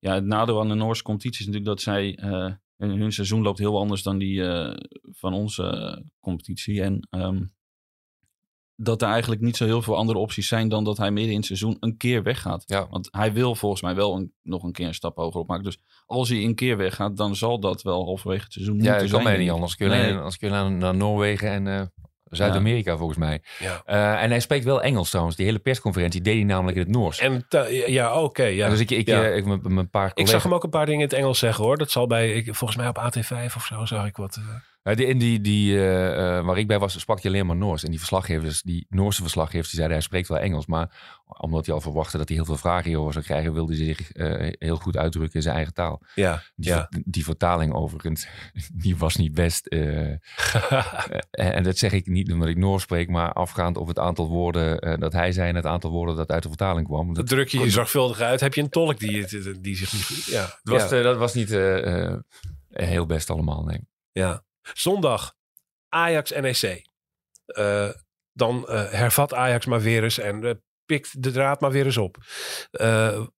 ja, 0.00 0.14
het 0.14 0.24
nadeel 0.24 0.60
aan 0.60 0.68
de 0.68 0.74
Noorse 0.74 1.02
competitie 1.02 1.40
is 1.40 1.46
natuurlijk 1.46 1.76
dat 1.76 1.80
zij, 1.80 2.16
eh, 2.16 2.52
hun 2.76 3.12
seizoen 3.12 3.42
loopt 3.42 3.58
heel 3.58 3.78
anders 3.78 4.02
dan 4.02 4.18
die 4.18 4.48
eh, 4.48 4.76
van 5.02 5.32
onze 5.32 6.04
competitie. 6.20 6.82
En 6.82 7.06
ehm, 7.10 7.44
dat 8.80 9.02
er 9.02 9.08
eigenlijk 9.08 9.40
niet 9.40 9.56
zo 9.56 9.64
heel 9.64 9.82
veel 9.82 9.96
andere 9.96 10.18
opties 10.18 10.48
zijn 10.48 10.68
dan 10.68 10.84
dat 10.84 10.96
hij 10.96 11.10
midden 11.10 11.30
in 11.32 11.36
het 11.38 11.46
seizoen 11.46 11.76
een 11.80 11.96
keer 11.96 12.22
weggaat. 12.22 12.62
Ja. 12.66 12.86
Want 12.90 13.08
hij 13.10 13.32
wil 13.32 13.54
volgens 13.54 13.82
mij 13.82 13.94
wel 13.94 14.14
een, 14.16 14.32
nog 14.42 14.62
een 14.62 14.72
keer 14.72 14.86
een 14.86 14.94
stap 14.94 15.16
hoger 15.16 15.40
opmaken. 15.40 15.64
Dus 15.64 15.78
als 16.06 16.28
hij 16.28 16.38
een 16.44 16.54
keer 16.54 16.76
weggaat, 16.76 17.16
dan 17.16 17.36
zal 17.36 17.60
dat 17.60 17.82
wel 17.82 18.04
halverwege 18.04 18.44
het 18.44 18.52
seizoen 18.52 18.74
Ja, 18.74 18.80
moeten 18.80 19.00
dat 19.00 19.08
zijn. 19.10 19.22
kan 19.22 19.30
mij 19.30 19.38
niet 19.40 19.48
ik. 19.48 19.54
anders. 19.54 19.76
Kun 19.76 19.90
je, 19.90 19.96
Nee. 19.96 20.14
als 20.16 20.36
kun 20.36 20.48
je 20.48 20.54
naar, 20.54 20.70
naar 20.70 20.94
Noorwegen 20.96 21.50
en 21.50 21.66
eh, 21.66 21.82
Zuid-Amerika 22.30 22.96
volgens 22.96 23.18
mij. 23.18 23.42
Ja. 23.58 23.82
Eh, 23.84 24.22
en 24.22 24.30
hij 24.30 24.40
spreekt 24.40 24.64
wel 24.64 24.82
Engels 24.82 25.08
trouwens. 25.10 25.36
Die 25.36 25.46
hele 25.46 25.58
persconferentie 25.58 26.20
deed 26.20 26.34
hij 26.34 26.44
namelijk 26.44 26.76
in 26.76 26.82
het 26.82 26.92
Noors. 26.92 27.18
En 27.18 27.46
ja, 27.86 28.20
oké. 28.22 28.42
ja. 28.44 28.68
Dus 28.68 28.80
ik, 28.80 28.90
ik, 28.90 29.06
Ja. 29.06 29.22
eh, 29.24 29.36
ik 29.36 29.44
mijn 29.62 29.90
paar 29.90 30.06
Ik 30.06 30.12
collega's... 30.14 30.30
zag 30.34 30.42
hem 30.42 30.54
ook 30.54 30.64
een 30.64 30.70
paar 30.70 30.86
dingen 30.86 31.00
in 31.00 31.06
het 31.08 31.16
Engels 31.18 31.38
zeggen 31.38 31.64
hoor. 31.64 31.76
Dat 31.76 31.90
zal 31.90 32.06
bij, 32.06 32.32
ik, 32.32 32.54
volgens 32.54 32.78
mij 32.78 32.88
op 32.88 32.98
AT5 32.98 33.56
of 33.56 33.64
zo 33.64 33.84
zag 33.84 34.06
ik 34.06 34.16
wat. 34.16 34.36
eh. 34.36 34.42
Ja, 34.88 34.94
die, 34.94 35.06
in 35.06 35.18
die, 35.18 35.40
die, 35.40 35.76
eh, 35.76 36.38
eh, 36.38 36.44
waar 36.44 36.58
ik 36.58 36.66
bij 36.66 36.78
was, 36.78 37.00
sprak 37.00 37.22
hij 37.22 37.30
alleen 37.30 37.46
maar 37.46 37.56
Noors. 37.56 37.84
En 37.84 37.90
die 37.90 37.98
verslaggevers, 37.98 38.62
die 38.62 38.86
Noorse 38.88 39.22
verslaggevers, 39.22 39.68
die 39.68 39.76
zeiden 39.76 39.96
hij 39.96 40.06
spreekt 40.06 40.28
wel 40.28 40.38
Engels. 40.38 40.66
Maar 40.66 41.16
omdat 41.40 41.66
hij 41.66 41.74
al 41.74 41.80
verwachtte 41.80 42.18
dat 42.18 42.28
hij 42.28 42.36
heel 42.36 42.46
veel 42.46 42.56
vragen 42.56 42.88
hierover 42.88 43.12
zou 43.12 43.24
krijgen, 43.24 43.52
wilde 43.52 43.76
hij 43.76 43.84
zich 43.84 44.12
eh, 44.12 44.52
heel 44.58 44.76
goed 44.76 44.96
uitdrukken 44.96 45.34
in 45.34 45.42
zijn 45.42 45.54
eigen 45.54 45.74
taal. 45.74 46.02
Ja, 46.14 46.42
Die, 46.56 46.70
ja. 46.70 46.88
die 47.04 47.24
vertaling 47.24 47.72
overigens, 47.72 48.28
die 48.82 48.96
was 48.96 49.16
niet 49.16 49.34
best. 49.34 49.66
eh, 49.66 50.12
en, 51.30 51.62
dat 51.62 51.78
zeg 51.78 51.92
ik 51.92 52.06
niet 52.06 52.32
omdat 52.32 52.48
ik 52.48 52.56
Noors 52.56 52.82
spreek, 52.82 53.08
maar 53.08 53.32
afgaand 53.32 53.76
op 53.76 53.88
het 53.88 53.98
aantal 53.98 54.28
woorden 54.28 54.78
eh, 54.78 54.98
dat 54.98 55.12
hij 55.12 55.32
zei 55.32 55.48
en 55.48 55.56
het 55.56 55.66
aantal 55.66 55.90
woorden 55.90 56.16
dat 56.16 56.30
uit 56.30 56.42
de 56.42 56.48
vertaling 56.48 56.86
kwam. 56.86 57.06
Dat 57.06 57.16
Dat, 57.16 57.26
druk 57.26 57.48
je 57.48 57.58
je 57.58 57.70
zorgvuldig 57.70 58.20
uit. 58.20 58.40
Heb 58.40 58.54
je 58.54 58.60
een 58.60 58.68
tolk 58.68 58.98
die, 58.98 59.26
die 59.60 59.76
zich 59.76 59.92
niet... 59.92 60.24
Ja, 60.24 60.40
dat 60.62 60.80
was, 60.80 60.90
ja, 60.90 60.96
eh, 60.96 61.02
dat 61.02 61.16
was 61.16 61.34
niet 61.34 61.50
eh, 61.50 62.06
eh, 62.06 62.18
heel 62.68 63.06
best 63.06 63.30
allemaal, 63.30 63.64
nee. 63.64 63.80
ja. 64.12 64.46
Zondag, 64.72 65.34
Ajax-NEC. 65.88 66.86
Eh, 67.46 67.88
dan 68.32 68.68
eh, 68.68 68.90
hervat 68.90 69.34
Ajax 69.34 69.66
maar 69.66 69.80
weer 69.80 70.02
eens 70.02 70.18
en 70.18 70.44
eh, 70.44 70.54
pikt 70.86 71.22
de 71.22 71.30
draad 71.30 71.60
maar 71.60 71.70
weer 71.70 71.84
eens 71.84 71.96
op. 71.96 72.16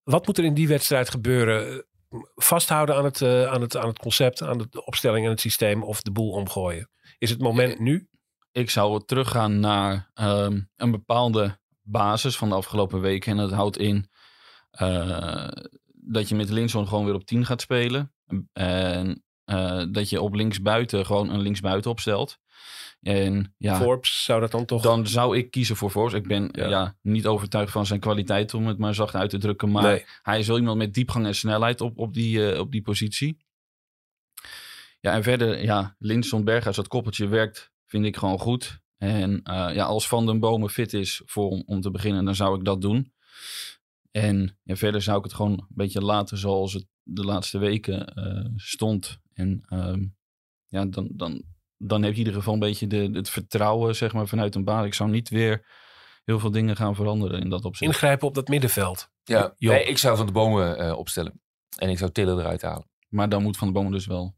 Wat 0.03 0.27
moet 0.27 0.39
er 0.39 0.45
in 0.45 0.55
die 0.55 0.69
wedstrijd 0.69 1.11
gebeuren? 1.11 1.87
Vasthouden 2.35 2.97
aan 2.97 3.05
het, 3.05 3.23
aan, 3.23 3.61
het, 3.61 3.77
aan 3.77 3.89
het 3.89 3.99
concept, 3.99 4.43
aan 4.43 4.59
de 4.59 4.85
opstelling 4.85 5.25
en 5.25 5.31
het 5.31 5.41
systeem 5.41 5.83
of 5.83 6.03
de 6.03 6.11
boel 6.11 6.31
omgooien? 6.31 6.91
Is 7.19 7.31
het 7.31 7.41
moment 7.41 7.79
nu? 7.79 8.09
Ik 8.53 8.71
zou 8.71 9.05
teruggaan 9.05 9.61
naar 9.61 10.11
ehm, 10.15 10.61
een 10.77 10.91
bepaalde 10.91 11.59
basis 11.83 12.37
van 12.37 12.49
de 12.49 12.55
afgelopen 12.55 13.01
weken. 13.01 13.33
En 13.33 13.39
dat 13.39 13.53
houdt 13.53 13.79
in 13.79 14.11
dat 15.95 16.29
je 16.29 16.35
met 16.35 16.51
Linson 16.51 16.89
gewoon 16.89 17.05
weer 17.05 17.15
op 17.15 17.25
10 17.25 17.47
gaat 17.47 17.61
spelen. 17.61 18.15
En 18.53 19.25
eh, 19.51 19.85
dat 19.89 20.11
je 20.11 20.21
op 20.21 20.35
linksbuiten 20.35 21.07
gewoon 21.07 21.31
een 21.31 21.41
linksbuiten 21.41 21.91
opstelt. 21.91 22.39
En 23.01 23.55
ja, 23.59 23.77
Forbes 23.77 24.25
zou 24.25 24.41
dat 24.41 24.51
dan 24.51 24.65
toch... 24.65 24.83
dan 24.83 25.07
zou 25.07 25.37
ik 25.37 25.51
kiezen 25.51 25.77
voor 25.77 25.91
Force. 25.91 26.17
Ik 26.17 26.27
ben 26.27 26.49
Ja. 26.53 26.69
ja. 26.69 26.97
niet 27.03 27.27
overtuigd 27.27 27.73
van 27.73 27.87
zijn 27.87 28.01
kwaliteit, 28.01 28.55
om 28.55 28.67
het 28.67 28.79
maar 28.79 28.95
zacht 28.95 29.15
uit 29.15 29.31
te 29.31 29.39
drukken. 29.39 29.71
Maar 29.71 29.83
nee. 29.83 30.05
hij 30.23 30.39
is 30.39 30.47
wel 30.47 30.59
iemand 30.59 30.79
met 30.79 30.95
diepgang 30.95 31.27
en 31.27 31.35
snelheid 31.35 31.81
op, 31.81 31.99
op, 31.99 32.15
die, 32.15 32.53
eh, 32.53 32.61
op 32.61 32.73
die 32.73 32.83
positie. 32.83 33.39
Ja, 35.01 35.15
en 35.15 35.23
verder, 35.23 35.63
ja, 35.63 35.97
Linson 35.99 36.45
Berghuis, 36.45 36.77
dat 36.77 36.89
koppeltje 36.89 37.27
werkt, 37.27 37.73
vind 37.87 38.05
ik 38.05 38.17
gewoon 38.17 38.39
goed. 38.39 38.81
En 38.97 39.43
eh, 39.43 39.75
ja, 39.75 39.85
als 39.85 40.09
Van 40.09 40.27
den 40.27 40.41
Bomen 40.41 40.71
fit 40.71 40.93
is 40.93 41.23
voor 41.25 41.49
om, 41.49 41.63
om 41.67 41.81
te 41.81 41.91
beginnen, 41.91 42.25
dan 42.25 42.35
zou 42.35 42.59
ik 42.59 42.65
dat 42.65 42.81
doen. 42.81 43.13
En 44.11 44.59
ja, 44.63 44.77
verder 44.77 45.03
zou 45.03 45.19
ik 45.19 45.25
het 45.25 45.35
gewoon 45.35 45.53
een 45.53 45.67
beetje 45.69 46.01
laten 46.01 46.39
zoals 46.39 46.73
het 46.73 46.87
de 47.13 47.25
laatste 47.25 47.59
weken 47.59 48.07
eh, 48.15 48.45
stond. 48.57 49.19
En 49.33 49.63
ehm, 49.69 50.05
ja, 50.67 50.85
dan, 50.85 51.09
dan, 51.13 51.43
dan 51.77 52.03
heb 52.03 52.13
je 52.13 52.19
in 52.21 52.25
ieder 52.27 52.33
geval 52.35 52.55
een 52.55 52.61
beetje 52.61 52.87
de, 52.87 53.11
het 53.13 53.31
vertrouwen 53.31 53.97
zeg 53.97 54.13
maar, 54.13 54.27
vanuit 54.29 54.55
een 54.55 54.65
baan. 54.65 54.85
Ik 54.85 54.95
zou 54.95 55.11
niet 55.11 55.29
weer 55.29 55.67
heel 56.25 56.39
veel 56.39 56.51
dingen 56.51 56.77
gaan 56.77 56.95
veranderen 56.95 57.41
in 57.41 57.49
dat 57.49 57.65
opzicht. 57.65 57.93
Ingrijpen 57.93 58.29
op 58.29 58.35
dat 58.35 58.49
middenveld. 58.49 59.11
Ja, 59.25 59.55
nee, 59.59 59.85
ik 59.85 59.99
zou 59.99 60.17
van 60.17 60.27
de 60.27 60.33
bomen 60.33 60.79
eh, 60.79 60.99
opstellen. 60.99 61.41
En 61.79 61.89
ik 61.89 61.99
zou 61.99 62.11
Tiller 62.11 62.39
eruit 62.39 62.63
halen. 62.63 62.89
Maar 63.09 63.29
dan 63.29 63.43
moet 63.43 63.57
Van 63.57 63.67
den 63.67 63.77
Bomen 63.77 63.93
dus 63.93 64.07
wel. 64.07 64.37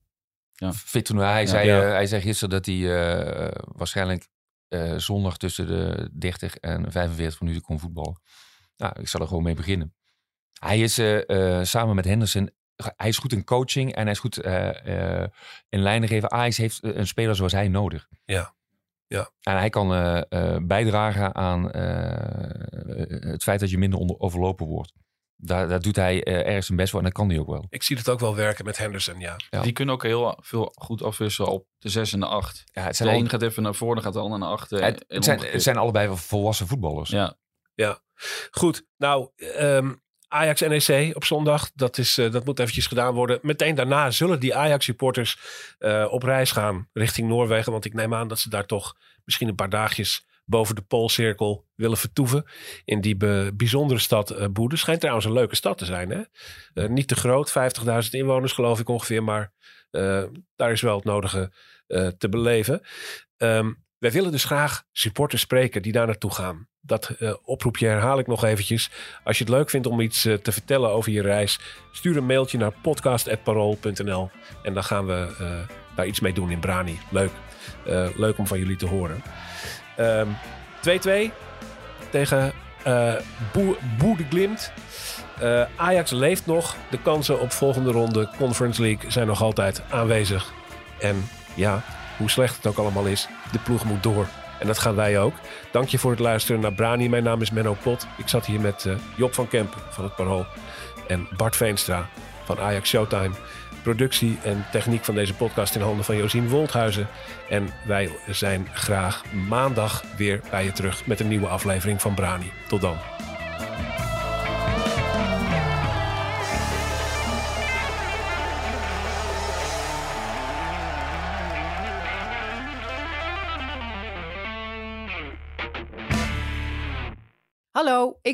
Ja. 0.52 0.72
Fit 0.72 1.04
toen 1.04 1.16
hij, 1.16 1.40
Ja. 1.40 1.46
zei, 1.48 1.66
Ja. 1.68 1.82
eh, 1.82 1.88
hij 1.90 2.06
zei 2.06 2.22
gisteren 2.22 2.50
dat 2.50 2.66
hij 2.66 2.74
eh, 2.76 3.62
waarschijnlijk 3.76 4.28
eh, 4.68 4.96
zondag 4.96 5.36
tussen 5.36 5.66
de 5.66 6.10
30 6.12 6.56
en 6.56 6.92
45 6.92 7.40
minuten 7.40 7.62
kon 7.62 7.80
voetballen. 7.80 8.20
Nou, 8.76 9.00
ik 9.00 9.08
zal 9.08 9.20
er 9.20 9.26
gewoon 9.26 9.42
mee 9.42 9.54
beginnen. 9.54 9.94
Hij 10.60 10.80
is 10.80 10.98
eh, 10.98 11.58
eh, 11.58 11.64
samen 11.64 11.94
met 11.94 12.04
Henderson, 12.04 12.50
hij 12.76 13.08
is 13.08 13.18
goed 13.18 13.32
in 13.32 13.44
coaching 13.44 13.94
en 13.94 14.02
hij 14.02 14.12
is 14.12 14.18
goed 14.18 14.36
eh, 14.38 15.20
eh, 15.22 15.28
in 15.68 15.80
lijnen 15.80 16.08
geven. 16.08 16.30
Ajax 16.30 16.56
heeft 16.56 16.78
een 16.82 17.06
speler 17.06 17.34
zoals 17.34 17.52
hij 17.52 17.68
nodig. 17.68 18.08
Ja. 18.24 18.54
Ja. 19.06 19.30
En 19.40 19.56
hij 19.56 19.70
kan 19.70 19.92
eh, 19.94 20.22
eh, 20.28 20.56
bijdragen 20.62 21.34
aan 21.34 21.70
eh, 21.70 23.30
het 23.30 23.42
feit 23.42 23.60
dat 23.60 23.70
je 23.70 23.78
minder 23.78 23.98
onder, 23.98 24.18
overlopen 24.18 24.66
wordt. 24.66 24.92
Daar, 25.36 25.68
daar 25.68 25.80
doet 25.80 25.96
hij 25.96 26.22
eh, 26.24 26.46
ergens 26.46 26.66
zijn 26.66 26.78
best 26.78 26.90
voor 26.90 26.98
en 26.98 27.04
dat 27.04 27.14
kan 27.14 27.28
hij 27.28 27.38
ook 27.38 27.46
wel. 27.46 27.66
Ik 27.68 27.82
zie 27.82 27.96
het 27.96 28.08
ook 28.08 28.20
wel 28.20 28.36
werken 28.36 28.64
met 28.64 28.78
Henderson, 28.78 29.20
ja. 29.20 29.36
Ja. 29.50 29.62
Die 29.62 29.72
kunnen 29.72 29.94
ook 29.94 30.02
heel 30.02 30.38
veel 30.40 30.72
goed 30.74 31.02
afwisselen 31.02 31.50
op 31.50 31.66
de 31.78 31.88
6 31.88 32.12
en 32.12 32.20
de 32.20 32.26
8. 32.26 32.62
Ja, 32.72 32.80
het 32.82 32.90
De 32.90 32.96
zijn, 32.96 33.08
al- 33.08 33.20
een 33.20 33.28
gaat 33.28 33.42
even 33.42 33.62
naar 33.62 33.74
voren, 33.74 33.94
dan 33.94 34.04
gaat 34.04 34.12
de 34.12 34.18
ander 34.20 34.38
naar 34.38 34.48
achter. 34.48 34.82
het, 34.84 35.04
zijn, 35.24 35.40
het 35.40 35.62
zijn 35.62 35.76
allebei 35.76 36.06
wel 36.06 36.16
volwassen 36.16 36.66
voetballers. 36.66 37.10
Ja, 37.10 37.36
Goed, 38.50 38.86
nou, 38.96 39.30
ehm, 40.32 40.40
Ajax-NEC 40.40 41.16
op 41.16 41.24
zondag, 41.24 41.70
dat, 41.74 41.98
is, 41.98 42.18
eh, 42.18 42.30
dat 42.30 42.44
moet 42.44 42.58
eventjes 42.58 42.86
gedaan 42.86 43.14
worden. 43.14 43.38
Meteen 43.42 43.74
daarna 43.74 44.10
zullen 44.10 44.40
die 44.40 44.54
Ajax-supporters 44.54 45.38
eh, 45.78 46.06
op 46.10 46.22
reis 46.22 46.50
gaan 46.50 46.88
richting 46.92 47.28
Noorwegen. 47.28 47.72
Want 47.72 47.84
ik 47.84 47.94
neem 47.94 48.14
aan 48.14 48.28
dat 48.28 48.38
ze 48.38 48.48
daar 48.48 48.66
toch 48.66 48.96
misschien 49.24 49.48
een 49.48 49.54
paar 49.54 49.68
dagjes 49.68 50.26
boven 50.44 50.74
de 50.74 50.82
Poolcirkel 50.82 51.66
willen 51.74 51.96
vertoeven. 51.96 52.44
In 52.84 53.00
die 53.00 53.16
bijzondere 53.54 54.00
stad 54.00 54.32
uh, 54.32 54.46
Boede. 54.46 54.76
Schijnt 54.76 55.00
trouwens 55.00 55.26
een 55.26 55.32
leuke 55.32 55.56
stad 55.56 55.78
te 55.78 55.84
zijn. 55.84 56.10
Hè? 56.10 56.88
Niet 56.88 57.08
te 57.08 57.14
groot, 57.14 57.50
50.000 57.50 58.10
inwoners 58.10 58.52
geloof 58.52 58.80
ik 58.80 58.88
ongeveer. 58.88 59.22
Maar 59.22 59.52
daar 60.56 60.72
is 60.72 60.80
wel 60.80 60.96
het 60.96 61.04
nodige 61.04 61.52
te 62.18 62.28
beleven. 62.30 62.80
Ehm, 63.36 63.72
wij 64.02 64.10
willen 64.10 64.30
dus 64.30 64.44
graag 64.44 64.82
supporters 64.92 65.42
spreken 65.42 65.82
die 65.82 65.92
daar 65.92 66.06
naartoe 66.06 66.34
gaan. 66.34 66.66
Dat 66.80 67.08
eh, 67.08 67.34
oproepje 67.44 67.86
herhaal 67.86 68.18
ik 68.18 68.26
nog 68.26 68.44
eventjes. 68.44 68.90
Als 69.24 69.38
je 69.38 69.44
het 69.44 69.52
leuk 69.52 69.70
vindt 69.70 69.86
om 69.86 70.00
iets 70.00 70.24
eh, 70.24 70.34
te 70.34 70.52
vertellen 70.52 70.90
over 70.90 71.12
je 71.12 71.22
reis, 71.22 71.60
stuur 71.92 72.16
een 72.16 72.26
mailtje 72.26 72.58
naar 72.58 72.72
podcast.parool.nl 72.82 74.30
en 74.62 74.74
dan 74.74 74.84
gaan 74.84 75.06
we 75.06 75.34
eh, 75.38 75.46
daar 75.96 76.06
iets 76.06 76.20
mee 76.20 76.32
doen 76.32 76.50
in 76.50 76.60
Brani. 76.60 76.98
Leuk. 77.10 77.30
Leuk 78.16 78.38
om 78.38 78.46
van 78.46 78.58
jullie 78.58 78.76
te 78.76 78.86
horen. 78.86 79.22
Ehm, 79.96 80.28
2-2 80.80 81.32
tegen 82.10 82.52
eh 82.84 83.14
Boe, 83.52 83.76
Boe 83.98 84.16
de 84.16 84.24
Glimt. 84.30 84.72
Ajax 85.76 86.10
leeft 86.10 86.46
nog. 86.46 86.76
De 86.90 86.98
kansen 87.02 87.40
op 87.40 87.52
volgende 87.52 87.90
ronde 87.90 88.30
Conference 88.38 88.82
League 88.82 89.10
zijn 89.10 89.26
nog 89.26 89.42
altijd 89.42 89.82
aanwezig. 89.90 90.52
En 90.98 91.28
ja, 91.54 91.82
hoe 92.16 92.30
slecht 92.30 92.56
het 92.56 92.66
ook 92.66 92.76
allemaal 92.76 93.04
is, 93.04 93.28
de 93.52 93.58
ploeg 93.58 93.84
moet 93.84 94.02
door. 94.02 94.26
En 94.58 94.66
dat 94.66 94.78
gaan 94.78 94.94
wij 94.94 95.18
ook. 95.18 95.34
Dank 95.70 95.88
je 95.88 95.98
voor 95.98 96.10
het 96.10 96.20
luisteren 96.20 96.60
naar 96.60 96.72
Brani. 96.72 97.08
Mijn 97.08 97.22
naam 97.22 97.40
is 97.40 97.50
Menno 97.50 97.76
Pot. 97.82 98.06
Ik 98.16 98.28
zat 98.28 98.46
hier 98.46 98.60
met 98.60 98.84
eh, 98.84 98.94
Job 99.16 99.34
van 99.34 99.48
Kempen 99.48 99.80
van 99.90 100.04
het 100.04 100.14
Parool. 100.16 100.46
En 101.06 101.28
Bart 101.36 101.56
Veenstra 101.56 102.08
van 102.44 102.58
Ajax 102.58 102.88
Showtime. 102.88 103.34
Productie 103.82 104.38
en 104.42 104.64
techniek 104.70 105.04
van 105.04 105.14
deze 105.14 105.34
podcast 105.34 105.74
in 105.74 105.80
handen 105.80 106.04
van 106.04 106.16
Josien 106.16 106.48
Wolthuizen. 106.48 107.08
En 107.48 107.68
wij 107.86 108.10
zijn 108.28 108.68
graag 108.72 109.22
maandag 109.48 110.04
weer 110.16 110.40
bij 110.50 110.64
je 110.64 110.72
terug 110.72 111.06
met 111.06 111.20
een 111.20 111.28
nieuwe 111.28 111.48
aflevering 111.48 112.00
van 112.00 112.14
Brani. 112.14 112.52
Tot 112.68 112.80
dan. 112.80 113.21